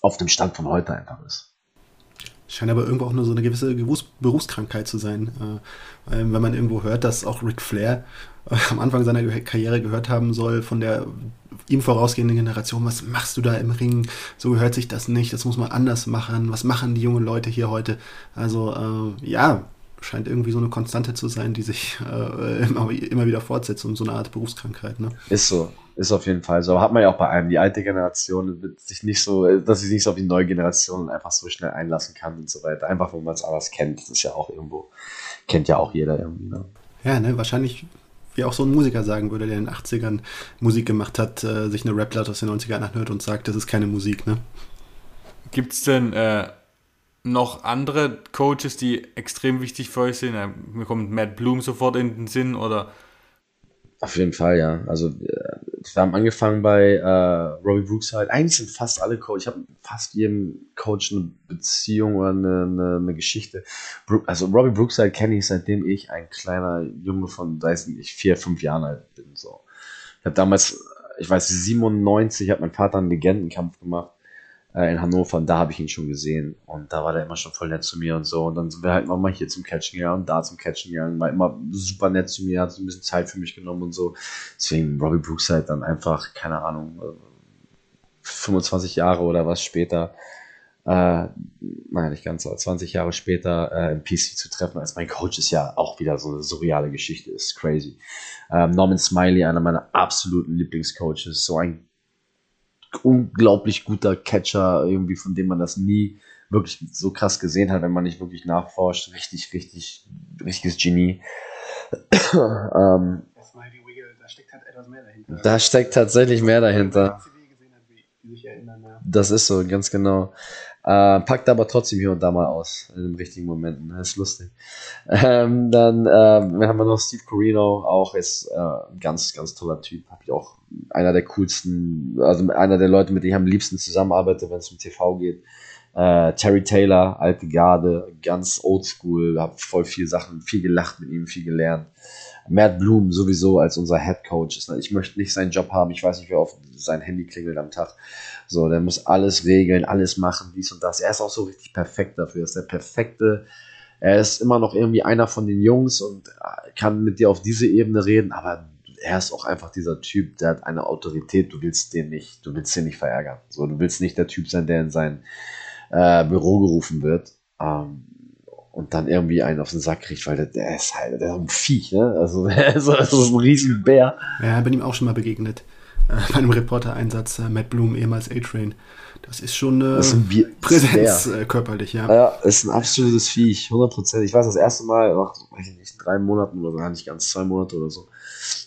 auf 0.01 0.17
dem 0.17 0.29
Stand 0.29 0.57
von 0.57 0.67
heute 0.67 0.95
einfach 0.95 1.25
ist. 1.25 1.56
Scheint 2.49 2.71
aber 2.71 2.85
irgendwo 2.85 3.07
auch 3.07 3.13
nur 3.13 3.25
so 3.25 3.33
eine 3.33 3.43
gewisse 3.43 3.75
Berufskrankheit 4.21 4.87
zu 4.87 4.99
sein. 4.99 5.31
Äh, 6.09 6.17
wenn 6.19 6.43
man 6.43 6.55
irgendwo 6.55 6.83
hört, 6.83 7.05
dass 7.05 7.25
auch 7.25 7.43
Ric 7.43 7.61
Flair 7.61 8.05
äh, 8.51 8.57
am 8.71 8.79
Anfang 8.79 9.05
seiner 9.05 9.23
Karriere 9.41 9.81
gehört 9.81 10.09
haben 10.09 10.33
soll 10.33 10.63
von 10.63 10.81
der 10.81 11.07
ihm 11.69 11.83
vorausgehenden 11.83 12.37
Generation, 12.37 12.85
was 12.85 13.03
machst 13.03 13.37
du 13.37 13.41
da 13.41 13.55
im 13.55 13.71
Ring? 13.71 14.07
So 14.39 14.51
gehört 14.51 14.75
sich 14.75 14.89
das 14.89 15.09
nicht, 15.09 15.33
das 15.33 15.45
muss 15.45 15.57
man 15.57 15.73
anders 15.73 16.07
machen. 16.07 16.51
Was 16.51 16.65
machen 16.65 16.95
die 16.95 17.01
jungen 17.01 17.25
Leute 17.25 17.51
hier 17.51 17.71
heute? 17.71 17.99
Also 18.35 19.17
äh, 19.23 19.27
ja, 19.27 19.65
scheint 20.01 20.29
irgendwie 20.29 20.53
so 20.53 20.59
eine 20.59 20.69
Konstante 20.69 21.15
zu 21.15 21.29
sein, 21.29 21.55
die 21.55 21.63
sich 21.63 21.99
äh, 22.01 22.65
immer, 22.69 22.91
immer, 22.91 23.27
wieder 23.27 23.41
fortsetzt 23.41 23.85
und 23.85 23.97
so 23.97 24.05
eine 24.05 24.13
Art 24.13 24.31
Berufskrankheit. 24.31 25.01
Ne? 25.01 25.09
Ist 25.29 25.49
so, 25.49 25.73
ist 25.97 26.13
auf 26.13 26.27
jeden 26.27 26.43
Fall 26.43 26.63
so. 26.63 26.73
Aber 26.73 26.83
hat 26.83 26.93
man 26.93 27.03
ja 27.03 27.09
auch 27.09 27.17
bei 27.17 27.29
einem, 27.29 27.49
die 27.49 27.59
alte 27.59 27.83
Generation 27.83 28.61
wird 28.63 28.81
sich 28.81 29.03
nicht 29.03 29.23
so, 29.23 29.59
dass 29.59 29.81
sie 29.81 29.89
sich 29.89 30.03
so 30.03 30.11
auf 30.11 30.17
die 30.17 30.23
neue 30.23 30.47
Generation 30.47 31.09
einfach 31.09 31.33
so 31.33 31.49
schnell 31.49 31.71
einlassen 31.71 32.15
kann 32.15 32.37
und 32.37 32.51
so 32.51 32.63
weiter. 32.63 32.87
Einfach, 32.87 33.15
wo 33.15 33.21
man 33.21 33.35
es 33.35 33.43
anders 33.43 33.71
kennt. 33.71 34.01
Das 34.01 34.11
ist 34.11 34.23
ja 34.23 34.33
auch 34.33 34.51
irgendwo, 34.51 34.91
kennt 35.49 35.69
ja 35.69 35.79
auch 35.79 35.95
jeder 35.95 36.19
irgendwie. 36.19 36.51
Ne? 36.51 36.65
Ja, 37.03 37.19
ne, 37.19 37.37
wahrscheinlich 37.39 37.87
wie 38.35 38.45
auch 38.45 38.53
so 38.53 38.65
ein 38.65 38.73
Musiker 38.73 39.03
sagen 39.03 39.31
würde, 39.31 39.47
der 39.47 39.57
in 39.57 39.65
den 39.65 39.75
80ern 39.75 40.21
Musik 40.61 40.85
gemacht 40.85 41.19
hat, 41.19 41.43
äh, 41.43 41.71
sich 41.71 41.87
eine 41.87 41.97
Rap-Platte 41.97 42.31
aus 42.31 42.41
den 42.41 42.51
90ern 42.51 42.83
anhört 42.83 43.09
und 43.09 43.23
sagt, 43.23 43.49
das 43.49 43.57
ist 43.57 43.67
keine 43.67 43.87
Musik, 43.87 44.27
ne? 44.27 44.37
Gibt 45.53 45.73
es 45.73 45.85
denn 45.85 46.13
äh, 46.13 46.51
noch 47.23 47.65
andere 47.65 48.19
Coaches, 48.33 48.77
die 48.77 49.17
extrem 49.17 49.63
wichtig 49.63 49.89
für 49.89 50.01
euch 50.01 50.19
sind? 50.19 50.35
Ja, 50.35 50.53
mir 50.71 50.85
kommt 50.85 51.11
Matt 51.11 51.37
Bloom 51.37 51.63
sofort 51.63 51.97
in 51.97 52.15
den 52.15 52.27
Sinn 52.27 52.55
oder 52.55 52.93
auf 54.01 54.17
jeden 54.17 54.33
Fall, 54.33 54.59
ja. 54.59 54.81
Also 54.87 55.09
äh, 55.09 55.46
wir 55.95 56.03
haben 56.03 56.15
angefangen 56.15 56.63
bei 56.63 56.95
äh, 56.95 57.07
Robbie 57.65 57.87
Brookside. 57.87 58.31
Eigentlich 58.31 58.57
sind 58.57 58.71
fast 58.71 59.01
alle 59.01 59.19
Coach. 59.19 59.43
Ich 59.43 59.47
habe 59.47 59.65
fast 59.83 60.15
jedem 60.15 60.67
Coach 60.75 61.13
eine 61.13 61.31
Beziehung 61.47 62.17
oder 62.17 62.31
eine, 62.31 62.63
eine, 62.63 62.97
eine 62.97 63.15
Geschichte. 63.15 63.63
Also 64.27 64.47
Robbie 64.47 64.71
Brookside 64.71 65.11
kenne 65.11 65.37
ich 65.37 65.47
seitdem 65.47 65.87
ich 65.87 66.11
ein 66.11 66.29
kleiner 66.31 66.83
Junge 67.03 67.29
von, 67.29 67.63
weiß 67.63 67.89
nicht, 67.89 68.13
vier, 68.13 68.37
fünf 68.37 68.63
Jahren 68.63 68.85
alt 68.85 69.15
bin. 69.15 69.27
So. 69.35 69.61
Ich 70.21 70.27
habe 70.27 70.35
damals, 70.35 70.83
ich 71.19 71.29
weiß, 71.29 71.49
97 71.49 72.51
hat 72.51 72.61
mein 72.61 72.73
Vater 72.73 72.99
einen 72.99 73.11
Legendenkampf 73.11 73.79
gemacht 73.79 74.16
äh, 74.77 74.93
in 74.93 75.01
Hannover 75.01 75.39
und 75.39 75.47
da 75.47 75.59
habe 75.59 75.73
ich 75.73 75.81
ihn 75.81 75.89
schon 75.89 76.07
gesehen 76.07 76.55
und 76.67 76.93
da 76.93 77.03
war 77.03 77.15
der 77.15 77.25
immer 77.25 77.37
schon 77.37 77.53
voll 77.53 77.69
nett 77.69 77.83
zu 77.83 77.99
mir 77.99 78.15
und 78.15 78.25
so 78.25 78.45
und 78.45 78.55
dann 78.57 78.71
sind 78.71 78.85
wir 78.85 78.93
halt 78.93 79.07
mal 79.07 79.33
hier 79.33 79.49
zum 79.49 79.63
Catchen 79.63 79.99
gegangen 79.99 80.21
und 80.21 80.29
da 80.29 80.43
zum 80.43 80.59
Catchen 80.59 80.93
gegangen, 80.93 81.19
war 81.19 81.31
immer 81.31 81.59
super 81.71 82.11
nett 82.11 82.29
zu 82.29 82.45
mir, 82.45 82.61
hat 82.61 82.73
so 82.73 82.83
ein 82.83 82.87
bisschen 82.87 83.03
Zeit 83.03 83.31
für 83.31 83.39
mich 83.39 83.55
genommen 83.55 83.83
und 83.85 83.93
so. 83.93 84.15
Deswegen 84.57 85.01
Robbie 85.01 85.19
Brooks 85.19 85.49
halt 85.49 85.71
dann 85.71 85.83
einfach, 85.83 86.35
keine 86.35 86.63
Ahnung, 86.63 87.01
25 88.21 88.97
Jahre 88.97 89.23
oder 89.23 89.47
was 89.47 89.63
später, 89.63 90.15
äh, 90.85 90.91
nein, 90.91 92.11
nicht 92.11 92.25
ganz, 92.25 92.47
aber 92.47 92.57
20 92.57 92.93
Jahre 92.93 93.13
später 93.13 93.73
äh, 93.73 93.93
im 93.93 94.05
PC 94.05 94.37
zu 94.37 94.51
treffen 94.51 94.79
als 94.79 94.95
mein 94.95 95.09
Coach 95.09 95.39
ist 95.39 95.51
ja 95.51 95.73
auch 95.77 95.99
wieder 96.01 96.19
so 96.19 96.29
eine 96.29 96.43
surreale 96.43 96.91
Geschichte, 96.91 97.31
ist 97.31 97.57
crazy. 97.57 97.99
Ähm, 98.51 98.73
Norman 98.73 98.99
Smiley, 98.99 99.45
einer 99.45 99.61
meiner 99.61 99.89
absoluten 99.93 100.55
Lieblingscoaches, 100.57 101.47
so 101.47 101.59
ein 101.59 101.86
unglaublich 103.05 103.85
guter 103.85 104.17
Catcher, 104.17 104.85
irgendwie, 104.85 105.17
von 105.17 105.35
dem 105.35 105.47
man 105.47 105.59
das 105.59 105.77
nie 105.77 106.21
wirklich 106.51 106.85
so 106.93 107.11
krass 107.13 107.41
gesehen 107.41 107.71
hat, 107.73 107.83
wenn 107.83 107.93
man 107.93 108.05
nicht 108.05 108.21
wirklich 108.21 108.45
nachforscht. 108.45 109.13
Richtig, 109.13 109.53
richtig, 109.53 110.07
richtiges 110.45 110.77
Genie. 110.77 111.23
ähm, 112.33 113.23
da 114.23 114.29
steckt 114.29 114.53
halt 114.53 114.63
etwas 114.69 114.89
mehr 114.89 115.03
dahinter. 115.03 115.43
Da 115.43 115.59
steckt 115.59 115.95
tatsächlich 115.95 116.43
mehr 116.43 116.61
dahinter. 116.61 117.21
Das 119.05 119.31
ist 119.31 119.47
so, 119.47 119.67
ganz 119.67 119.91
genau. 119.91 120.33
Äh, 120.87 121.19
packt 121.21 121.49
aber 121.49 121.67
trotzdem 121.67 121.99
hier 121.99 122.13
und 122.13 122.23
da 122.23 122.31
mal 122.31 122.47
aus, 122.47 122.93
in 122.95 123.03
den 123.03 123.15
richtigen 123.17 123.45
Momenten. 123.45 123.89
Das 123.89 124.11
ist 124.11 124.17
lustig. 124.17 124.51
Ähm, 125.09 125.73
dann 125.73 126.07
äh, 126.07 126.11
haben 126.11 126.77
wir 126.77 126.85
noch 126.85 127.01
Steve 127.01 127.25
Corino, 127.27 127.85
auch 127.85 128.15
ist 128.15 128.49
äh, 128.55 128.57
ein 128.57 129.01
ganz, 129.01 129.33
ganz 129.33 129.57
toller 129.57 129.81
Typ. 129.81 130.09
Habe 130.09 130.23
ich 130.23 130.31
auch 130.31 130.59
einer 130.91 131.13
der 131.13 131.25
coolsten, 131.25 132.17
also 132.21 132.49
einer 132.53 132.79
der 132.79 132.87
Leute, 132.87 133.13
mit 133.13 133.25
denen 133.25 133.31
ich 133.31 133.35
am 133.35 133.47
liebsten 133.47 133.79
zusammenarbeite, 133.79 134.49
wenn 134.49 134.59
es 134.59 134.71
um 134.71 134.79
TV 134.79 135.17
geht. 135.17 135.43
Äh, 135.95 136.35
Terry 136.35 136.63
Taylor, 136.63 137.21
alte 137.21 137.49
Garde, 137.49 138.13
ganz 138.23 138.61
oldschool, 138.63 139.41
habe 139.41 139.55
voll 139.57 139.85
viel 139.85 140.07
Sachen, 140.07 140.41
viel 140.41 140.63
gelacht 140.63 141.01
mit 141.01 141.11
ihm, 141.11 141.27
viel 141.27 141.43
gelernt. 141.43 141.87
Matt 142.49 142.79
Bloom 142.79 143.13
sowieso 143.13 143.59
als 143.59 143.77
unser 143.77 143.99
Head 143.99 144.25
Coach 144.29 144.59
ist. 144.59 144.71
Ich 144.79 144.93
möchte 144.93 145.19
nicht 145.19 145.33
seinen 145.33 145.51
Job 145.51 145.71
haben, 145.71 145.91
ich 145.91 146.03
weiß 146.03 146.21
nicht, 146.21 146.31
wie 146.31 146.35
oft 146.35 146.57
sein 146.77 147.01
Handy 147.01 147.27
klingelt 147.27 147.59
am 147.59 147.71
Tag. 147.71 147.95
So, 148.47 148.69
der 148.69 148.81
muss 148.81 149.07
alles 149.07 149.45
regeln, 149.45 149.85
alles 149.85 150.17
machen, 150.17 150.53
dies 150.55 150.73
und 150.73 150.83
das. 150.83 151.01
Er 151.01 151.11
ist 151.11 151.21
auch 151.21 151.31
so 151.31 151.45
richtig 151.45 151.73
perfekt 151.73 152.19
dafür. 152.19 152.43
Er 152.43 152.45
ist 152.45 152.57
der 152.57 152.63
perfekte. 152.63 153.47
Er 154.01 154.19
ist 154.21 154.41
immer 154.41 154.59
noch 154.59 154.75
irgendwie 154.75 155.03
einer 155.03 155.27
von 155.27 155.47
den 155.47 155.61
Jungs 155.61 156.01
und 156.01 156.31
kann 156.79 157.03
mit 157.03 157.19
dir 157.19 157.31
auf 157.31 157.43
diese 157.43 157.67
Ebene 157.67 158.05
reden, 158.05 158.33
aber 158.33 158.69
er 159.03 159.19
ist 159.19 159.33
auch 159.33 159.45
einfach 159.45 159.71
dieser 159.71 160.01
Typ, 160.01 160.39
der 160.39 160.51
hat 160.51 160.65
eine 160.65 160.87
Autorität, 160.87 161.53
du 161.53 161.63
willst 161.63 161.95
den 161.95 162.11
nicht, 162.11 162.45
du 162.45 162.55
willst 162.55 162.75
den 162.77 162.85
nicht 162.85 162.99
verärgern. 162.99 163.39
So, 163.49 163.67
du 163.67 163.79
willst 163.79 164.01
nicht 164.01 164.19
der 164.19 164.27
Typ 164.27 164.49
sein, 164.49 164.67
der 164.67 164.81
in 164.81 164.91
sein 164.91 165.23
äh, 165.91 166.25
Büro 166.25 166.61
gerufen 166.61 167.03
wird. 167.03 167.33
Ähm, 167.61 168.05
und 168.77 168.93
dann 168.93 169.09
irgendwie 169.09 169.43
einen 169.43 169.61
auf 169.61 169.71
den 169.71 169.81
Sack 169.81 170.03
kriegt, 170.03 170.27
weil 170.27 170.37
der, 170.37 170.47
der 170.47 170.77
ist 170.77 170.95
halt 170.95 171.19
der 171.19 171.29
ist 171.29 171.41
ein 171.41 171.49
Viech, 171.49 171.93
ne? 171.93 172.15
Also 172.21 172.47
der 172.47 172.77
ist, 172.77 172.87
ist 172.87 173.13
ein 173.13 173.37
Riesenbär. 173.37 174.19
Ja, 174.43 174.61
bin 174.61 174.75
ihm 174.75 174.83
auch 174.83 174.93
schon 174.93 175.07
mal 175.07 175.15
begegnet. 175.15 175.65
Äh, 176.11 176.15
bei 176.33 176.39
einem 176.39 176.51
Reporter-Einsatz, 176.51 177.39
äh, 177.39 177.49
Matt 177.49 177.71
Bloom, 177.71 177.97
ehemals 177.97 178.31
A-Train. 178.31 178.75
Das 179.23 179.41
ist 179.41 179.57
schon 179.57 179.83
eine 179.83 179.97
das 179.97 180.09
ist 180.09 180.15
ein 180.15 180.57
Präsenz 180.61 181.27
äh, 181.27 181.47
körperlich, 181.47 181.95
ja. 181.95 182.07
Ja, 182.07 182.29
ist 182.45 182.65
ein 182.65 182.71
absolutes 182.71 183.31
Viech, 183.31 183.71
100%. 183.71 184.21
Ich 184.21 184.35
weiß, 184.35 184.45
das 184.45 184.57
erste 184.57 184.85
Mal, 184.85 185.15
nach, 185.15 185.33
weiß 185.53 185.69
ich 185.69 185.79
nicht, 185.79 185.97
drei 186.05 186.19
Monaten 186.19 186.63
oder 186.63 186.79
so, 186.79 186.89
nicht 186.91 187.07
ganz 187.07 187.31
zwei 187.31 187.45
Monate 187.45 187.79
oder 187.79 187.89
so, 187.89 188.09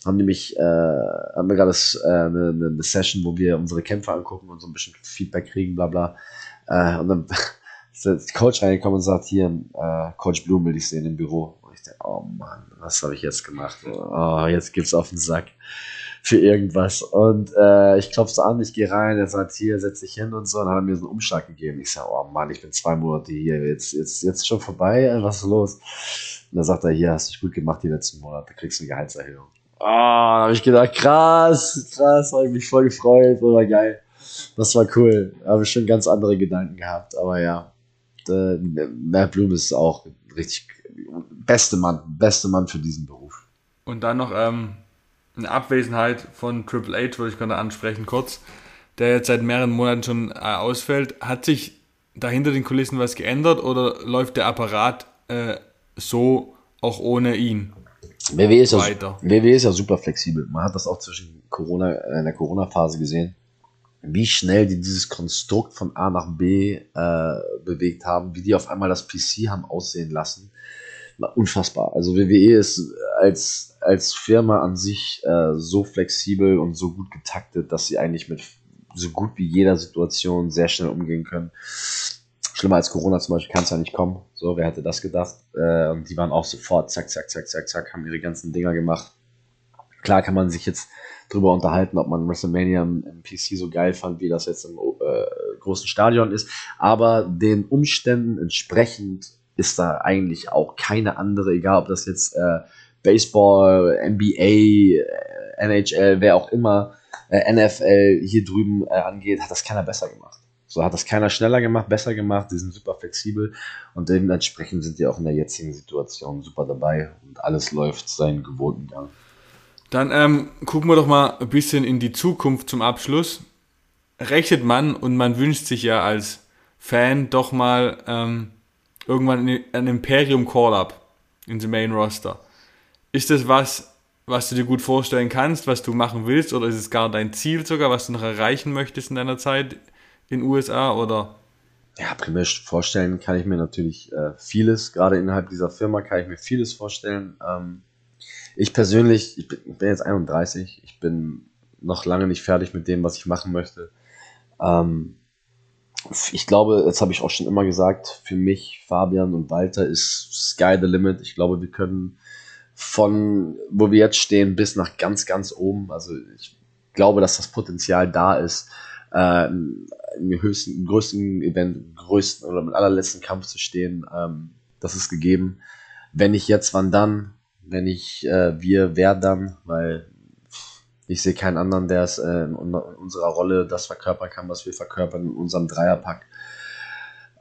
haben 0.06 0.18
nämlich, 0.18 0.58
äh, 0.58 0.62
haben 0.62 1.48
wir 1.48 1.56
gerade 1.56 1.70
äh, 2.04 2.08
eine, 2.08 2.50
eine, 2.50 2.84
Session, 2.84 3.24
wo 3.24 3.38
wir 3.38 3.58
unsere 3.58 3.84
Kämpfe 3.84 4.12
angucken 4.12 4.50
und 4.50 4.60
so 4.60 4.68
ein 4.68 4.74
bisschen 4.74 4.96
Feedback 5.04 5.52
kriegen, 5.52 5.76
bla 5.76 5.86
bla. 5.86 6.16
Äh, 6.68 6.98
und 7.00 7.10
dann 7.10 7.28
ist 8.06 8.30
der 8.30 8.40
Coach 8.40 8.62
reingekommen 8.62 8.96
und 8.96 9.02
sagt, 9.02 9.26
hier, 9.26 9.48
äh, 9.48 10.12
Coach 10.18 10.46
Blum 10.46 10.66
will 10.66 10.76
ich 10.76 10.88
sehen 10.88 11.06
im 11.06 11.18
Büro. 11.18 11.58
Und 11.62 11.74
ich 11.74 11.84
denke, 11.84 12.00
oh 12.04 12.22
Mann, 12.22 12.64
was 12.80 13.02
habe 13.04 13.16
ich 13.16 13.22
jetzt 13.22 13.44
gemacht? 13.44 13.78
Oh, 13.86 14.46
jetzt 14.48 14.74
gibt's 14.74 14.94
auf 14.94 15.10
den 15.10 15.18
Sack 15.18 15.48
für 16.22 16.38
irgendwas. 16.38 17.02
Und 17.02 17.52
äh, 17.58 17.98
ich 17.98 18.12
klopfe 18.12 18.44
an, 18.44 18.60
ich 18.62 18.74
gehe 18.74 18.90
rein, 18.90 19.18
er 19.18 19.28
sagt, 19.28 19.54
hier, 19.54 19.80
setz 19.80 20.02
dich 20.02 20.14
hin 20.14 20.34
und 20.34 20.48
so. 20.48 20.60
Und 20.60 20.66
dann 20.66 20.76
hat 20.76 20.82
er 20.82 20.86
mir 20.86 20.96
so 20.96 21.06
einen 21.06 21.14
Umschlag 21.14 21.48
gegeben. 21.48 21.80
Ich 21.80 21.92
sage, 21.92 22.10
oh 22.12 22.26
Mann, 22.32 22.52
ich 22.52 22.62
bin 22.62 22.72
zwei 22.72 22.96
Monate 22.96 23.32
hier, 23.32 23.66
jetzt, 23.66 23.94
jetzt, 23.94 24.24
jetzt 24.24 24.48
schon 24.48 24.60
vorbei, 24.60 25.18
was 25.22 25.38
ist 25.38 25.44
los? 25.44 25.76
Und 26.52 26.58
dann 26.58 26.64
sagt 26.64 26.84
er, 26.84 26.92
hier, 26.92 27.12
hast 27.12 27.30
du 27.30 27.32
dich 27.32 27.42
gut 27.42 27.54
gemacht 27.54 27.84
die 27.84 27.90
letzten 27.90 28.20
Monate, 28.20 28.54
kriegst 28.54 28.82
eine 28.82 28.90
Gehaltserhöhung. 28.90 29.48
Ah, 29.80 29.86
oh, 29.86 30.44
habe 30.44 30.54
ich 30.54 30.64
gedacht, 30.64 30.94
krass, 30.94 31.90
krass, 31.96 32.34
habe 32.34 32.48
ich 32.48 32.52
mich 32.52 32.70
voll 32.70 32.86
gefreut, 32.86 33.42
war 33.42 33.66
geil. 33.66 34.02
Das 34.58 34.76
war 34.76 34.86
cool. 34.96 35.34
Habe 35.46 35.64
ich 35.64 35.72
schon 35.72 35.86
ganz 35.86 36.08
andere 36.08 36.38
Gedanken 36.38 36.76
gehabt, 36.76 37.18
aber 37.18 37.40
ja. 37.40 37.69
Der, 38.30 38.90
Matt 38.90 39.32
Bloom 39.32 39.52
ist 39.52 39.74
auch 39.74 40.06
richtig 40.36 40.68
beste 41.32 41.78
Mann, 41.78 42.02
beste 42.08 42.48
Mann 42.48 42.68
für 42.68 42.80
diesen 42.80 43.06
Beruf. 43.06 43.48
Und 43.86 44.02
dann 44.02 44.18
noch 44.18 44.32
ähm, 44.34 44.74
eine 45.36 45.50
Abwesenheit 45.50 46.22
von 46.34 46.66
Triple 46.66 46.96
H, 46.96 47.18
würde 47.18 47.32
ich 47.32 47.38
gerade 47.38 47.56
ansprechen, 47.56 48.06
kurz, 48.06 48.40
der 48.98 49.16
jetzt 49.16 49.28
seit 49.28 49.42
mehreren 49.42 49.72
Monaten 49.72 50.04
schon 50.04 50.32
äh, 50.32 50.36
ausfällt. 50.36 51.16
Hat 51.22 51.46
sich 51.46 51.80
da 52.16 52.30
hinter 52.30 52.52
den 52.52 52.64
Kulissen 52.64 53.00
was 53.00 53.16
geändert 53.16 53.64
oder 53.64 54.06
läuft 54.06 54.38
der 54.38 54.46
Apparat 54.46 55.08
äh, 55.28 55.56
so 55.96 56.56
auch 56.82 57.00
ohne 57.00 57.36
ihn? 57.36 57.74
WWE 58.34 58.62
ist? 58.62 58.74
Ja, 58.74 59.18
WWE 59.22 59.52
ist 59.52 59.64
ja 59.64 59.72
super 59.72 59.98
flexibel. 59.98 60.46
Man 60.52 60.64
hat 60.64 60.76
das 60.76 60.86
auch 60.86 61.00
zwischen 61.00 61.42
Corona, 61.50 61.94
in 61.94 62.26
der 62.26 62.34
Corona-Phase 62.34 63.00
gesehen, 63.00 63.36
wie 64.02 64.26
schnell 64.26 64.66
die 64.66 64.78
dieses 64.78 65.10
Konstrukt 65.10 65.74
von 65.74 65.96
A 65.96 66.10
nach 66.10 66.38
B 66.38 66.76
äh, 66.76 67.36
bewegt 67.66 68.06
haben, 68.06 68.36
wie 68.36 68.42
die 68.42 68.56
auf 68.56 68.70
einmal 68.70 68.90
das 68.90 69.08
PC 69.08 69.50
haben 69.50 69.66
aussehen 69.66 70.12
lassen 70.12 70.52
unfassbar. 71.28 71.96
Also 71.96 72.16
WWE 72.16 72.58
ist 72.58 72.94
als, 73.20 73.78
als 73.82 74.14
Firma 74.14 74.62
an 74.62 74.76
sich 74.76 75.22
äh, 75.26 75.54
so 75.56 75.84
flexibel 75.84 76.60
und 76.60 76.76
so 76.76 76.94
gut 76.94 77.12
getaktet, 77.12 77.72
dass 77.72 77.88
sie 77.88 77.98
eigentlich 77.98 78.30
mit 78.30 78.42
so 78.96 79.10
gut 79.10 79.32
wie 79.36 79.46
jeder 79.46 79.76
Situation 79.76 80.50
sehr 80.50 80.68
schnell 80.68 80.90
umgehen 80.90 81.24
können. 81.24 81.52
Schlimmer 82.54 82.78
als 82.78 82.90
Corona 82.90 83.20
zum 83.20 83.36
Beispiel 83.36 83.54
kann 83.54 83.64
es 83.64 83.70
ja 83.70 83.78
nicht 83.78 83.94
kommen. 83.94 84.22
So, 84.34 84.58
wer 84.58 84.66
hätte 84.66 84.82
das 84.82 85.02
gedacht? 85.02 85.36
Äh, 85.56 85.90
und 85.90 86.10
die 86.10 86.18
waren 86.18 86.32
auch 86.32 86.46
sofort, 86.46 86.92
zack, 86.92 87.10
zack, 87.10 87.30
zack, 87.30 87.48
zack, 87.48 87.68
zack, 87.68 87.94
haben 87.94 88.06
ihre 88.06 88.20
ganzen 88.20 88.52
Dinger 88.52 88.74
gemacht. 88.74 89.14
Klar 90.02 90.22
kann 90.22 90.34
man 90.34 90.50
sich 90.50 90.66
jetzt 90.66 90.88
drüber 91.30 91.54
unterhalten, 91.54 91.98
ob 91.98 92.08
man 92.08 92.28
WrestleMania 92.28 92.82
im, 92.82 93.04
PC 93.24 93.58
so 93.58 93.70
geil 93.70 93.94
fand, 93.94 94.20
wie 94.20 94.30
das 94.30 94.46
jetzt 94.46 94.66
im 94.66 94.78
äh, 94.78 95.26
großen 95.60 95.88
Stadion 95.88 96.32
ist. 96.32 96.50
Aber 96.78 97.24
den 97.24 97.66
Umständen 97.66 98.40
entsprechend 98.40 99.32
ist 99.56 99.78
da 99.78 99.98
eigentlich 99.98 100.52
auch 100.52 100.76
keine 100.76 101.18
andere, 101.18 101.52
egal 101.52 101.82
ob 101.82 101.88
das 101.88 102.06
jetzt 102.06 102.36
äh, 102.36 102.60
Baseball, 103.04 104.00
NBA, 104.10 105.00
äh, 105.00 105.06
NHL, 105.58 106.22
wer 106.22 106.36
auch 106.36 106.52
immer, 106.52 106.94
äh, 107.30 107.52
NFL 107.52 108.22
hier 108.26 108.44
drüben 108.44 108.86
äh, 108.88 108.94
angeht, 108.94 109.42
hat 109.42 109.52
das 109.52 109.64
keiner 109.64 109.84
besser 109.84 110.10
gemacht. 110.10 110.40
So 110.66 110.84
hat 110.84 110.94
das 110.94 111.06
keiner 111.06 111.30
schneller 111.30 111.62
gemacht, 111.62 111.90
besser 111.90 112.14
gemacht, 112.14 112.52
die 112.52 112.58
sind 112.58 112.74
super 112.74 112.96
flexibel 112.96 113.54
und 113.96 114.08
dementsprechend 114.08 114.84
sind 114.84 115.00
die 115.00 115.08
auch 115.08 115.18
in 115.18 115.26
der 115.26 115.34
jetzigen 115.34 115.74
Situation 115.74 116.44
super 116.44 116.66
dabei 116.66 117.10
und 117.28 117.44
alles 117.44 117.72
läuft 117.72 118.08
seinen 118.08 118.44
gewohnten 118.44 118.88
Gang. 118.88 119.10
Dann 119.90 120.12
ähm, 120.12 120.50
gucken 120.66 120.90
wir 120.90 120.96
doch 120.96 121.08
mal 121.08 121.38
ein 121.40 121.50
bisschen 121.50 121.84
in 121.84 122.00
die 122.00 122.12
Zukunft 122.12 122.70
zum 122.70 122.82
Abschluss. 122.82 123.42
Rechnet 124.20 124.64
man 124.64 124.96
und 124.96 125.18
man 125.18 125.38
wünscht 125.38 125.66
sich 125.66 125.84
ja 125.84 126.04
als 126.04 126.46
Fan 126.78 127.30
doch 127.30 127.52
mal 127.52 127.98
ähm, 128.08 128.52
irgendwann 129.08 129.48
ein 129.74 129.88
Imperium 129.88 130.48
Call-Up 130.48 131.00
in 131.48 131.60
the 131.60 131.68
Main 131.68 131.92
Roster. 131.92 132.40
Ist 133.12 133.30
das 133.30 133.48
was, 133.48 133.96
was 134.28 134.50
du 134.50 134.56
dir 134.56 134.66
gut 134.66 134.82
vorstellen 134.82 135.30
kannst, 135.30 135.66
was 135.66 135.82
du 135.82 135.94
machen 135.94 136.28
willst, 136.28 136.54
oder 136.54 136.68
ist 136.68 136.76
es 136.76 136.92
gar 136.92 137.10
dein 137.10 137.34
Ziel 137.34 137.66
sogar, 137.66 137.90
was 137.90 138.06
du 138.06 138.12
noch 138.12 138.22
erreichen 138.22 138.72
möchtest 138.72 139.10
in 139.10 139.16
deiner 139.16 139.38
Zeit 139.38 139.74
in 140.30 140.40
den 140.40 140.44
USA, 140.44 140.94
oder? 140.94 141.36
Ja, 141.98 142.14
primär 142.14 142.46
vorstellen 142.46 143.20
kann 143.20 143.38
ich 143.38 143.46
mir 143.46 143.58
natürlich 143.58 144.14
äh, 144.14 144.32
vieles. 144.38 144.94
Gerade 144.94 145.18
innerhalb 145.18 145.50
dieser 145.50 145.70
Firma 145.70 146.02
kann 146.02 146.22
ich 146.22 146.28
mir 146.28 146.38
vieles 146.38 146.74
vorstellen. 146.74 147.36
Ähm, 147.46 147.82
ich 148.60 148.74
persönlich, 148.74 149.38
ich 149.38 149.48
bin, 149.48 149.60
ich 149.66 149.82
jetzt 149.82 150.06
31, 150.06 150.82
ich 150.84 151.00
bin 151.00 151.46
noch 151.80 152.04
lange 152.06 152.28
nicht 152.28 152.44
fertig 152.44 152.74
mit 152.74 152.90
dem, 152.90 153.04
was 153.04 153.16
ich 153.16 153.26
machen 153.26 153.54
möchte. 153.54 153.90
Ähm, 154.62 155.16
ich 156.34 156.46
glaube, 156.46 156.84
jetzt 156.86 157.00
habe 157.00 157.14
ich 157.14 157.22
auch 157.22 157.30
schon 157.30 157.48
immer 157.48 157.64
gesagt, 157.64 158.22
für 158.26 158.36
mich, 158.36 158.84
Fabian 158.86 159.34
und 159.34 159.50
Walter 159.50 159.88
ist 159.88 160.30
Sky 160.34 160.78
the 160.80 160.88
Limit. 160.88 161.22
Ich 161.22 161.36
glaube, 161.36 161.62
wir 161.62 161.72
können 161.72 162.18
von 162.76 163.58
wo 163.70 163.92
wir 163.92 164.00
jetzt 164.00 164.18
stehen 164.18 164.56
bis 164.56 164.76
nach 164.76 164.98
ganz, 164.98 165.26
ganz 165.26 165.54
oben. 165.54 165.90
Also 165.92 166.12
ich 166.36 166.58
glaube, 166.94 167.22
dass 167.22 167.38
das 167.38 167.48
Potenzial 167.48 168.12
da 168.12 168.36
ist, 168.36 168.70
äh, 169.14 169.48
im 169.48 169.88
höchsten, 170.42 170.76
im 170.76 170.86
größten 170.86 171.42
Event, 171.44 171.78
im 171.78 171.96
größten 171.96 172.50
oder 172.50 172.60
im 172.60 172.74
allerletzten 172.74 173.22
Kampf 173.22 173.48
zu 173.48 173.58
stehen. 173.58 174.06
Ähm, 174.14 174.52
das 174.82 174.96
ist 174.96 175.10
gegeben. 175.10 175.60
Wenn 176.12 176.32
nicht 176.32 176.50
jetzt, 176.50 176.74
wann 176.74 176.92
dann? 176.92 177.34
Wenn 177.70 177.86
nicht 177.86 178.24
äh, 178.26 178.60
wir, 178.62 178.96
wer 178.96 179.16
dann? 179.16 179.58
Weil 179.66 180.08
ich 181.08 181.22
sehe 181.22 181.34
keinen 181.34 181.58
anderen, 181.58 181.88
der 181.88 182.04
es 182.04 182.20
äh, 182.20 182.44
in, 182.44 182.54
unserer 182.54 183.30
Rolle 183.30 183.68
das 183.68 183.88
verkörpern 183.88 184.30
kann, 184.30 184.50
was 184.50 184.66
wir 184.66 184.74
verkörpern 184.74 185.24
in 185.24 185.36
unserem 185.36 185.68
Dreierpack. 185.68 186.26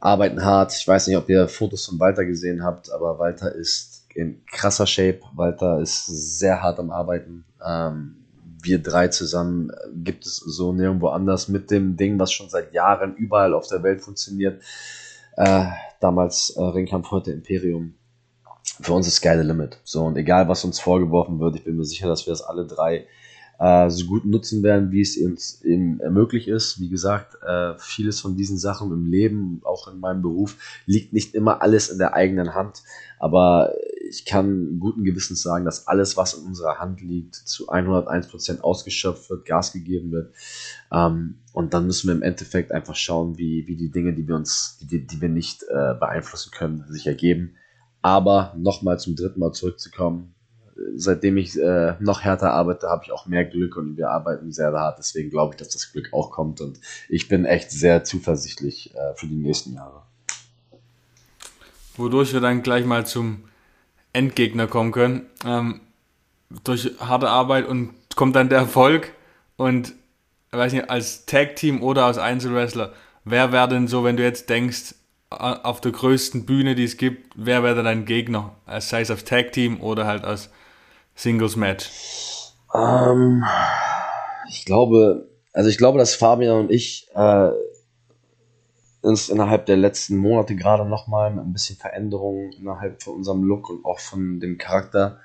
Arbeiten 0.01 0.45
hart. 0.45 0.73
Ich 0.73 0.87
weiß 0.87 1.09
nicht, 1.09 1.17
ob 1.17 1.29
ihr 1.29 1.49
Fotos 1.49 1.87
von 1.87 1.99
Walter 1.99 2.25
gesehen 2.25 2.63
habt, 2.63 2.91
aber 2.91 3.19
Walter 3.19 3.55
ist 3.55 4.07
in 4.15 4.45
krasser 4.47 4.87
Shape. 4.87 5.21
Walter 5.35 5.81
ist 5.81 6.07
sehr 6.07 6.63
hart 6.63 6.79
am 6.79 6.91
Arbeiten. 6.91 7.45
Ähm, 7.65 8.17
wir 8.63 8.83
drei 8.83 9.09
zusammen 9.09 9.71
gibt 9.95 10.27
es 10.27 10.37
so 10.37 10.73
nirgendwo 10.73 11.09
anders 11.09 11.49
mit 11.49 11.71
dem 11.71 11.97
Ding, 11.97 12.19
was 12.19 12.33
schon 12.33 12.49
seit 12.49 12.73
Jahren 12.73 13.15
überall 13.17 13.55
auf 13.55 13.69
der 13.69 13.83
Welt 13.83 14.01
funktioniert. 14.01 14.63
Äh, 15.37 15.67
damals 16.01 16.51
äh, 16.57 16.63
Ringkampf, 16.63 17.11
heute 17.11 17.33
Imperium. 17.33 17.95
Für 18.81 18.93
uns 18.93 19.07
ist 19.07 19.17
Sky 19.17 19.35
the 19.37 19.47
Limit. 19.47 19.79
So, 19.85 20.05
und 20.05 20.17
egal 20.17 20.49
was 20.49 20.65
uns 20.65 20.81
vorgeworfen 20.81 21.41
wird, 21.41 21.57
ich 21.57 21.65
bin 21.65 21.77
mir 21.77 21.85
sicher, 21.85 22.09
dass 22.09 22.27
wir 22.27 22.33
das 22.33 22.43
alle 22.43 22.67
drei 22.67 23.07
äh, 23.59 23.91
so 23.91 24.07
gut 24.07 24.25
nutzen 24.25 24.63
werden, 24.63 24.93
wie 24.93 25.01
es 25.01 25.17
uns 25.17 25.63
eben 25.63 25.97
möglich 26.13 26.49
ist. 26.49 26.81
Wie 26.81 26.89
gesagt, 26.89 27.37
äh, 27.43 27.75
vieles 27.79 28.21
von 28.21 28.37
diesen 28.37 28.59
Sachen 28.59 28.93
im 28.93 29.07
Leben, 29.07 29.61
auch 29.65 29.89
in 29.89 29.99
meinem 29.99 30.23
Beruf, 30.23 30.57
liegt 30.87 31.13
nicht 31.13 31.35
immer 31.35 31.61
alles 31.61 31.89
in 31.89 31.99
der 31.99 32.15
eigenen 32.15 32.55
Hand. 32.55 32.83
Aber 33.19 33.75
ich 34.09 34.25
kann 34.25 34.79
guten 34.79 35.05
Gewissens 35.05 35.43
sagen, 35.43 35.65
dass 35.65 35.89
alles, 35.89 36.17
was 36.17 36.35
in 36.35 36.45
unserer 36.45 36.79
Hand 36.79 37.01
liegt, 37.01 37.35
zu 37.35 37.69
101% 37.69 38.61
ausgeschöpft 38.61 39.29
wird, 39.29 39.45
Gas 39.45 39.73
gegeben 39.73 40.13
wird. 40.13 40.33
Ähm, 40.93 41.39
und 41.53 41.75
dann 41.75 41.87
müssen 41.87 42.09
wir 42.09 42.15
im 42.15 42.23
Endeffekt 42.23 42.71
einfach 42.71 42.95
schauen, 42.95 43.39
wie, 43.39 43.67
wie 43.67 43.77
die 43.77 43.91
Dinge, 43.91 44.15
die 44.15 44.29
wir 44.29 44.37
uns, 44.37 44.79
die, 44.81 45.05
die 45.05 45.21
wir 45.21 45.29
nicht 45.29 45.65
äh, 45.65 45.95
beeinflussen 45.99 46.53
können, 46.53 46.85
sich 46.89 47.07
ergeben. 47.07 47.57
Aber 48.09 48.55
nochmal 48.57 48.99
zum 48.99 49.17
dritten 49.17 49.39
Mal 49.39 49.53
zurückzukommen, 49.53 50.35
seitdem 50.97 51.37
ich 51.37 51.61
äh, 51.61 51.95
noch 52.01 52.23
härter 52.23 52.55
arbeite, 52.55 52.89
habe 52.89 53.05
ich 53.05 53.13
auch 53.13 53.27
mehr 53.27 53.45
Glück 53.45 53.77
und 53.77 53.99
wir 53.99 54.09
arbeiten 54.09 54.51
sehr 54.51 54.73
hart. 54.73 54.99
Deswegen 54.99 55.29
glaube 55.29 55.53
ich, 55.53 55.59
dass 55.59 55.69
das 55.69 55.93
Glück 55.93 56.09
auch 56.15 56.31
kommt 56.31 56.63
und 56.63 56.81
ich 57.11 57.29
bin 57.29 57.45
echt 57.45 57.71
sehr 57.71 58.05
zuversichtlich 58.05 58.95
äh, 58.95 59.15
für 59.15 59.27
die 59.27 59.37
nächsten 59.37 59.75
Jahre. 59.75 60.05
Wodurch 61.99 62.33
wir 62.33 62.41
dann 62.41 62.63
gleich 62.63 62.87
mal 62.87 63.05
zum 63.05 63.45
Endgegner 64.15 64.69
kommen 64.69 64.93
können. 64.93 65.27
Ähm, 65.45 65.83
durch 66.65 66.91
harte 67.01 67.29
Arbeit 67.29 67.67
und 67.67 67.91
kommt 68.17 68.37
dann 68.37 68.49
der 68.49 68.61
Erfolg 68.61 69.13
und 69.59 69.93
weiß 70.51 70.73
nicht, 70.73 70.89
als 70.89 71.27
Tag-Team 71.27 71.83
oder 71.83 72.07
als 72.07 72.17
Einzelwrestler, 72.17 72.95
wer 73.25 73.53
wäre 73.53 73.69
denn 73.69 73.87
so, 73.87 74.03
wenn 74.03 74.17
du 74.17 74.23
jetzt 74.23 74.49
denkst, 74.49 74.95
auf 75.31 75.81
der 75.81 75.93
größten 75.93 76.47
Bühne, 76.47 76.75
die 76.75 76.85
es 76.85 76.97
gibt, 76.97 77.33
wer 77.37 77.63
wäre 77.63 77.83
dein 77.83 78.05
Gegner? 78.05 78.57
Sei 78.81 79.03
es 79.03 79.11
als 79.11 79.25
Tag-Team 79.25 79.81
oder 79.81 80.07
halt 80.07 80.25
als 80.25 80.51
Singles-Match? 81.15 81.91
Ähm, 82.75 83.45
ich 84.49 84.65
glaube, 84.65 85.29
also 85.53 85.69
ich 85.69 85.79
glaube, 85.79 85.99
dass 85.99 86.15
Fabian 86.15 86.61
und 86.61 86.71
ich 86.71 87.09
äh, 87.15 87.51
uns 89.03 89.29
innerhalb 89.29 89.67
der 89.67 89.77
letzten 89.77 90.17
Monate 90.17 90.57
gerade 90.57 90.85
nochmal 90.85 91.31
mit 91.31 91.45
ein 91.45 91.53
bisschen 91.53 91.77
Veränderungen 91.77 92.53
innerhalb 92.53 93.03
von 93.03 93.15
unserem 93.15 93.43
Look 93.43 93.71
und 93.71 93.85
auch 93.85 93.99
von 93.99 94.41
dem 94.41 94.59
Charakter 94.59 95.21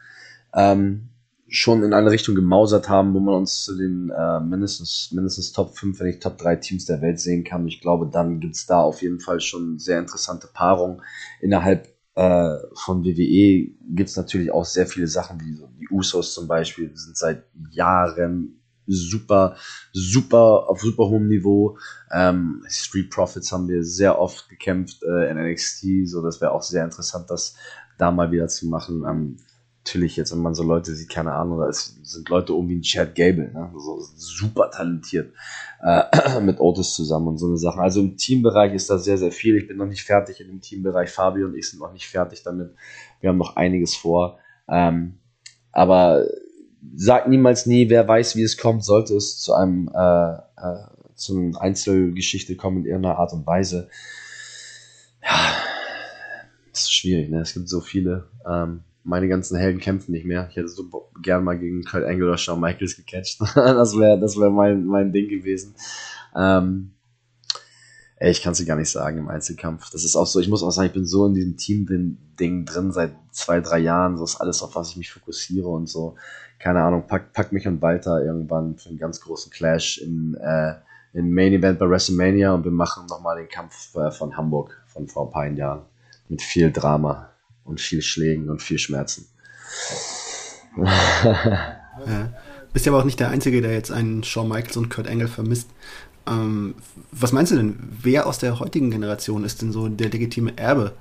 ähm, 0.54 1.10
schon 1.54 1.84
in 1.84 1.94
eine 1.94 2.10
Richtung 2.10 2.34
gemausert 2.34 2.90
haben, 2.90 3.14
wo 3.14 3.20
man 3.20 3.36
uns 3.36 3.64
zu 3.64 3.78
den 3.78 4.10
äh, 4.10 4.40
mindestens, 4.40 5.12
mindestens 5.12 5.52
Top 5.52 5.78
5, 5.78 6.00
wenn 6.00 6.08
nicht 6.08 6.24
Top 6.24 6.40
3 6.40 6.56
Teams 6.56 6.86
der 6.86 7.02
Welt 7.02 7.20
sehen 7.20 7.44
kann. 7.44 7.68
Ich 7.68 7.80
glaube, 7.80 8.10
dann 8.12 8.40
gibt 8.40 8.56
es 8.56 8.66
da 8.66 8.82
auf 8.82 9.04
jeden 9.04 9.20
Fall 9.20 9.40
schon 9.40 9.78
sehr 9.78 10.00
interessante 10.00 10.48
Paarungen 10.52 11.02
innerhalb 11.42 11.94
äh, 12.16 12.58
von 12.74 13.04
WWE 13.04 13.72
gibt 13.82 14.10
es 14.10 14.18
natürlich 14.18 14.52
auch 14.52 14.66
sehr 14.66 14.88
viele 14.88 15.08
Sachen, 15.08 15.40
wie 15.42 15.54
so 15.54 15.68
die 15.80 15.90
Usos 15.90 16.34
zum 16.34 16.48
Beispiel, 16.48 16.92
sind 16.96 17.18
seit 17.18 17.44
Jahren 17.72 18.60
super, 18.86 19.56
super, 19.94 20.70
auf 20.70 20.82
super 20.82 21.06
hohem 21.06 21.28
Niveau. 21.28 21.78
Ähm, 22.12 22.64
Street 22.68 23.10
Profits 23.10 23.52
haben 23.52 23.68
wir 23.68 23.84
sehr 23.84 24.20
oft 24.20 24.50
gekämpft 24.50 25.04
äh, 25.04 25.30
in 25.30 25.38
NXT, 25.38 26.08
so 26.08 26.22
das 26.22 26.42
wäre 26.42 26.52
auch 26.52 26.64
sehr 26.64 26.84
interessant, 26.84 27.30
das 27.30 27.56
da 27.98 28.12
mal 28.12 28.32
wieder 28.32 28.48
zu 28.48 28.68
machen. 28.68 29.04
Ähm, 29.08 29.38
natürlich 29.84 30.16
jetzt, 30.16 30.32
wenn 30.32 30.42
man 30.42 30.56
so 30.56 30.64
Leute 30.64 30.96
sieht, 30.96 31.10
keine 31.10 31.34
Ahnung, 31.34 31.60
da 31.60 31.70
sind 31.72 32.30
Leute 32.30 32.54
irgendwie 32.54 32.76
ein 32.76 32.82
Chad 32.84 33.16
Gable, 33.16 33.52
ne? 33.52 33.70
so 33.76 34.00
super 34.16 34.72
talentiert 34.72 35.34
äh, 35.82 36.40
mit 36.42 36.62
Otis 36.62 36.96
zusammen 36.96 37.28
und 37.28 37.38
so 37.38 37.48
eine 37.48 37.58
Sache. 37.58 37.82
Also 37.82 38.00
im 38.00 38.16
Teambereich 38.16 38.74
ist 38.74 38.90
da 38.90 38.98
sehr, 38.98 39.18
sehr 39.18 39.34
viel. 39.34 39.58
Ich 39.58 39.68
bin 39.68 39.76
noch 39.76 39.86
nicht 39.86 40.04
fertig 40.04 40.40
in 40.40 40.48
dem 40.48 40.62
Teambereich. 40.62 41.10
Fabio 41.10 41.48
und 41.48 41.56
ich 41.56 41.70
sind 41.70 41.80
noch 41.80 41.92
nicht 41.92 42.08
fertig 42.08 42.44
damit. 42.44 42.74
Wir 43.20 43.30
haben 43.30 43.38
noch 43.38 43.58
einiges 43.58 43.94
vor. 43.94 44.40
Ähm, 44.70 45.16
aber 45.74 46.28
sag 46.96 47.28
niemals 47.28 47.66
nie, 47.66 47.90
wer 47.90 48.08
weiß, 48.08 48.38
wie 48.38 48.44
es 48.44 48.58
kommt, 48.58 48.86
sollte 48.86 49.16
es 49.16 49.40
zu 49.40 49.54
einem 49.54 49.90
äh, 49.94 50.34
äh, 50.34 50.88
zu 51.16 51.38
einer 51.38 51.60
Einzelgeschichte 51.60 52.56
kommen 52.56 52.80
in 52.80 52.86
irgendeiner 52.86 53.20
Art 53.20 53.34
und 53.34 53.46
Weise. 53.46 53.90
Ja, 55.22 55.58
das 56.72 56.84
ist 56.84 56.94
schwierig, 56.94 57.30
ne? 57.30 57.42
Es 57.42 57.54
gibt 57.54 57.68
so 57.68 57.82
viele. 57.82 58.30
Ähm, 58.50 58.84
meine 59.04 59.28
ganzen 59.28 59.58
Helden 59.58 59.80
kämpfen 59.80 60.12
nicht 60.12 60.26
mehr. 60.26 60.48
Ich 60.50 60.56
hätte 60.56 60.70
so 60.70 61.10
gern 61.22 61.44
mal 61.44 61.58
gegen 61.58 61.84
Kurt 61.84 62.06
Angle 62.06 62.28
oder 62.28 62.38
Shawn 62.38 62.60
Michaels 62.60 62.96
gecatcht. 62.96 63.42
das 63.56 63.98
wäre 63.98 64.20
das 64.20 64.40
wär 64.40 64.50
mein, 64.50 64.86
mein 64.86 65.12
Ding 65.12 65.28
gewesen. 65.28 65.76
Ähm, 66.36 66.92
ey, 68.18 68.32
ich 68.32 68.42
kann 68.42 68.54
es 68.54 68.60
dir 68.60 68.66
gar 68.66 68.78
nicht 68.78 68.90
sagen 68.90 69.18
im 69.18 69.28
Einzelkampf. 69.28 69.90
Das 69.92 70.04
ist 70.04 70.16
auch 70.16 70.26
so, 70.26 70.40
ich 70.40 70.48
muss 70.48 70.64
auch 70.64 70.72
sagen, 70.72 70.88
ich 70.88 70.94
bin 70.94 71.06
so 71.06 71.26
in 71.26 71.34
diesem 71.34 71.58
Team-Ding 71.58 72.66
drin 72.66 72.92
seit 72.92 73.14
zwei, 73.32 73.60
drei 73.60 73.80
Jahren. 73.80 74.18
So 74.18 74.24
ist 74.24 74.38
alles, 74.38 74.62
auf 74.64 74.76
was 74.76 74.92
ich 74.92 74.98
mich 74.98 75.12
fokussiere 75.12 75.68
und 75.68 75.88
so. 75.88 76.16
Keine 76.60 76.82
Ahnung, 76.82 77.04
pack, 77.06 77.34
pack 77.34 77.52
mich 77.52 77.68
und 77.68 77.82
Walter 77.82 78.24
irgendwann 78.24 78.78
für 78.78 78.90
einen 78.90 78.98
ganz 78.98 79.20
großen 79.20 79.52
Clash 79.52 79.98
in, 79.98 80.36
äh, 80.36 80.76
in 81.12 81.34
Main 81.34 81.52
Event 81.52 81.78
bei 81.78 81.90
WrestleMania 81.90 82.54
und 82.54 82.64
wir 82.64 82.72
machen 82.72 83.06
nochmal 83.08 83.36
den 83.36 83.50
Kampf 83.50 83.94
äh, 83.96 84.12
von 84.12 84.38
Hamburg 84.38 84.82
von 84.88 85.08
vor 85.08 85.28
ein 85.28 85.32
paar 85.32 85.48
Jahren. 85.48 85.82
Mit 86.30 86.42
viel 86.42 86.72
Drama. 86.72 87.33
Und 87.64 87.82
viel 87.82 88.02
Schlägen 88.02 88.50
und 88.50 88.62
viel 88.62 88.78
Schmerzen. 88.78 89.28
ja. 90.78 92.34
Bist 92.74 92.88
ja 92.88 92.92
aber 92.92 93.02
auch 93.02 93.06
nicht 93.06 93.20
der 93.20 93.30
Einzige, 93.30 93.62
der 93.62 93.74
jetzt 93.74 93.92
einen 93.92 94.24
Shawn 94.24 94.50
Michaels 94.50 94.78
und 94.78 94.90
Kurt 94.90 95.08
Angle 95.08 95.28
vermisst. 95.28 95.70
Ähm, 96.28 96.76
was 97.12 97.32
meinst 97.32 97.52
du 97.52 97.56
denn? 97.56 97.78
Wer 98.02 98.26
aus 98.26 98.40
der 98.40 98.60
heutigen 98.60 98.90
Generation 98.90 99.44
ist 99.44 99.62
denn 99.62 99.72
so 99.72 99.88
der 99.90 100.10
legitime 100.10 100.58
Erbe 100.58 100.94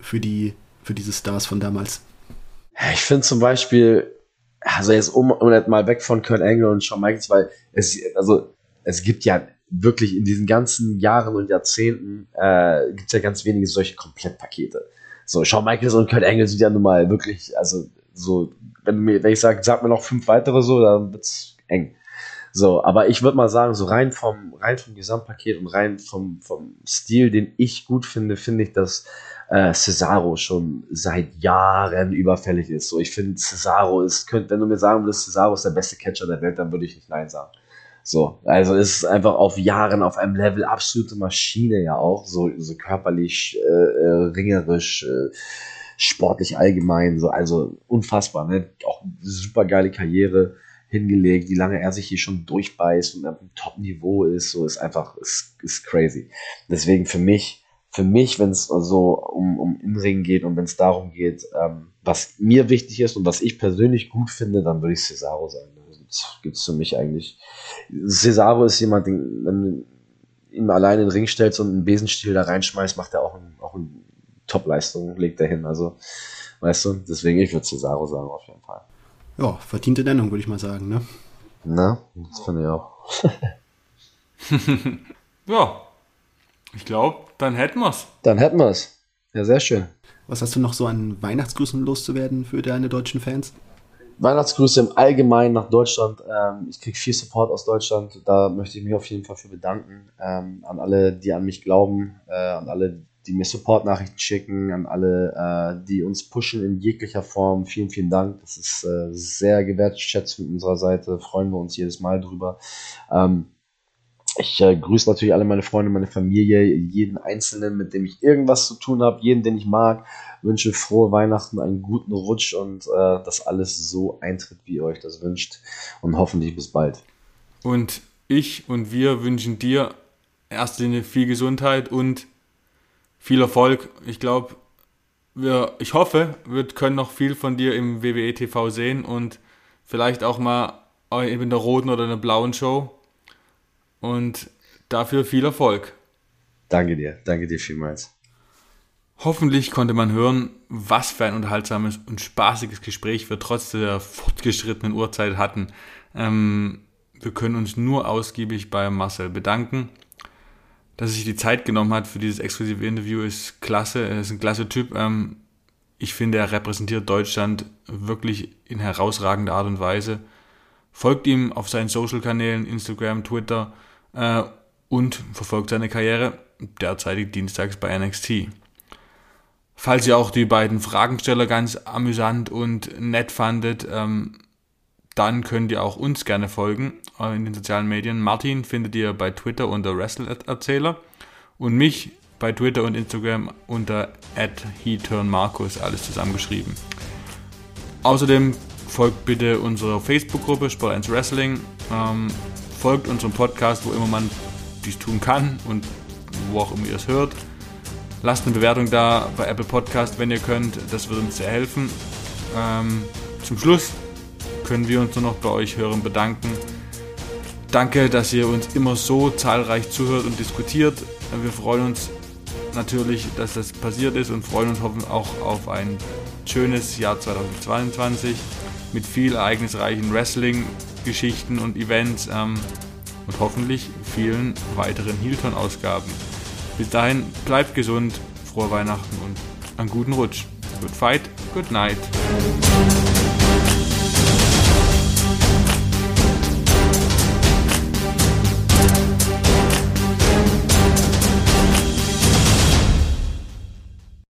für 0.00 0.20
die 0.20 0.54
für 0.82 0.94
diese 0.94 1.12
Stars 1.12 1.44
von 1.44 1.60
damals? 1.60 2.00
Ich 2.92 3.00
finde 3.00 3.22
zum 3.22 3.40
Beispiel, 3.40 4.14
also 4.60 4.92
jetzt 4.92 5.10
um, 5.10 5.30
um 5.30 5.50
mal 5.68 5.86
weg 5.86 6.02
von 6.02 6.22
Kurt 6.22 6.40
Angle 6.40 6.70
und 6.70 6.82
Shawn 6.82 7.00
Michaels, 7.00 7.28
weil 7.28 7.50
es, 7.72 7.98
also 8.14 8.54
es 8.84 9.02
gibt 9.02 9.24
ja 9.24 9.46
wirklich 9.68 10.16
in 10.16 10.24
diesen 10.24 10.46
ganzen 10.46 10.98
Jahren 10.98 11.36
und 11.36 11.50
Jahrzehnten 11.50 12.28
äh, 12.32 12.86
gibt 12.94 13.08
es 13.08 13.12
ja 13.12 13.18
ganz 13.18 13.44
wenige 13.44 13.66
solche 13.66 13.96
Komplettpakete. 13.96 14.88
So, 15.28 15.44
Shawn 15.44 15.66
Michaels 15.66 15.92
und 15.92 16.08
Kurt 16.08 16.24
Angle 16.24 16.48
sind 16.48 16.58
ja 16.58 16.70
nun 16.70 16.80
mal 16.80 17.10
wirklich, 17.10 17.56
also 17.58 17.84
so, 18.14 18.50
wenn, 18.84 18.98
mir, 19.00 19.22
wenn 19.22 19.34
ich 19.34 19.40
sage, 19.40 19.62
sag 19.62 19.82
mir 19.82 19.90
noch 19.90 20.02
fünf 20.02 20.26
weitere 20.26 20.62
so, 20.62 20.80
dann 20.80 21.12
wird's 21.12 21.54
eng. 21.66 21.94
So, 22.54 22.82
aber 22.82 23.08
ich 23.08 23.22
würde 23.22 23.36
mal 23.36 23.50
sagen, 23.50 23.74
so 23.74 23.84
rein 23.84 24.10
vom, 24.10 24.54
rein 24.58 24.78
vom 24.78 24.94
Gesamtpaket 24.94 25.60
und 25.60 25.66
rein 25.66 25.98
vom, 25.98 26.40
vom 26.40 26.76
Stil, 26.86 27.30
den 27.30 27.52
ich 27.58 27.84
gut 27.84 28.06
finde, 28.06 28.36
finde 28.36 28.64
ich, 28.64 28.72
dass 28.72 29.04
äh, 29.50 29.74
Cesaro 29.74 30.36
schon 30.36 30.84
seit 30.90 31.36
Jahren 31.36 32.14
überfällig 32.14 32.70
ist. 32.70 32.88
So, 32.88 32.98
ich 32.98 33.10
finde, 33.10 33.36
Cesaro 33.36 34.00
ist, 34.00 34.28
könnt, 34.28 34.48
wenn 34.48 34.60
du 34.60 34.66
mir 34.66 34.78
sagen 34.78 35.04
würdest, 35.04 35.26
Cesaro 35.26 35.52
ist 35.52 35.66
der 35.66 35.70
beste 35.70 35.96
Catcher 35.96 36.26
der 36.26 36.40
Welt, 36.40 36.58
dann 36.58 36.72
würde 36.72 36.86
ich 36.86 36.96
nicht 36.96 37.10
Nein 37.10 37.28
sagen. 37.28 37.52
So, 38.10 38.40
also 38.46 38.74
es 38.74 38.96
ist 38.96 39.04
einfach 39.04 39.34
auf 39.34 39.58
Jahren 39.58 40.02
auf 40.02 40.16
einem 40.16 40.34
Level 40.34 40.64
absolute 40.64 41.14
Maschine 41.16 41.82
ja 41.82 41.94
auch, 41.94 42.24
so, 42.24 42.50
so 42.56 42.74
körperlich, 42.74 43.58
äh, 43.62 43.68
äh, 43.68 44.30
ringerisch, 44.34 45.04
äh, 45.04 45.36
sportlich 45.98 46.56
allgemein, 46.56 47.20
so, 47.20 47.28
also 47.28 47.76
unfassbar, 47.86 48.48
ne? 48.48 48.70
Auch 48.86 49.04
super 49.20 49.66
geile 49.66 49.90
Karriere 49.90 50.54
hingelegt, 50.88 51.50
wie 51.50 51.54
lange 51.54 51.82
er 51.82 51.92
sich 51.92 52.08
hier 52.08 52.16
schon 52.16 52.46
durchbeißt 52.46 53.16
und 53.16 53.26
auf 53.26 53.40
einem 53.40 53.50
Top-Niveau 53.54 54.24
ist, 54.24 54.52
so 54.52 54.64
ist 54.64 54.78
einfach, 54.78 55.18
ist, 55.18 55.58
ist 55.62 55.84
crazy. 55.84 56.30
Deswegen 56.70 57.04
für 57.04 57.18
mich, 57.18 57.62
für 57.90 58.04
mich, 58.04 58.38
wenn 58.38 58.48
es 58.48 58.68
so 58.68 59.18
um, 59.18 59.60
um 59.60 59.80
Inringen 59.82 60.22
geht 60.22 60.44
und 60.44 60.56
wenn 60.56 60.64
es 60.64 60.78
darum 60.78 61.12
geht, 61.12 61.44
ähm, 61.62 61.88
was 62.02 62.36
mir 62.38 62.70
wichtig 62.70 63.02
ist 63.02 63.16
und 63.18 63.26
was 63.26 63.42
ich 63.42 63.58
persönlich 63.58 64.08
gut 64.08 64.30
finde, 64.30 64.62
dann 64.62 64.80
würde 64.80 64.94
ich 64.94 65.00
Cesaro 65.00 65.50
sagen 65.50 65.77
gibt 66.42 66.56
es 66.56 66.64
für 66.64 66.72
mich 66.72 66.96
eigentlich. 66.96 67.38
Cesaro 68.06 68.64
ist 68.64 68.80
jemand, 68.80 69.06
den, 69.06 69.44
wenn 69.44 69.62
du 69.62 69.84
ihn 70.50 70.70
alleine 70.70 71.02
in 71.02 71.08
den 71.08 71.12
Ring 71.12 71.26
stellst 71.26 71.60
und 71.60 71.68
einen 71.68 71.84
Besenstiel 71.84 72.34
da 72.34 72.42
reinschmeißt, 72.42 72.96
macht 72.96 73.14
er 73.14 73.22
auch, 73.22 73.34
ein, 73.34 73.56
auch 73.60 73.74
eine 73.74 73.88
Top-Leistung, 74.46 75.16
legt 75.16 75.40
er 75.40 75.48
hin. 75.48 75.64
Also, 75.66 75.96
weißt 76.60 76.84
du, 76.86 76.94
deswegen, 77.08 77.40
ich 77.40 77.52
würde 77.52 77.66
Cesaro 77.66 78.06
sagen, 78.06 78.28
auf 78.28 78.46
jeden 78.46 78.62
Fall. 78.62 78.80
Ja, 79.36 79.54
verdiente 79.54 80.02
Nennung, 80.02 80.30
würde 80.30 80.40
ich 80.40 80.48
mal 80.48 80.58
sagen, 80.58 80.88
ne? 80.88 81.02
Na, 81.64 81.98
das 82.14 82.40
finde 82.40 82.62
ich 82.62 82.66
auch. 82.68 82.98
ja, 85.46 85.82
ich 86.74 86.84
glaube, 86.84 87.18
dann 87.38 87.54
hätten 87.54 87.78
wir 87.78 87.90
es. 87.90 88.06
Dann 88.22 88.38
hätten 88.38 88.58
wir 88.58 88.68
es. 88.68 88.98
Ja, 89.34 89.44
sehr 89.44 89.60
schön. 89.60 89.86
Was 90.26 90.42
hast 90.42 90.56
du 90.56 90.60
noch 90.60 90.72
so 90.72 90.86
an 90.86 91.20
Weihnachtsgrüßen 91.22 91.84
loszuwerden 91.84 92.44
für 92.44 92.62
deine 92.62 92.88
deutschen 92.88 93.20
Fans? 93.20 93.52
Weihnachtsgrüße 94.20 94.80
im 94.80 94.96
Allgemeinen 94.96 95.54
nach 95.54 95.70
Deutschland. 95.70 96.22
Ähm, 96.28 96.66
ich 96.68 96.80
kriege 96.80 96.96
viel 96.96 97.12
Support 97.12 97.50
aus 97.50 97.64
Deutschland. 97.64 98.20
Da 98.24 98.48
möchte 98.48 98.78
ich 98.78 98.84
mich 98.84 98.94
auf 98.94 99.06
jeden 99.06 99.24
Fall 99.24 99.36
für 99.36 99.48
bedanken. 99.48 100.10
Ähm, 100.20 100.64
an 100.66 100.80
alle, 100.80 101.12
die 101.12 101.32
an 101.32 101.44
mich 101.44 101.62
glauben, 101.62 102.20
äh, 102.28 102.34
an 102.34 102.68
alle, 102.68 103.02
die 103.26 103.32
mir 103.32 103.44
Support-Nachrichten 103.44 104.18
schicken, 104.18 104.72
an 104.72 104.86
alle, 104.86 105.34
äh, 105.36 105.86
die 105.86 106.02
uns 106.02 106.28
pushen 106.28 106.64
in 106.64 106.78
jeglicher 106.78 107.22
Form. 107.22 107.66
Vielen, 107.66 107.90
vielen 107.90 108.10
Dank. 108.10 108.40
Das 108.40 108.56
ist 108.56 108.84
äh, 108.84 109.08
sehr 109.12 109.64
gewertschätzt 109.64 110.36
von 110.36 110.48
unserer 110.48 110.76
Seite. 110.76 111.18
Freuen 111.20 111.50
wir 111.50 111.58
uns 111.58 111.76
jedes 111.76 112.00
Mal 112.00 112.20
drüber. 112.20 112.58
Ähm, 113.12 113.46
ich 114.36 114.60
äh, 114.60 114.76
grüße 114.76 115.10
natürlich 115.10 115.34
alle 115.34 115.44
meine 115.44 115.62
Freunde, 115.62 115.90
meine 115.90 116.06
Familie, 116.06 116.62
jeden 116.62 117.18
Einzelnen, 117.18 117.76
mit 117.76 117.92
dem 117.94 118.04
ich 118.04 118.22
irgendwas 118.22 118.68
zu 118.68 118.74
tun 118.74 119.02
habe, 119.02 119.20
jeden, 119.20 119.42
den 119.42 119.56
ich 119.56 119.66
mag 119.66 120.04
wünsche 120.42 120.72
frohe 120.72 121.10
Weihnachten, 121.12 121.60
einen 121.60 121.82
guten 121.82 122.12
Rutsch 122.12 122.54
und 122.54 122.86
äh, 122.86 123.22
dass 123.24 123.46
alles 123.46 123.90
so 123.90 124.18
eintritt, 124.20 124.58
wie 124.64 124.76
ihr 124.76 124.84
euch 124.84 125.00
das 125.00 125.22
wünscht. 125.22 125.60
Und 126.00 126.16
hoffentlich 126.16 126.54
bis 126.54 126.68
bald. 126.68 127.02
Und 127.62 128.00
ich 128.28 128.68
und 128.68 128.92
wir 128.92 129.22
wünschen 129.22 129.58
dir 129.58 129.94
erst 130.50 130.78
Linie 130.78 131.02
viel 131.02 131.26
Gesundheit 131.26 131.90
und 131.90 132.26
viel 133.18 133.40
Erfolg. 133.40 133.88
Ich 134.06 134.20
glaube, 134.20 134.56
wir, 135.34 135.74
ich 135.78 135.94
hoffe, 135.94 136.36
wir 136.46 136.66
können 136.66 136.96
noch 136.96 137.10
viel 137.10 137.34
von 137.34 137.56
dir 137.56 137.74
im 137.74 138.02
WWE 138.02 138.34
TV 138.34 138.70
sehen 138.70 139.04
und 139.04 139.38
vielleicht 139.84 140.24
auch 140.24 140.38
mal 140.38 140.84
eben 141.12 141.44
in 141.44 141.50
der 141.50 141.58
roten 141.58 141.90
oder 141.90 142.04
in 142.04 142.10
der 142.10 142.16
blauen 142.16 142.52
Show. 142.52 142.94
Und 144.00 144.50
dafür 144.88 145.24
viel 145.24 145.44
Erfolg. 145.44 145.92
Danke 146.68 146.96
dir, 146.96 147.18
danke 147.24 147.46
dir 147.46 147.58
vielmals. 147.58 148.17
Hoffentlich 149.20 149.72
konnte 149.72 149.94
man 149.94 150.12
hören, 150.12 150.50
was 150.68 151.10
für 151.10 151.24
ein 151.24 151.34
unterhaltsames 151.34 151.98
und 152.06 152.20
spaßiges 152.20 152.82
Gespräch 152.82 153.28
wir 153.28 153.40
trotz 153.40 153.72
der 153.72 153.98
fortgeschrittenen 153.98 154.92
Uhrzeit 154.92 155.36
hatten. 155.36 155.68
Ähm, 156.14 156.82
wir 157.14 157.32
können 157.32 157.56
uns 157.56 157.76
nur 157.76 158.06
ausgiebig 158.06 158.70
bei 158.70 158.88
Marcel 158.90 159.28
bedanken. 159.28 159.88
Dass 160.96 161.10
er 161.10 161.14
sich 161.14 161.24
die 161.24 161.36
Zeit 161.36 161.64
genommen 161.64 161.92
hat 161.92 162.06
für 162.06 162.20
dieses 162.20 162.38
exklusive 162.38 162.86
Interview 162.86 163.22
ist 163.22 163.60
klasse. 163.60 164.08
Er 164.08 164.20
ist 164.20 164.30
ein 164.30 164.38
klasse 164.38 164.68
Typ. 164.68 164.94
Ähm, 164.94 165.36
ich 165.98 166.14
finde, 166.14 166.38
er 166.38 166.52
repräsentiert 166.52 167.10
Deutschland 167.10 167.66
wirklich 167.86 168.50
in 168.66 168.78
herausragender 168.78 169.54
Art 169.54 169.66
und 169.66 169.80
Weise. 169.80 170.20
Folgt 170.92 171.26
ihm 171.26 171.52
auf 171.52 171.68
seinen 171.68 171.88
Social-Kanälen, 171.88 172.66
Instagram, 172.66 173.24
Twitter 173.24 173.72
äh, 174.12 174.44
und 174.88 175.20
verfolgt 175.32 175.70
seine 175.70 175.88
Karriere 175.88 176.38
derzeitig 176.80 177.32
dienstags 177.32 177.76
bei 177.76 177.96
NXT. 177.98 178.48
Falls 179.80 180.08
ihr 180.08 180.18
auch 180.18 180.32
die 180.32 180.44
beiden 180.44 180.80
Fragensteller 180.80 181.46
ganz 181.46 181.76
amüsant 181.76 182.50
und 182.50 183.00
nett 183.00 183.30
fandet, 183.30 183.86
ähm, 183.88 184.34
dann 185.14 185.44
könnt 185.44 185.70
ihr 185.70 185.84
auch 185.84 185.94
uns 185.94 186.24
gerne 186.24 186.48
folgen 186.48 186.94
äh, 187.20 187.36
in 187.36 187.44
den 187.44 187.54
sozialen 187.54 187.86
Medien. 187.86 188.20
Martin 188.20 188.64
findet 188.64 188.96
ihr 188.96 189.12
bei 189.12 189.30
Twitter 189.30 189.68
unter 189.68 189.96
Wrestlererzähler 189.96 190.96
und 191.58 191.74
mich 191.74 192.10
bei 192.40 192.50
Twitter 192.50 192.82
und 192.82 192.96
Instagram 192.96 193.52
unter 193.68 194.14
@heturnmarkus 194.82 195.78
alles 195.78 196.02
zusammengeschrieben. 196.02 196.74
Außerdem 198.02 198.56
folgt 198.88 199.26
bitte 199.26 199.60
unserer 199.60 200.00
Facebook-Gruppe 200.00 200.70
Sport 200.70 200.94
1 200.96 201.08
Wrestling, 201.08 201.60
ähm, 201.92 202.26
folgt 202.80 203.06
unserem 203.06 203.32
Podcast, 203.32 203.86
wo 203.86 203.92
immer 203.92 204.08
man 204.08 204.28
dies 204.84 204.98
tun 204.98 205.20
kann 205.20 205.60
und 205.68 205.86
wo 206.50 206.58
auch 206.58 206.72
immer 206.72 206.88
ihr 206.88 206.96
es 206.96 207.06
hört. 207.06 207.32
Lasst 208.22 208.46
eine 208.46 208.54
Bewertung 208.54 208.90
da 208.90 209.30
bei 209.36 209.46
Apple 209.46 209.64
Podcast, 209.64 210.18
wenn 210.18 210.30
ihr 210.30 210.40
könnt. 210.40 210.76
Das 210.90 211.08
würde 211.08 211.22
uns 211.22 211.36
sehr 211.36 211.48
helfen. 211.48 211.88
Ähm, 212.56 213.04
zum 213.44 213.58
Schluss 213.58 213.92
können 214.64 214.88
wir 214.88 215.00
uns 215.00 215.14
nur 215.14 215.22
noch 215.22 215.36
bei 215.36 215.48
euch 215.50 215.76
hören 215.76 216.02
bedanken. 216.02 216.50
Danke, 217.70 218.10
dass 218.10 218.32
ihr 218.32 218.48
uns 218.48 218.74
immer 218.74 218.96
so 218.96 219.30
zahlreich 219.30 219.90
zuhört 219.90 220.24
und 220.24 220.38
diskutiert. 220.38 221.00
Wir 221.42 221.52
freuen 221.52 221.86
uns 221.86 222.10
natürlich, 222.74 223.26
dass 223.36 223.54
das 223.54 223.72
passiert 223.72 224.16
ist 224.16 224.30
und 224.30 224.44
freuen 224.44 224.70
uns 224.70 224.80
hoffen 224.80 225.04
auch 225.04 225.40
auf 225.40 225.68
ein 225.68 225.96
schönes 226.44 226.98
Jahr 226.98 227.20
2022 227.20 228.34
mit 228.92 229.06
viel 229.06 229.34
ereignisreichen 229.34 230.12
Wrestling-Geschichten 230.12 231.58
und 231.58 231.76
Events 231.76 232.28
ähm, 232.32 232.54
und 233.26 233.38
hoffentlich 233.38 233.90
vielen 234.14 234.54
weiteren 234.74 235.16
Hilton-Ausgaben. 235.18 236.10
Bis 236.78 236.90
dahin, 236.90 237.24
bleibt 237.44 237.74
gesund, 237.74 238.14
frohe 238.44 238.70
Weihnachten 238.70 239.16
und 239.24 239.36
einen 239.78 239.90
guten 239.90 240.12
Rutsch. 240.12 240.44
Good 240.80 240.92
fight, 240.92 241.22
good 241.52 241.70
night. 241.72 241.98